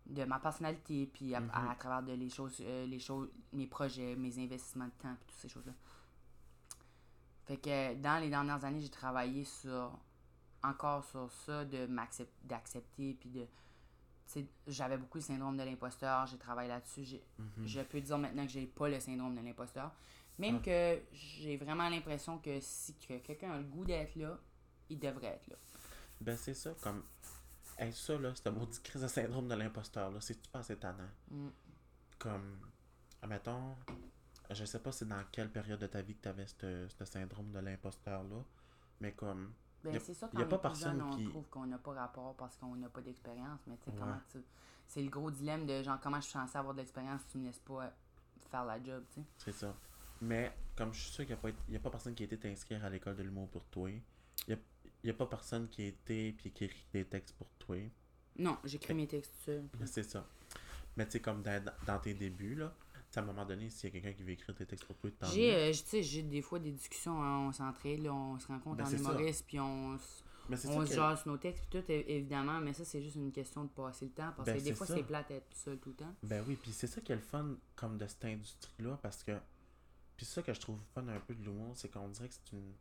de 0.07 0.23
ma 0.25 0.39
personnalité 0.39 1.05
puis 1.05 1.33
à, 1.35 1.39
Mhm. 1.39 1.51
à, 1.53 1.75
travers 1.75 2.01
de 2.03 2.11
les 2.13 2.29
choses 2.29 2.57
euh, 2.61 2.85
les 2.87 2.99
choses 2.99 3.29
mes 3.53 3.67
projets 3.67 4.15
mes 4.15 4.37
investissements 4.39 4.85
de 4.87 4.91
temps 5.01 5.15
puis 5.15 5.27
toutes 5.27 5.37
ces 5.39 5.47
choses 5.47 5.65
là 5.67 5.73
fait 7.45 7.57
que 7.57 7.93
dans 7.95 8.19
les 8.19 8.29
dernières 8.29 8.65
années 8.65 8.81
j'ai 8.81 8.89
travaillé 8.89 9.43
sur 9.45 9.91
encore 10.63 11.03
sur 11.05 11.31
ça 11.31 11.65
de 11.65 11.85
m'accep- 11.87 12.27
d'accepter 12.43 13.13
puis 13.13 13.29
de 13.29 13.45
j'avais 14.67 14.97
beaucoup 14.97 15.17
le 15.17 15.23
syndrome 15.23 15.57
de 15.57 15.63
l'imposteur, 15.63 16.25
j'ai 16.27 16.37
travaillé 16.37 16.69
là-dessus. 16.69 17.19
Mhm. 17.37 17.67
Je 17.67 17.81
peux 17.81 18.01
dire 18.01 18.17
maintenant 18.17 18.45
que 18.45 18.51
j'ai 18.51 18.65
pas 18.65 18.89
le 18.89 18.99
syndrome 18.99 19.35
de 19.35 19.41
l'imposteur. 19.41 19.91
Même 20.37 20.61
que 20.61 20.99
j'ai 21.11 21.57
vraiment 21.57 21.87
l'impression 21.89 22.39
que 22.39 22.59
si 22.61 22.95
que 22.95 23.17
quelqu'un 23.19 23.51
a 23.51 23.57
le 23.57 23.63
goût 23.63 23.85
d'être 23.85 24.15
là, 24.15 24.39
il 24.89 24.97
devrait 24.97 25.27
être 25.27 25.47
là. 25.47 25.55
Ben, 26.19 26.37
c'est 26.37 26.53
ça, 26.53 26.73
comme. 26.81 27.03
Hey, 27.77 27.93
ça, 27.93 28.17
là, 28.17 28.31
c'est 28.35 28.47
un 28.47 28.51
maudit 28.51 28.79
crise 28.81 29.01
de 29.01 29.07
syndrome 29.07 29.47
de 29.47 29.55
l'imposteur, 29.55 30.11
là. 30.11 30.19
C'est-tu 30.21 30.49
pas 30.49 30.59
assez 30.59 30.77
tannant? 30.77 31.09
Mm. 31.29 31.49
Comme. 32.17 32.59
Admettons. 33.21 33.75
Je 34.49 34.65
sais 34.65 34.79
pas 34.79 34.91
c'est 34.91 35.07
dans 35.07 35.23
quelle 35.31 35.49
période 35.49 35.79
de 35.79 35.87
ta 35.87 36.01
vie 36.01 36.15
que 36.15 36.21
t'avais 36.21 36.45
ce 36.45 36.87
ce 36.89 37.05
syndrome 37.05 37.51
de 37.51 37.59
l'imposteur-là. 37.59 38.43
Mais 38.99 39.13
comme. 39.13 39.53
Ben, 39.83 39.95
Y 39.95 39.99
c'est 39.99 40.13
ça, 40.13 40.27
y 40.31 40.35
quand 40.35 40.41
a 40.41 40.45
on 40.45 40.47
pas 40.49 40.55
est 40.55 40.61
personne 40.61 40.99
jeune, 40.99 41.07
on 41.07 41.15
qui- 41.17 41.25
trouve 41.25 41.47
qu'on 41.49 41.65
n'a 41.65 41.77
pas 41.77 41.93
rapport 41.93 42.35
parce 42.35 42.55
qu'on 42.57 42.75
n'a 42.75 42.89
pas 42.89 43.01
d'expérience. 43.01 43.59
Mais 43.67 43.77
tu 43.77 43.85
sais, 43.85 43.91
Ouais. 43.91 43.97
comment 43.99 44.19
tu... 44.31 44.37
C'est 44.87 45.01
le 45.01 45.09
gros 45.09 45.31
dilemme 45.31 45.65
de 45.65 45.81
genre, 45.83 45.99
comment 46.01 46.17
je 46.17 46.23
suis 46.25 46.33
censé 46.33 46.57
avoir 46.57 46.73
de 46.73 46.79
l'expérience 46.79 47.21
si 47.21 47.27
tu 47.29 47.37
me 47.39 47.45
laisses 47.45 47.59
pas 47.59 47.91
faire 48.49 48.65
la 48.65 48.83
job, 48.83 49.03
tu 49.13 49.21
sais. 49.21 49.27
C'est 49.37 49.51
ça. 49.53 49.75
Mais 50.21 50.51
comme 50.75 50.93
je 50.93 50.99
suis 51.01 51.11
sûr 51.11 51.25
qu'il 51.25 51.35
n'y 51.43 51.51
a, 51.51 51.53
y 51.69 51.75
a 51.77 51.79
pas 51.79 51.89
personne 51.89 52.13
qui 52.13 52.23
a 52.23 52.25
été 52.25 52.37
t'inscrire 52.37 52.83
à 52.85 52.89
l'école 52.89 53.15
de 53.15 53.23
l'humour 53.23 53.49
pour 53.49 53.63
toi. 53.65 53.89
Il 53.89 54.01
n'y 54.49 54.53
a, 54.53 54.57
y 55.05 55.09
a 55.09 55.13
pas 55.13 55.25
personne 55.25 55.67
qui 55.69 55.83
a 55.83 55.87
été 55.87 56.33
puis 56.33 56.51
qui 56.51 56.65
écrit 56.65 56.85
des 56.93 57.05
textes 57.05 57.35
pour 57.37 57.47
toi. 57.57 57.77
Non, 58.37 58.57
j'écris 58.63 58.93
mes 58.93 59.07
textes. 59.07 59.49
Mais 59.79 59.85
C'est 59.87 60.03
ça. 60.03 60.27
Mais 60.97 61.05
tu 61.05 61.11
sais, 61.13 61.19
comme 61.21 61.41
dans, 61.41 61.63
dans 61.87 61.99
tes 61.99 62.13
débuts, 62.13 62.55
là, 62.55 62.73
à 63.19 63.23
un 63.23 63.25
moment 63.25 63.45
donné, 63.45 63.69
s'il 63.69 63.85
y 63.85 63.87
a 63.87 63.99
quelqu'un 63.99 64.13
qui 64.15 64.23
veut 64.23 64.31
écrire 64.31 64.55
tes 64.55 64.65
textes 64.65 64.85
pour 64.85 64.95
toi, 64.97 65.09
J'ai, 65.33 65.53
euh, 65.53 65.71
tu 65.71 65.77
sais, 65.79 66.03
j'ai 66.03 66.23
des 66.23 66.41
fois 66.41 66.59
des 66.59 66.71
discussions, 66.71 67.21
hein, 67.21 67.47
on 67.47 67.51
s'entraide, 67.51 68.07
on 68.07 68.39
se 68.39 68.47
rencontre 68.47 68.77
Ben, 68.77 68.85
en 68.87 68.91
humoriste, 68.91 69.45
puis 69.47 69.59
on, 69.59 69.97
c'est 70.55 70.67
on 70.69 70.85
se 70.85 70.89
que- 70.89 70.95
jase 70.95 71.25
nos 71.25 71.37
textes, 71.37 71.65
puis 71.69 71.81
tout, 71.81 71.91
évidemment, 71.91 72.59
mais 72.61 72.73
ça, 72.73 72.85
c'est 72.85 73.01
juste 73.01 73.15
une 73.17 73.31
question 73.31 73.63
de 73.65 73.69
passer 73.69 74.05
le 74.05 74.11
temps, 74.11 74.31
parce 74.35 74.45
Ben, 74.47 74.57
que 74.57 74.63
des 74.63 74.73
fois, 74.73 74.87
c'est 74.87 75.03
plate 75.03 75.27
d'être 75.29 75.49
tout 75.49 75.57
seul 75.57 75.77
tout 75.79 75.89
le 75.89 75.95
temps. 75.95 76.15
Ben 76.23 76.43
oui, 76.47 76.55
puis 76.55 76.71
c'est 76.71 76.87
ça 76.87 77.01
qui 77.01 77.11
est 77.11 77.15
le 77.15 77.21
fun 77.21 77.55
comme 77.75 77.97
de 77.97 78.07
cette 78.07 78.23
industrie-là, 78.25 78.97
parce 79.01 79.23
que. 79.23 79.37
Puis 80.17 80.25
c'est 80.25 80.35
ça 80.35 80.41
que 80.43 80.53
je 80.53 80.59
trouve 80.59 80.77
fun 80.93 81.07
un 81.07 81.19
peu 81.19 81.33
de 81.33 81.43
l'humour, 81.43 81.71
c'est 81.75 81.89
qu'on 81.89 82.07
dirait 82.09 82.27
que 82.29 82.35
c'est 82.35 82.51
une. 82.55 82.73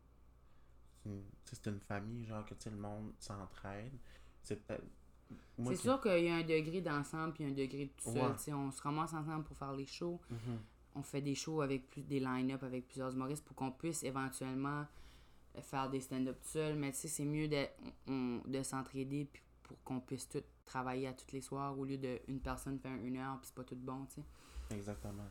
c'est 1.45 1.65
une- 1.67 1.73
une 1.73 1.79
famille, 1.79 2.25
genre 2.25 2.45
que 2.45 2.53
tu 2.53 2.69
le 2.69 2.75
monde 2.77 3.11
s'entraide. 3.19 3.91
C'est 4.43 4.65
peut-être. 4.65 4.83
C'est 5.65 5.75
sûr 5.75 6.01
qu'il 6.01 6.23
y 6.25 6.29
a 6.29 6.35
un 6.35 6.43
degré 6.43 6.81
d'ensemble, 6.81 7.33
puis 7.33 7.43
un 7.45 7.51
degré 7.51 7.85
de 7.85 7.91
tout 7.91 8.11
seul, 8.11 8.31
Ouais. 8.31 8.53
on 8.53 8.71
se 8.71 8.81
ramasse 8.81 9.13
ensemble 9.13 9.43
pour 9.43 9.55
faire 9.57 9.73
les 9.73 9.85
shows, 9.85 10.19
Mhm. 10.29 10.59
on 10.95 11.03
fait 11.03 11.21
des 11.21 11.35
shows 11.35 11.61
avec 11.61 11.89
plus 11.89 12.03
des 12.03 12.19
line-up 12.19 12.63
avec 12.63 12.87
plusieurs 12.87 13.13
humoristes 13.13 13.45
pour 13.45 13.55
qu'on 13.55 13.71
puisse 13.71 14.03
éventuellement 14.03 14.85
euh, 15.55 15.61
faire 15.61 15.89
des 15.89 15.99
stand-up 15.99 16.37
tout 16.41 16.47
seul. 16.47 16.75
Mais 16.77 16.91
tu 16.93 16.99
sais, 16.99 17.07
c'est 17.09 17.25
mieux 17.25 17.47
de, 17.49 17.65
on- 18.07 18.41
de 18.47 18.63
s'entraider 18.63 19.27
pour 19.63 19.77
qu'on 19.83 19.99
puisse 19.99 20.29
tout 20.29 20.41
travailler 20.65 21.07
à 21.07 21.13
tous 21.13 21.29
les 21.33 21.41
soirs 21.41 21.77
au 21.77 21.83
lieu 21.83 21.97
de 21.97 22.19
une 22.29 22.39
personne 22.39 22.79
faire 22.79 22.95
une 23.03 23.17
heure 23.17 23.37
puis 23.39 23.47
c'est 23.47 23.55
pas 23.55 23.65
tout 23.65 23.75
bon, 23.75 24.05
tu 24.05 24.15
sais. 24.21 24.75
Exactement. 24.75 25.27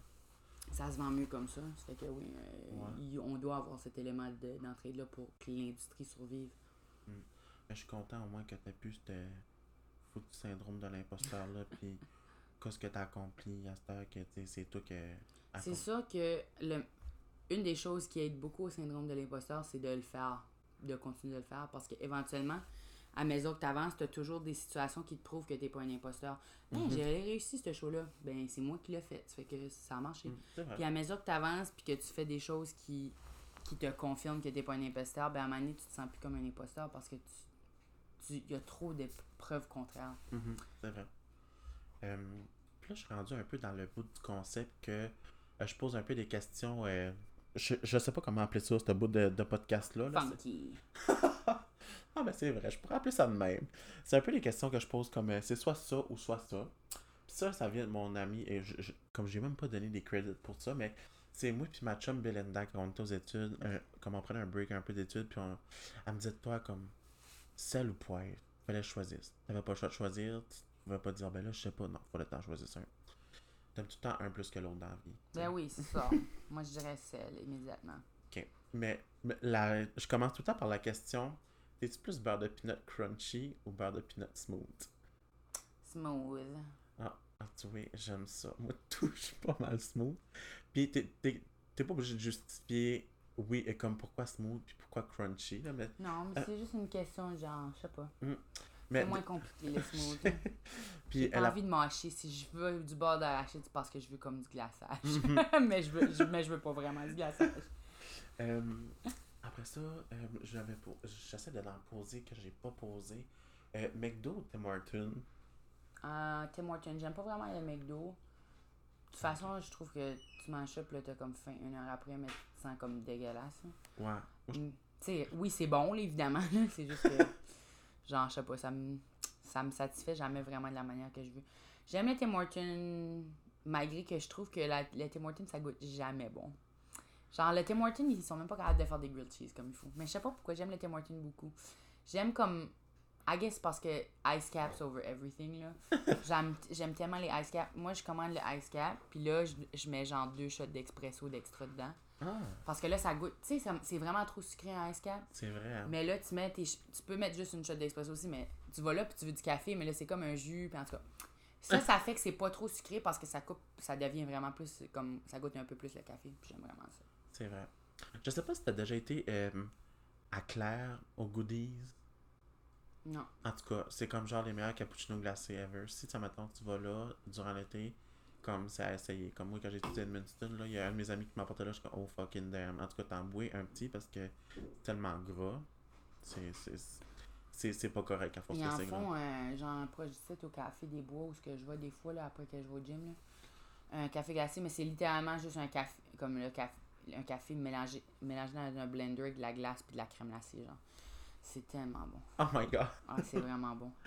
Ça 0.73 0.91
se 0.93 0.99
vend 0.99 1.11
mieux 1.11 1.25
comme 1.27 1.49
ça. 1.49 1.63
Ça 1.77 1.87
fait 1.87 1.95
que 1.97 2.05
oui, 2.05 2.31
euh, 2.37 2.77
Ouais. 2.77 2.91
il- 3.01 3.19
on 3.19 3.37
doit 3.39 3.57
avoir 3.57 3.79
cet 3.81 3.97
élément 3.99 4.31
de- 4.31 4.59
d'entraide-là 4.63 5.07
pour 5.07 5.27
que 5.41 5.51
l'industrie 5.51 6.05
survive. 6.05 6.51
Mais 7.09 7.15
je 7.71 7.77
suis 7.77 7.87
content 7.87 8.23
au 8.25 8.29
moins 8.29 8.45
que 8.45 8.55
tu 8.57 8.73
pu 8.73 8.93
ce 10.11 10.19
foutu 10.19 10.35
syndrome 10.39 10.81
de 10.81 10.87
l'imposteur-là, 10.87 11.65
puis 11.79 11.99
qu'est-ce 12.63 12.79
que 12.79 12.87
tu 12.87 12.97
as 12.99 13.03
accompli 13.03 13.67
à 13.69 13.75
cette 13.75 13.91
heure 13.91 14.09
que 14.09 14.19
tu 14.21 14.27
sais, 14.35 14.47
c'est 14.47 14.65
toi 14.65 14.81
sûr 15.75 16.07
que 16.09 16.41
le, 16.61 16.85
une 17.51 17.63
des 17.63 17.75
choses 17.75 18.07
qui 18.09 18.21
aide 18.21 18.39
beaucoup 18.39 18.65
au 18.65 18.71
syndrome 18.71 19.07
de 19.09 19.15
l'imposteur, 19.15 19.65
c'est 19.65 19.79
de 19.81 19.89
le 19.89 20.03
faire, 20.03 20.45
de 20.83 20.97
continuer 20.97 21.35
de 21.35 21.39
le 21.39 21.45
faire, 21.45 21.69
parce 21.73 21.87
qu'éventuellement, 21.89 22.61
à 23.17 23.25
mesure 23.25 23.55
que 23.57 23.61
tu 23.61 23.67
avances, 23.67 23.97
tu 23.97 24.05
as 24.05 24.09
toujours 24.09 24.41
des 24.41 24.55
situations 24.55 25.03
qui 25.03 25.17
te 25.17 25.23
prouvent 25.25 25.45
que 25.45 25.55
tu 25.55 25.61
n'es 25.63 25.69
pas 25.69 25.81
un 25.81 25.91
imposteur. 25.91 26.39
Hey, 26.73 26.79
Mhm. 26.85 26.91
j'ai 26.93 27.05
réussi 27.05 27.59
ce 27.59 27.73
show-là. 27.73 28.07
Ben, 28.23 28.49
c'est 28.49 28.61
moi 28.61 28.79
qui 28.83 28.93
l'ai 28.93 29.01
fait. 29.01 29.25
Ça 29.27 29.35
fait 29.37 29.45
que 29.45 29.69
ça 29.69 29.97
a 29.97 30.01
marché. 30.01 30.29
Mm. 30.29 30.65
Puis 30.77 30.85
à 30.85 30.91
mesure 30.91 31.19
que 31.19 31.25
tu 31.25 31.31
avances, 31.33 31.73
puis 31.73 31.83
que 31.85 32.01
tu 32.01 32.13
fais 32.13 32.25
des 32.25 32.39
choses 32.39 32.73
qui, 32.73 33.13
qui 33.65 33.77
te 33.77 33.91
confirment 33.91 34.41
que 34.41 34.49
tu 34.49 34.55
n'es 34.55 34.63
pas 34.63 34.75
un 34.75 34.83
imposteur, 34.83 35.29
ben 35.33 35.41
à 35.41 35.45
un 35.45 35.49
moment 35.49 35.61
donné, 35.61 35.75
tu 35.75 35.85
te 35.85 35.93
sens 35.93 36.09
plus 36.09 36.21
comme 36.21 36.37
un 36.37 36.45
imposteur 36.47 36.89
parce 36.91 37.09
que 37.09 37.17
tu 37.17 37.23
il 38.29 38.43
y 38.51 38.55
a 38.55 38.61
trop 38.61 38.93
de 38.93 39.09
preuves 39.39 39.67
contraires. 39.69 40.15
Mhm, 40.33 40.57
c'est 40.81 40.91
vrai. 40.91 41.07
Euh, 42.05 42.17
puis 42.81 42.91
là, 42.91 42.95
je 42.95 43.01
suis 43.05 43.15
rendu 43.15 43.35
un 43.35 43.43
peu 43.45 43.59
dans 43.59 43.73
le 43.73 43.87
bout 43.87 44.03
du 44.03 44.21
concept 44.23 44.71
que 44.83 44.91
euh, 45.61 45.67
je 45.67 45.75
pose 45.75 45.97
un 45.97 46.03
peu 46.03 46.15
des 46.15 46.27
questions. 46.27 46.87
euh, 46.87 47.13
je, 47.57 47.75
je 47.83 47.99
sais 47.99 48.13
pas 48.13 48.21
comment 48.21 48.43
appeler 48.43 48.61
ça, 48.61 48.79
ce 48.79 48.93
bout 48.93 49.09
de, 49.09 49.29
de 49.29 49.43
podcast-là. 49.43 50.09
là. 50.09 50.21
Funky. 50.21 50.73
Ah, 52.17 52.25
ben 52.25 52.33
c'est 52.33 52.51
vrai, 52.51 52.69
je 52.71 52.79
pourrais 52.79 52.97
appeler 52.97 53.13
ça 53.13 53.27
de 53.27 53.37
même. 53.37 53.65
C'est 54.05 54.17
un 54.17 54.21
peu 54.21 54.33
les 54.33 54.41
questions 54.41 54.69
que 54.69 54.81
je 54.81 54.87
pose 54.87 55.09
comme 55.11 55.31
euh, 55.31 55.41
c'est 55.41 55.55
soit 55.55 55.77
ça 55.77 56.03
ou 56.09 56.17
soit 56.19 56.39
ça. 56.49 56.69
Puis 56.91 57.37
ça, 57.37 57.53
ça 57.53 57.69
vient 57.69 57.85
de 57.87 57.91
mon 57.91 58.15
ami, 58.17 58.43
et 58.49 58.63
je, 58.63 58.75
je- 58.83 58.93
comme 59.13 59.29
j'ai 59.29 59.41
même 59.41 59.55
pas 59.55 59.69
donné 59.69 59.89
des 59.89 60.03
credits 60.03 60.35
pour 60.43 60.61
ça, 60.61 60.75
mais 60.75 60.93
c'est 61.33 61.53
moi 61.53 61.69
puis 61.71 61.83
ma 61.85 61.95
chum 61.95 62.21
Belinda 62.21 62.67
quand 62.67 62.81
on 62.85 62.91
était 62.91 63.01
aux 63.03 63.07
études, 63.07 63.57
un- 63.65 63.79
comme 64.01 64.17
on 64.17 64.23
prenait 64.23 64.41
un 64.41 64.47
break 64.47 64.73
un 64.73 64.81
peu 64.83 64.93
d'études, 64.93 65.29
puis 65.29 65.39
on, 65.39 65.57
elle 66.05 66.15
me 66.15 66.19
disait 66.19 66.33
toi 66.33 66.59
comme 66.59 66.89
sel 67.61 67.91
ou 67.91 67.95
poivre, 67.95 68.37
fallait 68.67 68.81
que 68.81 68.87
je 68.87 68.91
choisisse. 68.91 69.35
T'avais 69.47 69.63
pas 69.63 69.73
le 69.73 69.79
choix 69.79 69.89
de 69.89 69.95
choisir, 69.95 70.43
tu 70.49 70.59
pouvais 70.85 70.99
pas 70.99 71.13
dire 71.13 71.31
ben 71.31 71.45
là, 71.45 71.53
je 71.53 71.61
sais 71.61 71.71
pas, 71.71 71.87
non, 71.87 72.01
fallait 72.11 72.25
que 72.25 72.31
t'en 72.31 72.43
choisisses 72.43 72.77
un. 72.77 72.87
T'aimes 73.75 73.87
tout 73.87 73.99
le 74.03 74.11
temps 74.11 74.17
un 74.21 74.31
plus 74.31 74.51
que 74.51 74.59
l'autre 74.59 74.77
dans 74.77 74.89
la 74.89 74.97
vie. 75.05 75.17
Ben 75.35 75.49
oui, 75.49 75.69
c'est 75.71 75.83
ça. 75.83 76.11
moi, 76.51 76.63
je 76.63 76.71
dirais 76.71 76.97
celle 76.97 77.41
immédiatement. 77.43 77.99
Ok. 78.27 78.47
Mais, 78.73 79.05
mais 79.23 79.37
la, 79.43 79.85
je 79.85 80.07
commence 80.07 80.33
tout 80.33 80.43
le 80.43 80.47
temps 80.47 80.59
par 80.59 80.69
la 80.69 80.79
question 80.79 81.37
T'es-tu 81.81 81.99
plus 81.99 82.21
beurre 82.21 82.39
de 82.39 82.49
peanut 82.49 82.85
crunchy 82.85 83.57
ou 83.65 83.73
beurre 83.73 83.93
de 83.93 84.01
peanut 84.01 84.37
smooth? 84.37 84.89
Smooth. 85.83 86.59
Ah, 86.99 87.19
ah, 87.41 87.49
tu 87.57 87.69
vois, 87.69 87.89
j'aime 87.95 88.27
ça. 88.27 88.55
Moi, 88.59 88.75
tout, 88.91 89.11
je 89.15 89.21
suis 89.21 89.37
pas 89.37 89.57
mal 89.59 89.81
smooth. 89.81 90.17
Puis, 90.75 90.91
t'es, 90.91 91.11
t'es, 91.23 91.43
t'es 91.75 91.85
pas 91.85 91.95
obligé 91.95 92.15
de 92.15 92.21
justifier 92.21 93.11
oui 93.49 93.63
et 93.67 93.77
comme 93.77 93.97
pourquoi 93.97 94.27
smooth 94.27 94.63
puis 94.65 94.75
pourquoi 94.79 95.03
crunchy. 95.03 95.63
Là, 95.63 95.73
mais, 95.73 95.89
Non, 95.99 96.25
mais 96.27 96.41
Euh. 96.41 96.45
c'est 96.47 96.59
juste 96.59 96.75
une 96.75 96.89
question, 96.89 97.35
genre, 97.37 97.71
je 97.77 97.81
sais 97.83 97.89
pas. 97.89 98.09
mais, 98.91 99.01
C'est 99.03 99.07
moins 99.07 99.23
compliqué, 99.23 99.71
le 99.71 99.81
smooth. 99.83 100.19
J'ai 101.11 101.29
pas 101.29 101.39
elle 101.39 101.45
a- 101.45 101.51
envie 101.51 101.63
de 101.63 101.69
mâcher. 101.69 102.11
Si 102.11 102.31
je 102.33 102.49
veux 102.57 102.81
du 102.81 102.95
beurre 102.95 103.19
d'arachide, 103.19 103.61
c'est 103.65 103.73
parce 103.73 103.91
que 103.91 103.99
je 104.01 104.09
veux 104.09 104.17
comme 104.19 104.41
du 104.41 104.49
glaçage. 104.49 104.99
Mhm. 105.05 105.39
mais, 105.69 105.83
je 105.83 105.91
veux, 105.91 106.13
je, 106.13 106.23
mais 106.25 106.43
je 106.45 106.51
veux 106.51 106.61
pas 106.61 106.73
vraiment 106.73 107.05
du 107.07 107.15
glaçage. 107.15 107.51
Euh, 108.41 108.61
après 109.43 109.65
ça, 109.65 109.81
euh, 109.81 110.05
j'avais 110.43 110.77
j'essaie 111.05 111.51
de 111.51 111.61
l'en 111.61 111.79
poser 111.89 112.21
que 112.23 112.35
j'ai 112.35 112.51
pas 112.51 112.71
posé. 112.71 113.25
Euh, 113.77 113.89
McDo 113.95 114.31
ou 114.31 114.45
Tim 114.51 114.65
Hortons? 114.65 115.13
Tim 116.03 116.69
Hortons, 116.69 116.99
j'aime 116.99 117.13
pas 117.15 117.23
vraiment 117.23 117.53
le 117.53 117.61
McDo. 117.61 118.15
De 119.11 119.17
toute 119.17 119.21
façon, 119.21 119.61
je 119.61 119.71
trouve 119.71 119.91
que 119.93 120.15
tu 120.15 120.51
manges 120.51 120.73
ça, 120.73 120.83
puis 120.83 120.97
là, 120.97 121.03
t'as 121.05 121.15
comme 121.15 121.35
faim 121.35 121.53
une 121.61 121.75
heure 121.75 121.91
après, 121.91 122.17
mais 122.17 122.29
tu 122.29 122.33
te 122.57 122.63
sens 122.63 122.79
comme 122.79 123.03
dégueulasse. 123.03 123.63
Ouais. 123.99 124.57
Mm. 124.57 124.71
Oui, 125.33 125.51
c'est 125.51 125.67
bon, 125.67 125.93
là, 125.93 126.01
évidemment. 126.01 126.39
là, 126.53 126.61
c'est 126.71 126.87
juste 126.87 127.03
que, 127.03 127.25
genre, 128.09 128.29
je 128.29 128.35
sais 128.35 128.43
pas, 128.43 128.57
ça 128.57 128.71
me, 128.71 128.99
ça 129.45 129.63
me 129.63 129.71
satisfait 129.71 130.15
jamais 130.15 130.43
vraiment 130.43 130.69
de 130.69 130.75
la 130.75 130.83
manière 130.83 131.13
que 131.13 131.23
je 131.23 131.31
veux. 131.31 131.43
J'aime 131.87 132.07
le 132.07 132.17
Tim 132.17 132.33
Hortons, 132.35 133.25
malgré 133.65 134.05
que 134.05 134.19
je 134.19 134.29
trouve 134.29 134.51
que 134.51 134.61
la, 134.61 134.83
le 134.95 135.09
Tim 135.09 135.25
Hortons, 135.25 135.47
ça 135.47 135.59
goûte 135.59 135.83
jamais 135.83 136.29
bon. 136.29 136.51
Genre, 137.37 137.53
le 137.53 137.65
Tim 137.65 137.81
Hortons, 137.81 138.09
ils 138.09 138.23
sont 138.23 138.37
même 138.37 138.49
pas 138.49 138.57
capables 138.57 138.79
de 138.79 138.85
faire 138.85 138.99
des 138.99 139.09
grilled 139.09 139.33
cheese 139.33 139.53
comme 139.55 139.69
il 139.69 139.75
faut. 139.75 139.89
Mais 139.97 140.07
je 140.07 140.13
sais 140.13 140.21
pas 140.21 140.31
pourquoi 140.31 140.55
j'aime 140.55 140.71
le 140.71 140.79
Tim 140.79 140.93
Hortons 140.93 141.21
beaucoup. 141.21 141.53
J'aime 142.07 142.33
comme. 142.33 142.69
I 143.29 143.39
guess 143.39 143.59
parce 143.59 143.79
que 143.81 143.89
ice 144.27 144.51
caps 144.51 144.81
over 144.81 145.03
everything, 145.05 145.61
là. 145.63 145.73
J'aime 146.71 146.95
tellement 146.95 147.19
les 147.19 147.29
ice 147.41 147.51
caps. 147.51 147.71
Moi, 147.77 147.95
je 147.95 148.03
commande 148.03 148.33
le 148.33 148.41
ice 148.57 148.69
cap, 148.69 148.99
puis 149.11 149.21
là, 149.21 149.45
je, 149.45 149.55
je 149.75 149.89
mets 149.91 150.05
genre 150.05 150.27
deux 150.29 150.49
shots 150.49 150.67
d'expresso 150.67 151.29
d'extra 151.29 151.67
dedans. 151.67 151.93
Ah, 152.23 152.39
Parce 152.67 152.81
que 152.81 152.87
là, 152.87 152.99
ça 152.99 153.15
goûte. 153.15 153.35
Tu 153.41 153.59
sais, 153.59 153.71
c'est 153.83 153.97
vraiment 153.99 154.25
trop 154.27 154.43
sucré 154.43 154.71
un 154.73 154.91
ice 154.91 155.01
cap. 155.01 155.23
c'est 155.33 155.49
vrai. 155.51 155.73
hein. 155.75 155.87
Mais 155.89 156.05
là, 156.05 156.19
tu 156.19 156.35
mets 156.35 156.51
tes 156.51 156.65
tu 156.65 157.03
peux 157.07 157.17
mettre 157.17 157.35
juste 157.37 157.55
une 157.55 157.65
shot 157.65 157.77
d'expresso 157.77 158.13
aussi, 158.13 158.29
mais 158.29 158.49
tu 158.75 158.83
vas 158.83 158.93
là 158.93 159.05
puis 159.07 159.15
tu 159.19 159.25
veux 159.25 159.33
du 159.33 159.41
café, 159.43 159.75
mais 159.75 159.85
là, 159.87 159.93
c'est 159.95 160.07
comme 160.07 160.23
un 160.23 160.35
jus, 160.35 160.69
puis 160.71 160.79
en 160.79 160.85
tout 160.85 160.93
cas. 160.97 161.03
Ça, 161.63 161.79
ça 161.81 161.99
fait 161.99 162.15
que 162.15 162.21
c'est 162.21 162.33
pas 162.33 162.49
trop 162.51 162.69
sucré 162.69 163.01
parce 163.01 163.19
que 163.19 163.27
ça 163.27 163.41
coupe, 163.43 163.61
ça 163.79 163.95
devient 163.97 164.25
vraiment 164.25 164.51
plus 164.53 164.83
comme. 164.93 165.21
Ça 165.27 165.39
goûte 165.39 165.57
un 165.57 165.65
peu 165.65 165.77
plus 165.77 165.95
le 165.95 166.03
café, 166.03 166.31
puis 166.41 166.51
j'aime 166.51 166.61
vraiment 166.61 166.89
ça. 166.91 167.05
C'est 167.33 167.47
vrai. 167.47 167.67
Je 168.25 168.31
sais 168.31 168.43
pas 168.43 168.55
si 168.55 168.65
t'as 168.65 168.73
déjà 168.73 168.95
été 168.97 169.25
euh, 169.29 169.51
à 170.33 170.41
Claire, 170.43 170.99
au 171.17 171.25
Goodies. 171.27 171.73
Non. 173.07 173.25
En 173.45 173.53
tout 173.53 173.75
cas, 173.75 173.87
c'est 173.89 174.09
comme 174.09 174.27
genre 174.27 174.45
les 174.45 174.53
meilleurs 174.53 174.75
cappuccinos 174.75 175.21
glacés 175.21 175.55
ever. 175.55 175.85
Si 175.89 176.07
tu 176.07 176.19
mettons, 176.19 176.49
tu 176.49 176.65
vas 176.65 176.79
là 176.79 177.09
durant 177.27 177.53
l'été, 177.53 177.95
comme 178.43 178.69
c'est 178.69 178.83
à 178.83 178.95
essayer. 178.95 179.31
Comme 179.31 179.51
moi, 179.51 179.59
quand 179.63 179.71
j'ai 179.71 179.79
étudié 179.79 180.01
à 180.01 180.03
Edmundston, 180.05 180.51
là, 180.59 180.67
il 180.67 180.73
y 180.73 180.79
a 180.79 180.87
un 180.89 180.93
de 180.93 180.97
mes 180.97 181.11
amis 181.11 181.27
qui 181.27 181.33
m'apportait 181.37 181.65
là, 181.65 181.73
je 181.73 181.81
suis 181.81 181.89
comme, 181.89 181.99
oh 181.99 182.07
fucking 182.07 182.51
damn. 182.51 182.79
En 182.79 182.87
tout 182.87 182.97
cas, 182.97 183.05
t'en 183.05 183.25
bois 183.25 183.45
un 183.55 183.65
petit 183.65 183.89
parce 183.89 184.07
que 184.07 184.29
c'est 184.55 184.83
tellement 184.83 185.19
gras. 185.21 185.61
C'est, 186.23 186.53
c'est, 186.53 186.77
c'est, 187.51 187.73
c'est 187.73 187.89
pas 187.89 188.03
correct 188.03 188.37
à 188.37 188.43
force 188.43 188.59
que 188.59 188.77
c'est 188.77 188.87
gras. 188.87 189.17
euh, 189.17 189.57
genre, 189.57 189.87
proche 189.89 190.09
au 190.43 190.49
Café 190.49 190.87
des 190.87 191.01
Bois, 191.03 191.27
où 191.29 191.35
ce 191.35 191.41
que 191.41 191.57
je 191.57 191.65
vois 191.65 191.77
des 191.77 191.91
fois, 191.91 192.13
là, 192.13 192.27
après 192.27 192.45
que 192.45 192.61
je 192.61 192.67
vais 192.69 192.75
au 192.75 192.85
gym, 192.85 193.07
là. 193.07 193.13
Un 193.93 194.09
café 194.09 194.35
glacé, 194.35 194.61
mais 194.61 194.69
c'est 194.69 194.85
littéralement 194.85 195.37
juste 195.37 195.57
un 195.57 195.67
café, 195.67 195.97
comme 196.17 196.39
le 196.39 196.49
café, 196.51 196.73
un 197.13 197.23
café 197.23 197.55
mélangé, 197.55 198.01
mélangé 198.23 198.53
dans 198.55 198.79
un 198.79 198.87
blender 198.87 199.23
avec 199.23 199.37
de 199.37 199.41
la 199.41 199.53
glace 199.53 199.83
puis 199.83 199.95
de 199.95 199.97
la 199.97 200.07
crème 200.07 200.29
glacée, 200.29 200.65
genre. 200.65 200.77
C'est 201.43 201.67
tellement 201.67 202.07
bon. 202.07 202.21
Oh 202.39 202.45
my 202.55 202.67
god. 202.67 202.87
Ah, 203.09 203.17
c'est 203.25 203.39
vraiment 203.41 203.75
bon. 203.77 203.91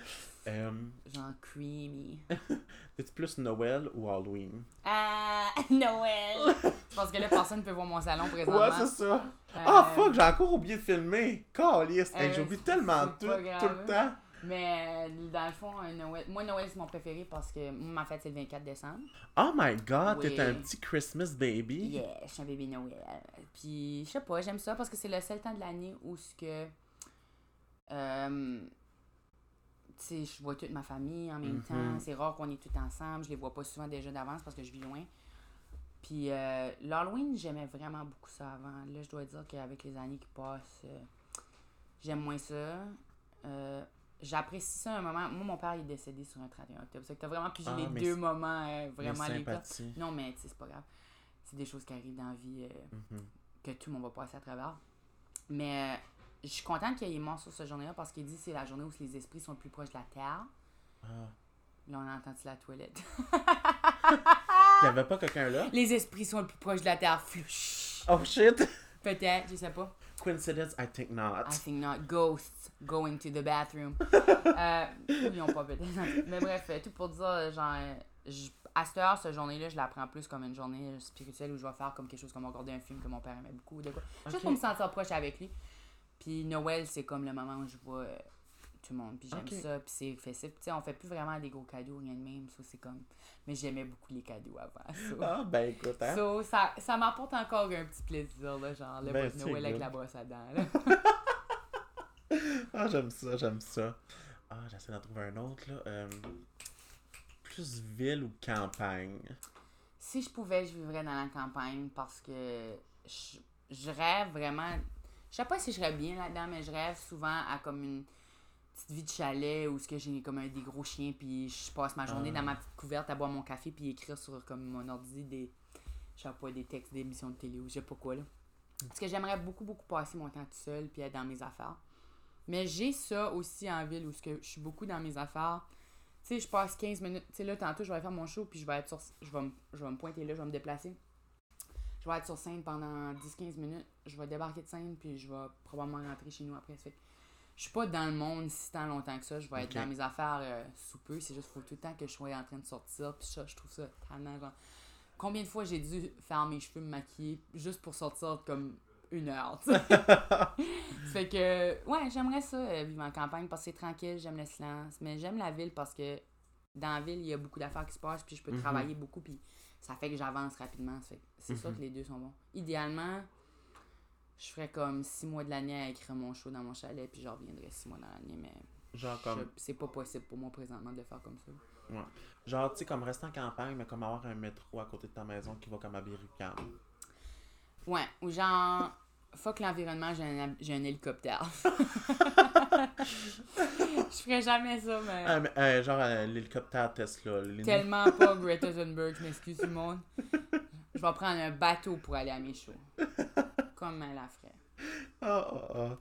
Euh, 0.46 0.72
Genre 1.06 1.32
creamy. 1.40 2.20
T'es-tu 2.98 3.14
plus 3.14 3.38
Noël 3.38 3.88
ou 3.96 4.10
Halloween? 4.10 4.62
Ah, 4.84 5.46
Noël! 5.70 6.54
Je 6.90 6.96
pense 6.98 7.12
que 7.14 7.18
là, 7.18 7.30
personne 7.30 7.60
ne 7.60 7.64
peut 7.64 7.72
voir 7.72 7.86
mon 7.86 8.02
salon 8.02 8.28
présentement. 8.28 8.60
Ouais, 8.60 8.70
c'est 8.78 8.88
ça. 8.88 9.14
Euh, 9.16 9.20
Ah, 9.66 9.90
fuck, 9.96 10.14
j'ai 10.14 10.22
encore 10.22 10.52
oublié 10.52 10.76
de 10.76 10.82
filmer. 10.82 11.46
Calice. 11.54 12.12
Hey, 12.14 12.30
euh, 12.30 12.34
J'oublie 12.34 12.58
tellement 12.58 13.06
c'est 13.18 13.26
tout, 13.26 13.32
tout 13.32 13.70
le 13.70 13.86
temps. 13.88 14.12
Mais 14.44 15.08
euh, 15.08 15.30
dans 15.32 15.46
le 15.46 15.54
fond, 15.54 15.78
un 15.78 15.94
Noël... 15.94 16.26
moi, 16.28 16.44
Noël, 16.44 16.68
c'est 16.68 16.76
mon 16.78 16.88
préféré 16.88 17.24
parce 17.24 17.50
que 17.54 17.72
ma 17.72 18.04
fête, 18.04 18.20
c'est 18.24 18.30
le 18.30 18.36
24 18.36 18.66
décembre. 18.66 19.00
Oh 19.38 19.52
my 19.56 19.78
god, 19.78 20.18
Oui. 20.22 20.36
t'es 20.36 20.42
un 20.42 20.56
petit 20.56 20.78
Christmas 20.78 21.34
baby. 21.40 21.86
Yeah, 21.88 22.20
je 22.26 22.34
suis 22.34 22.42
un 22.42 22.46
bébé 22.46 22.68
Noël. 22.68 22.98
Puis, 23.54 24.04
je 24.06 24.12
sais 24.12 24.20
pas, 24.20 24.42
j'aime 24.42 24.60
ça 24.60 24.76
parce 24.76 24.90
que 24.90 24.98
c'est 24.98 25.08
le 25.08 25.22
seul 25.22 25.40
temps 25.40 25.54
de 25.54 25.62
l'année 25.62 25.96
où 26.04 26.18
ce 26.18 26.36
que. 26.36 26.66
Euh, 27.94 28.62
je 30.10 30.44
vois 30.44 30.56
toute 30.56 30.72
ma 30.72 30.84
famille 30.84 31.32
en 31.32 31.40
même 31.40 31.58
Mhm. 31.58 31.64
temps. 31.64 32.00
C'est 32.00 32.14
rare 32.14 32.36
qu'on 32.36 32.50
est 32.50 32.58
tous 32.62 32.78
ensemble. 32.78 33.24
Je 33.24 33.30
les 33.30 33.36
vois 33.36 33.54
pas 33.54 33.64
souvent 33.64 33.88
déjà 33.88 34.12
d'avance 34.12 34.42
parce 34.44 34.56
que 34.56 34.64
je 34.64 34.72
vis 34.72 34.80
loin. 34.82 35.04
Puis, 36.02 36.30
euh, 36.32 36.70
l'Halloween, 36.82 37.38
j'aimais 37.38 37.66
vraiment 37.68 38.04
beaucoup 38.04 38.30
ça 38.30 38.54
avant. 38.54 38.84
Là, 38.92 39.02
je 39.02 39.10
dois 39.10 39.24
dire 39.24 39.46
qu'avec 39.48 39.84
les 39.84 39.96
années 39.96 40.18
qui 40.18 40.28
passent, 40.34 40.82
euh, 40.86 41.00
j'aime 42.02 42.20
moins 42.20 42.38
ça. 42.38 42.86
J'apprécie 44.22 44.80
ça 44.80 44.98
un 44.98 45.02
moment. 45.02 45.30
Moi, 45.30 45.44
mon 45.44 45.58
père 45.58 45.76
il 45.76 45.82
est 45.82 45.84
décédé 45.84 46.24
sur 46.24 46.40
un 46.42 46.48
31 46.48 46.82
octobre. 46.84 47.04
C'est 47.06 47.16
que 47.16 47.20
t'as 47.22 47.28
vraiment 47.28 47.50
pigé 47.50 47.70
Ah, 47.74 47.76
les 47.78 47.88
deux 48.02 48.16
moments 48.16 48.66
vraiment 48.96 49.28
les. 49.28 49.44
Non, 49.98 50.12
mais 50.12 50.34
c'est 50.38 50.54
pas 50.54 50.66
grave. 50.68 50.84
C'est 51.44 51.58
des 51.58 51.66
choses 51.66 51.84
qui 51.84 51.92
arrivent 51.94 52.16
dans 52.16 52.30
la 52.30 52.36
vie 52.36 52.68
Mhm. 53.12 53.20
que 53.64 53.72
tout 53.72 53.90
le 53.90 53.94
monde 53.94 54.04
va 54.04 54.10
passer 54.12 54.38
à 54.38 54.40
travers. 54.40 54.78
Mais 55.50 56.00
je 56.44 56.50
suis 56.50 56.64
contente 56.64 56.98
qu'il 56.98 57.14
est 57.14 57.20
mort 57.20 57.40
sur 57.40 57.54
cette 57.54 57.68
journée-là 57.68 57.94
parce 57.94 58.12
qu'il 58.12 58.26
dit 58.26 58.36
que 58.36 58.42
c'est 58.42 58.54
la 58.54 58.66
journée 58.66 58.84
où 58.84 58.92
les 59.00 59.16
esprits 59.18 59.40
sont 59.40 59.54
le 59.54 59.58
plus 59.58 59.70
proches 59.70 59.90
de 59.90 59.98
la 59.98 60.06
terre. 60.14 60.46
Ah. 61.04 61.08
Là, 61.88 61.98
on 62.00 62.08
a 62.08 62.16
entendu 62.16 62.40
la 62.46 62.56
toilette? 62.56 63.02
Y'avait 64.84 65.00
avait 65.00 65.08
pas 65.08 65.18
quelqu'un 65.18 65.50
là? 65.50 65.68
les 65.72 65.94
esprits 65.94 66.26
sont 66.26 66.42
le 66.42 66.48
plus 66.48 66.58
proches 66.58 66.80
de 66.82 66.86
la 66.86 66.98
terre. 66.98 67.24
Oh 68.10 68.20
shit! 68.24 68.68
Peut-être, 69.02 69.50
je 69.50 69.56
sais 69.56 69.70
pas. 69.70 69.94
Coincidence, 70.22 70.74
I 70.80 70.88
think 70.88 71.10
not. 71.12 71.46
I 71.50 71.60
think 71.60 71.82
not. 71.82 72.00
Ghosts 72.08 72.72
going 72.82 73.18
to 73.18 73.30
the 73.30 73.44
bathroom. 73.44 73.96
euh, 74.14 74.86
ils 75.10 75.42
ont 75.42 75.48
pas 75.48 75.66
peut-être. 75.66 75.84
Mais 76.28 76.40
bref, 76.40 76.66
euh, 76.70 76.80
tout 76.82 76.92
pour 76.92 77.10
dire, 77.10 77.52
genre, 77.52 77.74
euh, 77.76 77.96
je- 78.26 78.50
à 78.74 78.86
cette 78.86 78.98
heure, 78.98 79.18
cette 79.18 79.34
journée-là, 79.34 79.68
je 79.68 79.76
la 79.76 79.88
prends 79.88 80.08
plus 80.08 80.28
comme 80.28 80.44
une 80.46 80.56
journée 80.56 80.98
spirituelle 81.00 81.52
où 81.52 81.58
je 81.58 81.64
vais 81.68 81.74
faire 81.74 81.94
comme 81.94 82.08
quelque 82.08 82.22
chose 82.22 82.32
comme 82.32 82.46
regarder 82.46 82.72
un 82.72 82.80
film 82.80 83.02
que 83.02 83.08
mon 83.10 83.20
père 83.20 83.34
aimait 83.38 83.52
beaucoup. 83.52 83.82
De 83.82 83.92
quoi. 83.92 84.02
Juste 84.28 84.42
pour 84.42 84.52
me 84.52 84.58
sentir 84.58 84.90
proche 84.92 85.12
avec 85.12 85.38
lui. 85.40 85.52
Puis 86.24 86.46
Noël, 86.46 86.88
c'est 86.88 87.04
comme 87.04 87.26
le 87.26 87.34
moment 87.34 87.58
où 87.58 87.68
je 87.68 87.76
vois 87.84 88.00
euh, 88.04 88.18
tout 88.82 88.94
le 88.94 89.00
monde. 89.00 89.20
Puis 89.20 89.28
j'aime 89.30 89.46
ça. 89.62 89.78
Puis 89.80 89.94
c'est 89.94 90.16
festif. 90.16 90.52
Tu 90.56 90.64
sais, 90.64 90.72
on 90.72 90.82
fait 90.82 90.94
plus 90.94 91.10
vraiment 91.10 91.38
des 91.38 91.50
gros 91.50 91.64
cadeaux, 91.64 91.98
rien 91.98 92.14
de 92.14 92.24
même. 92.24 92.48
Ça, 92.48 92.64
c'est 92.64 92.78
comme. 92.80 93.02
Mais 93.46 93.56
j'aimais 93.56 93.84
beaucoup 93.84 94.14
les 94.14 94.22
cadeaux 94.22 94.58
avant. 94.58 94.94
so. 95.10 95.18
Ah, 95.22 95.44
ben 95.44 95.70
écoute, 95.72 96.02
hein. 96.02 96.16
So, 96.16 96.42
ça, 96.44 96.74
ça 96.78 96.96
m'apporte 96.96 97.34
encore 97.34 97.66
un 97.70 97.84
petit 97.84 98.04
plaisir, 98.04 98.58
là, 98.58 98.74
genre 98.74 99.02
le 99.02 99.12
Ben, 99.12 99.30
Noël 99.38 99.66
avec 99.66 99.80
la 99.80 99.90
brosse 99.90 100.16
à 100.16 100.24
dents. 100.24 100.48
là. 100.54 100.64
Ah, 102.74 102.88
j'aime 102.88 103.12
ça, 103.12 103.38
j'aime 103.38 103.62
ça. 103.62 103.96
Ah, 104.50 104.56
j'essaie 104.68 104.92
d'en 104.92 105.00
trouver 105.00 105.24
un 105.26 105.38
autre, 105.38 105.64
là. 105.70 105.76
Euh, 105.86 106.10
plus 107.44 107.82
ville 107.82 108.24
ou 108.24 108.32
campagne? 108.44 109.20
Si 110.00 110.24
je 110.24 110.30
pouvais, 110.32 110.66
je 110.66 110.74
vivrais 110.74 111.04
dans 111.04 111.14
la 111.14 111.28
campagne 111.28 111.90
parce 111.90 112.20
que 112.22 112.32
je, 113.06 113.38
je 113.70 113.92
rêve 113.92 114.30
vraiment. 114.32 114.72
Je 115.34 115.38
sais 115.38 115.46
pas 115.46 115.58
si 115.58 115.72
je 115.72 115.78
serais 115.78 115.94
bien 115.94 116.16
là-dedans, 116.16 116.46
mais 116.48 116.62
je 116.62 116.70
rêve 116.72 116.96
souvent 117.10 117.42
à 117.50 117.58
comme 117.64 117.82
une 117.84 118.04
petite 118.76 118.92
vie 118.92 119.02
de 119.04 119.10
chalet 119.10 119.68
où 119.68 119.80
ce 119.80 119.88
que 119.88 119.98
j'ai 119.98 120.22
comme 120.22 120.38
un 120.38 120.48
des 120.48 120.62
gros 120.62 120.84
chiens 120.84 121.12
puis 121.12 121.50
je 121.50 121.72
passe 121.72 121.96
ma 121.98 122.06
journée 122.06 122.30
Ah. 122.36 122.38
dans 122.40 122.44
ma 122.44 122.56
petite 122.56 122.76
couverte 122.78 123.10
à 123.10 123.16
boire 123.16 123.32
mon 123.32 123.42
café 123.42 123.72
puis 123.72 123.90
écrire 123.90 124.16
sur 124.18 124.46
comme 124.46 124.64
mon 124.64 124.88
ordi 124.90 125.24
des 125.24 125.52
je 126.16 126.22
sais 126.22 126.30
pas 126.40 126.52
des 126.52 126.64
textes 126.66 126.94
d'émissions 126.94 127.32
de 127.32 127.36
télé 127.36 127.60
ou 127.60 127.68
je 127.68 127.74
sais 127.74 127.82
pas 127.82 127.96
quoi 127.96 128.14
là. 128.14 128.22
Parce 128.88 129.00
que 129.00 129.08
j'aimerais 129.08 129.40
beaucoup 129.40 129.64
beaucoup 129.66 129.86
passer 129.88 130.20
mon 130.20 130.30
temps 130.30 130.46
tout 130.46 130.52
seul 130.52 130.88
puis 130.88 131.02
être 131.02 131.14
dans 131.14 131.24
mes 131.26 131.42
affaires. 131.42 131.78
Mais 132.48 132.68
j'ai 132.68 132.92
ça 132.92 133.32
aussi 133.34 133.72
en 133.72 133.84
ville 133.88 134.06
où 134.06 134.12
ce 134.12 134.22
que 134.22 134.38
je 134.40 134.48
suis 134.48 134.62
beaucoup 134.62 134.86
dans 134.86 135.00
mes 135.00 135.18
affaires. 135.18 135.66
Tu 136.22 136.28
sais, 136.28 136.40
je 136.40 136.48
passe 136.48 136.76
15 136.76 137.02
minutes. 137.02 137.26
Tu 137.30 137.38
sais, 137.38 137.44
là, 137.44 137.56
tantôt, 137.58 137.84
je 137.84 137.90
vais 137.90 137.96
aller 137.96 138.02
faire 138.02 138.12
mon 138.12 138.26
show, 138.28 138.46
puis 138.46 138.60
je 138.60 138.66
vais 138.66 138.76
être 138.76 138.88
sur. 138.88 139.00
Je 139.22 139.30
vais, 139.32 139.42
me- 139.42 139.52
je 139.74 139.78
vais 139.84 139.90
me 139.92 139.98
pointer 139.98 140.24
là, 140.24 140.34
je 140.36 140.40
vais 140.40 140.46
me 140.46 140.52
déplacer. 140.52 140.96
Je 142.04 142.10
vais 142.10 142.18
être 142.18 142.26
sur 142.26 142.38
scène 142.38 142.62
pendant 142.64 143.14
10-15 143.14 143.56
minutes. 143.58 143.86
Je 144.06 144.18
vais 144.18 144.28
débarquer 144.28 144.62
de 144.62 144.68
scène, 144.68 144.96
puis 145.00 145.18
je 145.18 145.28
vais 145.30 145.48
probablement 145.64 146.06
rentrer 146.06 146.30
chez 146.30 146.44
nous 146.44 146.56
après. 146.56 146.76
Fait 146.76 146.94
je 147.56 147.62
suis 147.64 147.72
pas 147.72 147.86
dans 147.86 148.06
le 148.08 148.12
monde 148.12 148.50
si 148.50 148.72
tant 148.72 148.88
longtemps 148.88 149.18
que 149.20 149.26
ça. 149.26 149.40
Je 149.40 149.48
vais 149.50 149.64
être 149.64 149.74
dans 149.76 149.86
mes 149.86 150.00
affaires 150.00 150.40
euh, 150.42 150.64
sous 150.76 150.98
peu. 150.98 151.20
C'est 151.20 151.36
juste, 151.36 151.48
faut 151.54 151.62
tout 151.62 151.76
le 151.76 151.78
temps 151.78 151.94
que 151.94 152.06
je 152.08 152.12
sois 152.12 152.36
en 152.36 152.44
train 152.44 152.58
de 152.58 152.66
sortir. 152.66 153.16
Puis 153.16 153.28
ça, 153.28 153.46
je 153.46 153.56
trouve 153.56 153.72
ça 153.72 153.84
tellement 154.10 154.38
genre. 154.40 154.52
Combien 155.18 155.44
de 155.44 155.48
fois 155.48 155.64
j'ai 155.64 155.80
dû 155.80 156.10
faire 156.28 156.46
mes 156.48 156.60
cheveux, 156.60 156.82
me 156.82 156.90
maquiller, 156.90 157.40
juste 157.54 157.82
pour 157.82 157.94
sortir 157.96 158.42
comme 158.46 158.76
une 159.12 159.30
heure, 159.30 159.60
tu 159.64 159.70
fait 161.14 161.30
que, 161.30 161.88
ouais, 161.88 162.10
j'aimerais 162.10 162.42
ça, 162.42 162.58
euh, 162.58 162.84
vivre 162.84 163.04
en 163.04 163.12
campagne, 163.12 163.48
parce 163.48 163.62
que 163.62 163.66
c'est 163.66 163.78
tranquille, 163.78 164.18
j'aime 164.18 164.38
le 164.38 164.46
silence. 164.46 164.96
Mais 165.00 165.20
j'aime 165.20 165.38
la 165.38 165.52
ville 165.52 165.72
parce 165.72 165.94
que 165.94 166.20
dans 166.76 166.96
la 166.96 167.02
ville, 167.02 167.20
il 167.20 167.28
y 167.28 167.34
a 167.34 167.38
beaucoup 167.38 167.60
d'affaires 167.60 167.86
qui 167.86 167.94
se 167.94 168.00
passent, 168.00 168.24
puis 168.24 168.36
je 168.36 168.42
peux 168.44 168.52
Mhm. 168.52 168.60
travailler 168.62 168.96
beaucoup, 168.96 169.22
puis 169.22 169.40
ça 169.84 169.96
fait 169.98 170.10
que 170.10 170.16
j'avance 170.16 170.56
rapidement. 170.56 171.00
C'est 171.38 171.56
sûr 171.58 171.70
Mhm. 171.70 171.76
que 171.76 171.82
les 171.82 171.90
deux 171.90 172.04
sont 172.06 172.18
bons. 172.18 172.34
Idéalement, 172.54 173.22
je 174.40 174.50
ferais 174.52 174.70
comme 174.72 175.04
six 175.04 175.28
mois 175.28 175.44
de 175.44 175.50
l'année 175.50 175.76
à 175.84 175.90
écrire 175.90 176.16
mon 176.16 176.34
show 176.34 176.50
dans 176.50 176.64
mon 176.64 176.74
chalet, 176.74 177.12
puis 177.12 177.22
je 177.22 177.28
reviendrais 177.28 177.70
six 177.70 177.90
mois 177.90 177.98
dans 177.98 178.08
l'année, 178.08 178.38
mais 178.42 178.54
Genre 178.98 179.22
comme, 179.22 179.52
c'est 179.58 179.74
pas 179.74 179.88
possible 179.88 180.24
pour 180.26 180.38
moi 180.38 180.52
présentement 180.52 180.94
de 180.94 181.04
faire 181.04 181.22
comme 181.22 181.38
ça. 181.38 181.52
genre, 182.46 182.72
tu 182.72 182.80
sais, 182.80 182.86
comme 182.86 183.04
rester 183.04 183.26
en 183.26 183.32
campagne, 183.32 183.76
mais 183.76 183.86
comme 183.86 184.04
avoir 184.04 184.26
un 184.26 184.36
métro 184.36 184.80
à 184.80 184.86
côté 184.86 185.08
de 185.08 185.14
ta 185.14 185.24
maison 185.26 185.56
qui 185.56 185.70
va 185.70 185.78
comme 185.78 185.96
à 185.96 186.02
Biricam. 186.02 186.54
Ouais, 187.86 188.08
ou 188.22 188.30
genre, 188.30 188.90
fuck 189.36 189.60
l'environnement, 189.60 190.14
j'ai 190.14 190.24
un, 190.24 190.56
j'ai 190.60 190.74
un 190.76 190.84
hélicoptère. 190.84 191.44
je 193.00 194.18
ferais 194.24 194.42
jamais 194.42 194.80
ça, 194.80 195.00
mais. 195.06 195.24
Ah, 195.26 195.40
mais, 195.40 195.52
euh, 195.58 195.84
genre 195.84 196.00
euh, 196.02 196.26
l'hélicoptère 196.28 196.94
Tesla. 196.94 197.42
les- 197.42 197.64
Tellement 197.64 198.06
pas 198.12 198.36
Greta 198.36 198.72
Thunberg, 198.72 199.16
je 199.20 199.24
m'excuse 199.24 199.58
tout 199.58 199.66
le 199.66 199.72
monde. 199.74 200.00
Je 200.96 201.02
vais 201.02 201.14
prendre 201.14 201.40
un 201.42 201.52
bateau 201.52 201.98
pour 201.98 202.16
aller 202.16 202.32
à 202.32 202.40
mes 202.40 202.54
shows. 202.54 202.72
Comme 203.76 204.04
elle 204.04 204.16
la 204.16 204.28
ferait. 204.28 204.54
Ah, 205.22 205.48
ah, 205.52 205.68
ah. 205.76 205.98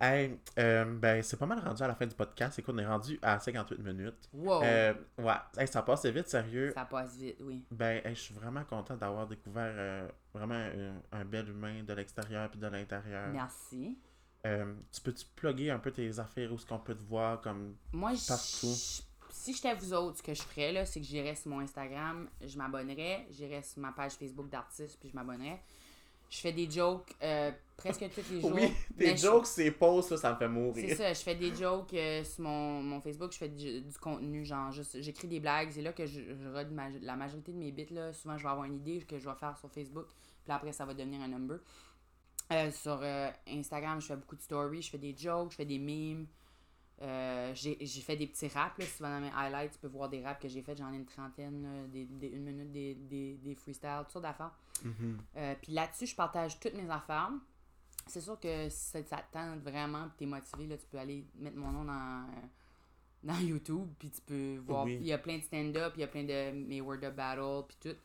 Hey, 0.00 0.38
euh, 0.60 0.84
ben, 0.84 1.22
c'est 1.24 1.36
pas 1.36 1.46
mal 1.46 1.58
rendu 1.58 1.82
à 1.82 1.88
la 1.88 1.94
fin 1.96 2.06
du 2.06 2.14
podcast. 2.14 2.56
Écoute, 2.58 2.74
on 2.76 2.78
est 2.78 2.86
rendu 2.86 3.18
à 3.20 3.40
58 3.40 3.78
minutes. 3.80 4.28
Wow! 4.32 4.62
Euh, 4.62 4.94
ouais, 5.18 5.32
Hey, 5.56 5.66
ça 5.66 5.82
passe 5.82 6.06
vite, 6.06 6.28
sérieux. 6.28 6.70
Ça 6.72 6.84
passe 6.84 7.16
vite, 7.16 7.38
oui. 7.40 7.64
Ben, 7.72 8.00
hey, 8.04 8.14
je 8.14 8.20
suis 8.20 8.34
vraiment 8.34 8.62
content 8.64 8.96
d'avoir 8.96 9.26
découvert 9.26 9.72
euh, 9.76 10.08
vraiment 10.32 10.54
un, 10.54 11.00
un 11.20 11.24
bel 11.24 11.48
humain 11.48 11.82
de 11.82 11.92
l'extérieur 11.94 12.48
puis 12.48 12.60
de 12.60 12.66
l'intérieur. 12.68 13.28
Merci. 13.30 13.98
Tu 14.44 15.00
peux-tu 15.02 15.24
plugger 15.34 15.70
un 15.72 15.78
peu 15.80 15.90
tes 15.90 16.16
affaires 16.20 16.50
où 16.52 16.54
est-ce 16.54 16.64
qu'on 16.64 16.78
peut 16.78 16.94
te 16.94 17.02
voir 17.02 17.40
comme. 17.40 17.74
Moi, 17.92 18.14
je- 18.14 18.28
Partout? 18.28 18.74
si 19.30 19.52
j'étais 19.52 19.74
vous 19.74 19.92
autres, 19.92 20.18
ce 20.18 20.22
que 20.22 20.32
je 20.34 20.42
ferais, 20.42 20.72
là, 20.72 20.86
c'est 20.86 21.00
que 21.00 21.06
j'irais 21.06 21.34
sur 21.34 21.50
mon 21.50 21.60
Instagram, 21.60 22.28
je 22.40 22.56
m'abonnerais, 22.56 23.26
j'irais 23.30 23.62
sur 23.62 23.80
ma 23.82 23.92
page 23.92 24.12
Facebook 24.12 24.48
d'artiste, 24.48 24.98
puis 24.98 25.10
je 25.10 25.14
m'abonnerais. 25.14 25.60
Je 26.30 26.38
fais 26.38 26.52
des 26.52 26.70
jokes 26.70 27.14
euh, 27.22 27.50
presque 27.76 28.04
tous 28.14 28.32
les 28.32 28.40
jours. 28.42 28.52
Oui, 28.54 28.72
tes 28.98 29.16
je- 29.16 29.22
jokes, 29.22 29.46
c'est 29.46 29.70
posts, 29.70 30.10
là, 30.10 30.16
ça 30.18 30.32
me 30.32 30.36
fait 30.36 30.44
C'est 30.44 30.48
mourir. 30.50 30.96
ça, 30.96 31.12
je 31.12 31.20
fais 31.20 31.34
des 31.34 31.54
jokes 31.54 31.94
euh, 31.94 32.22
sur 32.24 32.42
mon, 32.44 32.82
mon 32.82 33.00
Facebook, 33.00 33.32
je 33.32 33.38
fais 33.38 33.48
du, 33.48 33.80
du 33.82 33.98
contenu, 33.98 34.44
genre, 34.44 34.70
juste, 34.72 35.00
j'écris 35.00 35.28
des 35.28 35.40
blagues, 35.40 35.70
c'est 35.70 35.82
là 35.82 35.92
que 35.92 36.04
je, 36.06 36.20
je 36.34 36.48
rode 36.52 36.70
ma- 36.72 36.90
la 37.00 37.16
majorité 37.16 37.52
de 37.52 37.56
mes 37.58 37.72
bits, 37.72 37.86
là, 37.90 38.12
souvent 38.12 38.36
je 38.36 38.42
vais 38.42 38.48
avoir 38.50 38.66
une 38.66 38.76
idée 38.76 39.00
que 39.02 39.18
je 39.18 39.28
vais 39.28 39.34
faire 39.36 39.56
sur 39.58 39.70
Facebook, 39.70 40.06
puis 40.44 40.52
après 40.52 40.72
ça 40.72 40.84
va 40.84 40.92
devenir 40.94 41.20
un 41.22 41.28
number. 41.28 41.58
Euh, 42.50 42.70
sur 42.70 43.02
Instagram, 43.46 44.00
je 44.00 44.06
fais 44.06 44.16
beaucoup 44.16 44.36
de 44.36 44.40
stories, 44.42 44.80
je 44.82 44.90
fais 44.90 44.98
des 44.98 45.14
jokes, 45.16 45.50
je 45.52 45.56
fais 45.56 45.66
des 45.66 45.78
memes, 45.78 46.26
euh, 47.02 47.52
j'ai 47.54 47.76
fait 48.02 48.16
des 48.16 48.26
petits 48.26 48.48
raps, 48.48 48.78
là, 48.78 48.84
souvent 48.86 49.10
dans 49.10 49.20
mes 49.20 49.30
highlights, 49.34 49.72
tu 49.72 49.78
peux 49.78 49.88
voir 49.88 50.08
des 50.08 50.22
raps 50.24 50.40
que 50.42 50.48
j'ai 50.48 50.62
fait, 50.62 50.76
j'en 50.76 50.92
ai 50.92 50.96
une 50.96 51.06
trentaine, 51.06 51.62
là, 51.62 51.86
des, 51.88 52.04
des- 52.06 52.28
une 52.28 52.44
minute, 52.44 52.72
des, 52.72 52.94
des, 52.94 53.34
des 53.36 53.54
freestyles, 53.54 53.90
toutes 54.00 54.10
sortes 54.12 54.24
d'affaires. 54.24 54.52
Mhm. 54.84 55.18
Euh, 55.36 55.54
puis 55.62 55.72
là-dessus, 55.72 56.06
je 56.06 56.14
partage 56.16 56.58
toutes 56.58 56.74
mes 56.74 56.90
affaires. 56.90 57.30
C'est 58.06 58.20
sûr 58.20 58.38
que 58.40 58.68
si 58.68 58.90
ça, 58.90 59.02
ça 59.04 59.16
te 59.18 59.32
tente 59.32 59.60
vraiment 59.60 60.06
et 60.06 60.10
t'es 60.16 60.26
motivé, 60.26 60.66
là, 60.66 60.76
tu 60.76 60.86
peux 60.86 60.98
aller 60.98 61.24
mettre 61.36 61.56
mon 61.56 61.70
nom 61.70 61.84
dans, 61.84 62.24
euh, 62.24 62.46
dans 63.22 63.38
YouTube, 63.40 63.88
puis 63.98 64.10
tu 64.10 64.20
peux 64.22 64.56
voir. 64.66 64.84
Oui. 64.84 64.96
Il 65.00 65.06
y 65.06 65.12
a 65.12 65.18
plein 65.18 65.36
de 65.38 65.42
stand-up, 65.42 65.92
il 65.96 66.00
y 66.00 66.04
a 66.04 66.08
plein 66.08 66.24
de 66.24 66.50
mes 66.52 66.80
Word 66.80 67.04
of 67.04 67.14
Battle, 67.14 67.64
puis 67.68 67.76
tout. 67.80 67.96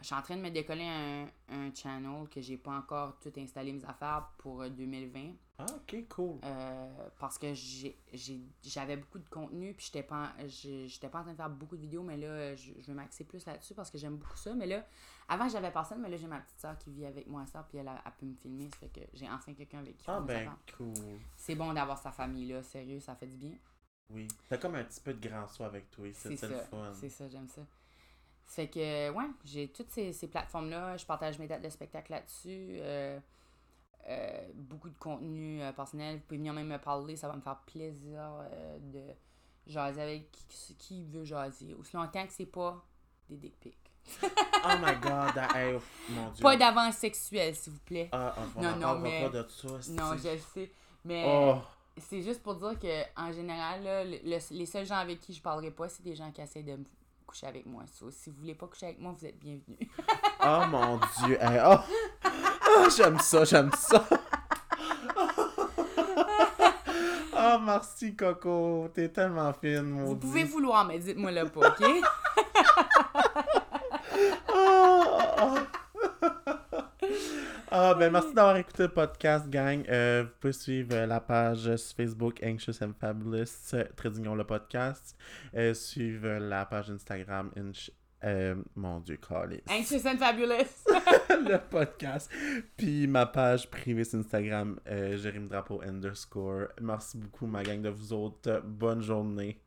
Je 0.00 0.06
suis 0.06 0.14
en 0.14 0.22
train 0.22 0.36
de 0.36 0.42
me 0.42 0.50
décoller 0.50 0.84
un, 0.84 1.26
un 1.48 1.74
channel 1.74 2.28
que 2.28 2.40
j'ai 2.40 2.56
pas 2.58 2.72
encore 2.76 3.18
tout 3.20 3.32
installé 3.38 3.72
mes 3.72 3.84
affaires 3.84 4.28
pour 4.38 4.60
euh, 4.62 4.68
2020. 4.68 5.30
Ah, 5.56 5.66
ok, 5.76 6.08
cool. 6.08 6.38
Euh, 6.42 7.08
parce 7.20 7.38
que 7.38 7.54
j'ai- 7.54 7.96
j'ai- 8.12 8.40
j'avais 8.64 8.96
beaucoup 8.96 9.20
de 9.20 9.28
contenu 9.28 9.72
puis 9.72 9.86
j'étais 9.86 10.02
pas 10.02 10.32
j'étais 10.48 11.08
pas 11.08 11.20
en 11.20 11.22
train 11.22 11.30
de 11.32 11.36
faire 11.36 11.48
beaucoup 11.50 11.76
de 11.76 11.80
vidéos 11.82 12.02
mais 12.02 12.16
là 12.16 12.56
je, 12.56 12.72
je 12.80 12.86
vais 12.88 12.92
m'axer 12.94 13.22
plus 13.22 13.46
là-dessus 13.46 13.72
parce 13.72 13.88
que 13.88 13.96
j'aime 13.96 14.16
beaucoup 14.16 14.36
ça 14.36 14.52
mais 14.54 14.66
là 14.66 14.84
avant 15.28 15.48
j'avais 15.48 15.70
personne 15.70 16.00
mais 16.02 16.08
là 16.08 16.16
j'ai 16.16 16.26
ma 16.26 16.40
petite 16.40 16.58
soeur 16.58 16.76
qui 16.78 16.90
vit 16.90 17.06
avec 17.06 17.28
moi 17.28 17.46
ça 17.46 17.64
puis 17.68 17.78
elle, 17.78 17.86
a- 17.86 18.02
elle 18.04 18.12
peut 18.18 18.26
me 18.26 18.34
filmer 18.34 18.68
ça 18.68 18.78
fait 18.78 18.88
que 18.88 19.00
j'ai 19.14 19.30
enfin 19.30 19.54
quelqu'un 19.54 19.78
avec 19.78 19.96
qui 19.96 20.04
Ah, 20.08 20.18
ben, 20.18 20.56
cool. 20.76 20.92
c'est 21.36 21.54
bon 21.54 21.72
d'avoir 21.72 21.98
sa 22.02 22.10
famille 22.10 22.48
là 22.52 22.60
sérieux 22.64 22.98
ça 22.98 23.14
fait 23.14 23.28
du 23.28 23.36
bien 23.36 23.54
Oui. 24.10 24.26
T'as 24.48 24.58
comme 24.58 24.74
un 24.74 24.82
petit 24.82 25.00
peu 25.00 25.14
de 25.14 25.28
grand 25.28 25.46
soi 25.46 25.66
avec 25.66 25.88
toi. 25.92 26.06
C'est 26.14 26.30
le 26.42 26.58
fun. 26.58 26.92
C'est 26.94 27.08
ça, 27.08 27.26
j'aime 27.28 27.48
ça. 27.48 27.62
Fait 28.46 28.68
que, 28.68 29.10
ouais, 29.10 29.24
j'ai 29.44 29.68
toutes 29.68 29.88
ces, 29.90 30.12
ces 30.12 30.28
plateformes-là. 30.28 30.98
Je 30.98 31.06
partage 31.06 31.38
mes 31.38 31.46
dates 31.46 31.62
de 31.62 31.70
spectacle 31.70 32.12
là-dessus. 32.12 32.76
euh, 32.80 33.18
euh, 34.08 34.40
beaucoup 34.54 34.88
de 34.90 34.98
contenu 34.98 35.62
euh, 35.62 35.72
personnel. 35.72 36.16
Vous 36.16 36.22
pouvez 36.22 36.38
venir 36.38 36.52
même 36.52 36.66
me 36.68 36.78
parler. 36.78 37.16
Ça 37.16 37.28
va 37.28 37.34
me 37.36 37.40
faire 37.40 37.58
plaisir 37.66 38.20
euh, 38.20 38.78
de 38.80 39.02
jaser 39.66 40.02
avec 40.02 40.30
qui, 40.48 40.74
qui 40.76 41.04
veut 41.04 41.24
jaser. 41.24 41.74
Aussi 41.74 41.96
longtemps 41.96 42.26
que 42.26 42.32
c'est 42.32 42.46
pas 42.46 42.82
des 43.28 43.36
dick 43.36 43.58
pics. 43.60 43.76
Oh 44.66 44.76
my 44.80 44.94
god, 44.96 45.32
ah, 45.36 45.48
hey, 45.58 45.74
oh, 45.76 45.80
mon 46.10 46.30
dieu. 46.30 46.42
Pas 46.42 46.56
d'avance 46.56 46.94
sexuelle, 46.96 47.54
s'il 47.54 47.72
vous 47.74 47.78
plaît. 47.80 48.08
Ah, 48.12 48.34
on 48.56 48.62
Non, 48.62 48.76
non, 48.76 48.98
mais- 48.98 49.28
pas 49.28 49.42
de 49.42 49.46
ça. 49.48 49.68
non, 49.92 50.16
je 50.16 50.28
le 50.30 50.38
sais. 50.38 50.72
Mais 51.04 51.24
Oh, 51.26 51.58
c'est 51.98 52.22
juste 52.22 52.42
pour 52.42 52.54
dire 52.54 52.78
que 52.78 53.02
en 53.20 53.30
général, 53.32 53.82
là, 53.82 54.04
le- 54.04 54.20
le- 54.24 54.38
les 54.56 54.66
seuls 54.66 54.86
gens 54.86 54.96
avec 54.96 55.20
qui 55.20 55.34
je 55.34 55.42
parlerai 55.42 55.70
pas, 55.70 55.88
c'est 55.90 56.02
des 56.02 56.14
gens 56.14 56.30
qui 56.32 56.40
essaient 56.40 56.62
de 56.62 56.76
me 56.76 56.84
coucher 57.26 57.46
avec 57.46 57.66
moi. 57.66 57.82
So, 57.86 58.10
si 58.10 58.30
vous 58.30 58.36
voulez 58.36 58.54
pas 58.54 58.66
coucher 58.66 58.86
avec 58.86 58.98
moi, 59.00 59.14
vous 59.18 59.26
êtes 59.26 59.38
bienvenus. 59.38 59.78
oh 60.42 60.62
mon 60.70 60.98
dieu. 61.26 61.36
hey, 61.42 61.60
oh. 61.66 61.76
J'aime 62.96 63.18
ça, 63.18 63.44
j'aime 63.44 63.70
ça. 63.76 64.04
Oh, 67.36 67.58
merci, 67.64 68.14
Coco. 68.14 68.88
T'es 68.94 69.08
tellement 69.08 69.52
fine, 69.52 69.82
mon 69.82 70.04
Vous 70.04 70.16
pouvez 70.16 70.44
vouloir, 70.44 70.84
mais 70.84 70.98
dites-moi 70.98 71.32
le 71.32 71.48
pas, 71.48 71.68
ok? 71.68 71.84
Ah, 77.76 77.92
ben 77.92 78.12
merci 78.12 78.32
d'avoir 78.32 78.56
écouté 78.56 78.84
le 78.84 78.88
podcast, 78.88 79.50
gang. 79.50 79.84
Euh, 79.88 80.22
vous 80.22 80.30
pouvez 80.38 80.52
suivre 80.52 80.94
la 81.06 81.18
page 81.18 81.74
sur 81.74 81.96
Facebook 81.96 82.40
Anxious 82.40 82.80
and 82.80 82.92
Fabulous, 83.00 83.74
euh, 83.74 84.10
d'union 84.10 84.36
le 84.36 84.44
podcast. 84.44 85.16
Euh, 85.56 85.74
suivre 85.74 86.38
la 86.38 86.66
page 86.66 86.90
Instagram 86.90 87.50
Inch... 87.56 87.90
euh, 88.24 88.54
mon 88.74 89.00
dieu, 89.00 89.16
Carlis. 89.16 89.62
Anxious 89.68 90.06
and 90.06 90.18
fabulous! 90.18 90.84
le 91.30 91.58
podcast. 91.58 92.30
Puis 92.76 93.06
ma 93.06 93.26
page 93.26 93.70
privée 93.70 94.04
sur 94.04 94.18
Instagram, 94.18 94.78
euh, 94.88 95.16
Jérémy 95.16 95.48
Drapeau 95.48 95.82
underscore. 95.82 96.68
Merci 96.80 97.18
beaucoup, 97.18 97.46
ma 97.46 97.62
gang 97.62 97.82
de 97.82 97.90
vous 97.90 98.12
autres. 98.12 98.62
Bonne 98.64 99.02
journée. 99.02 99.60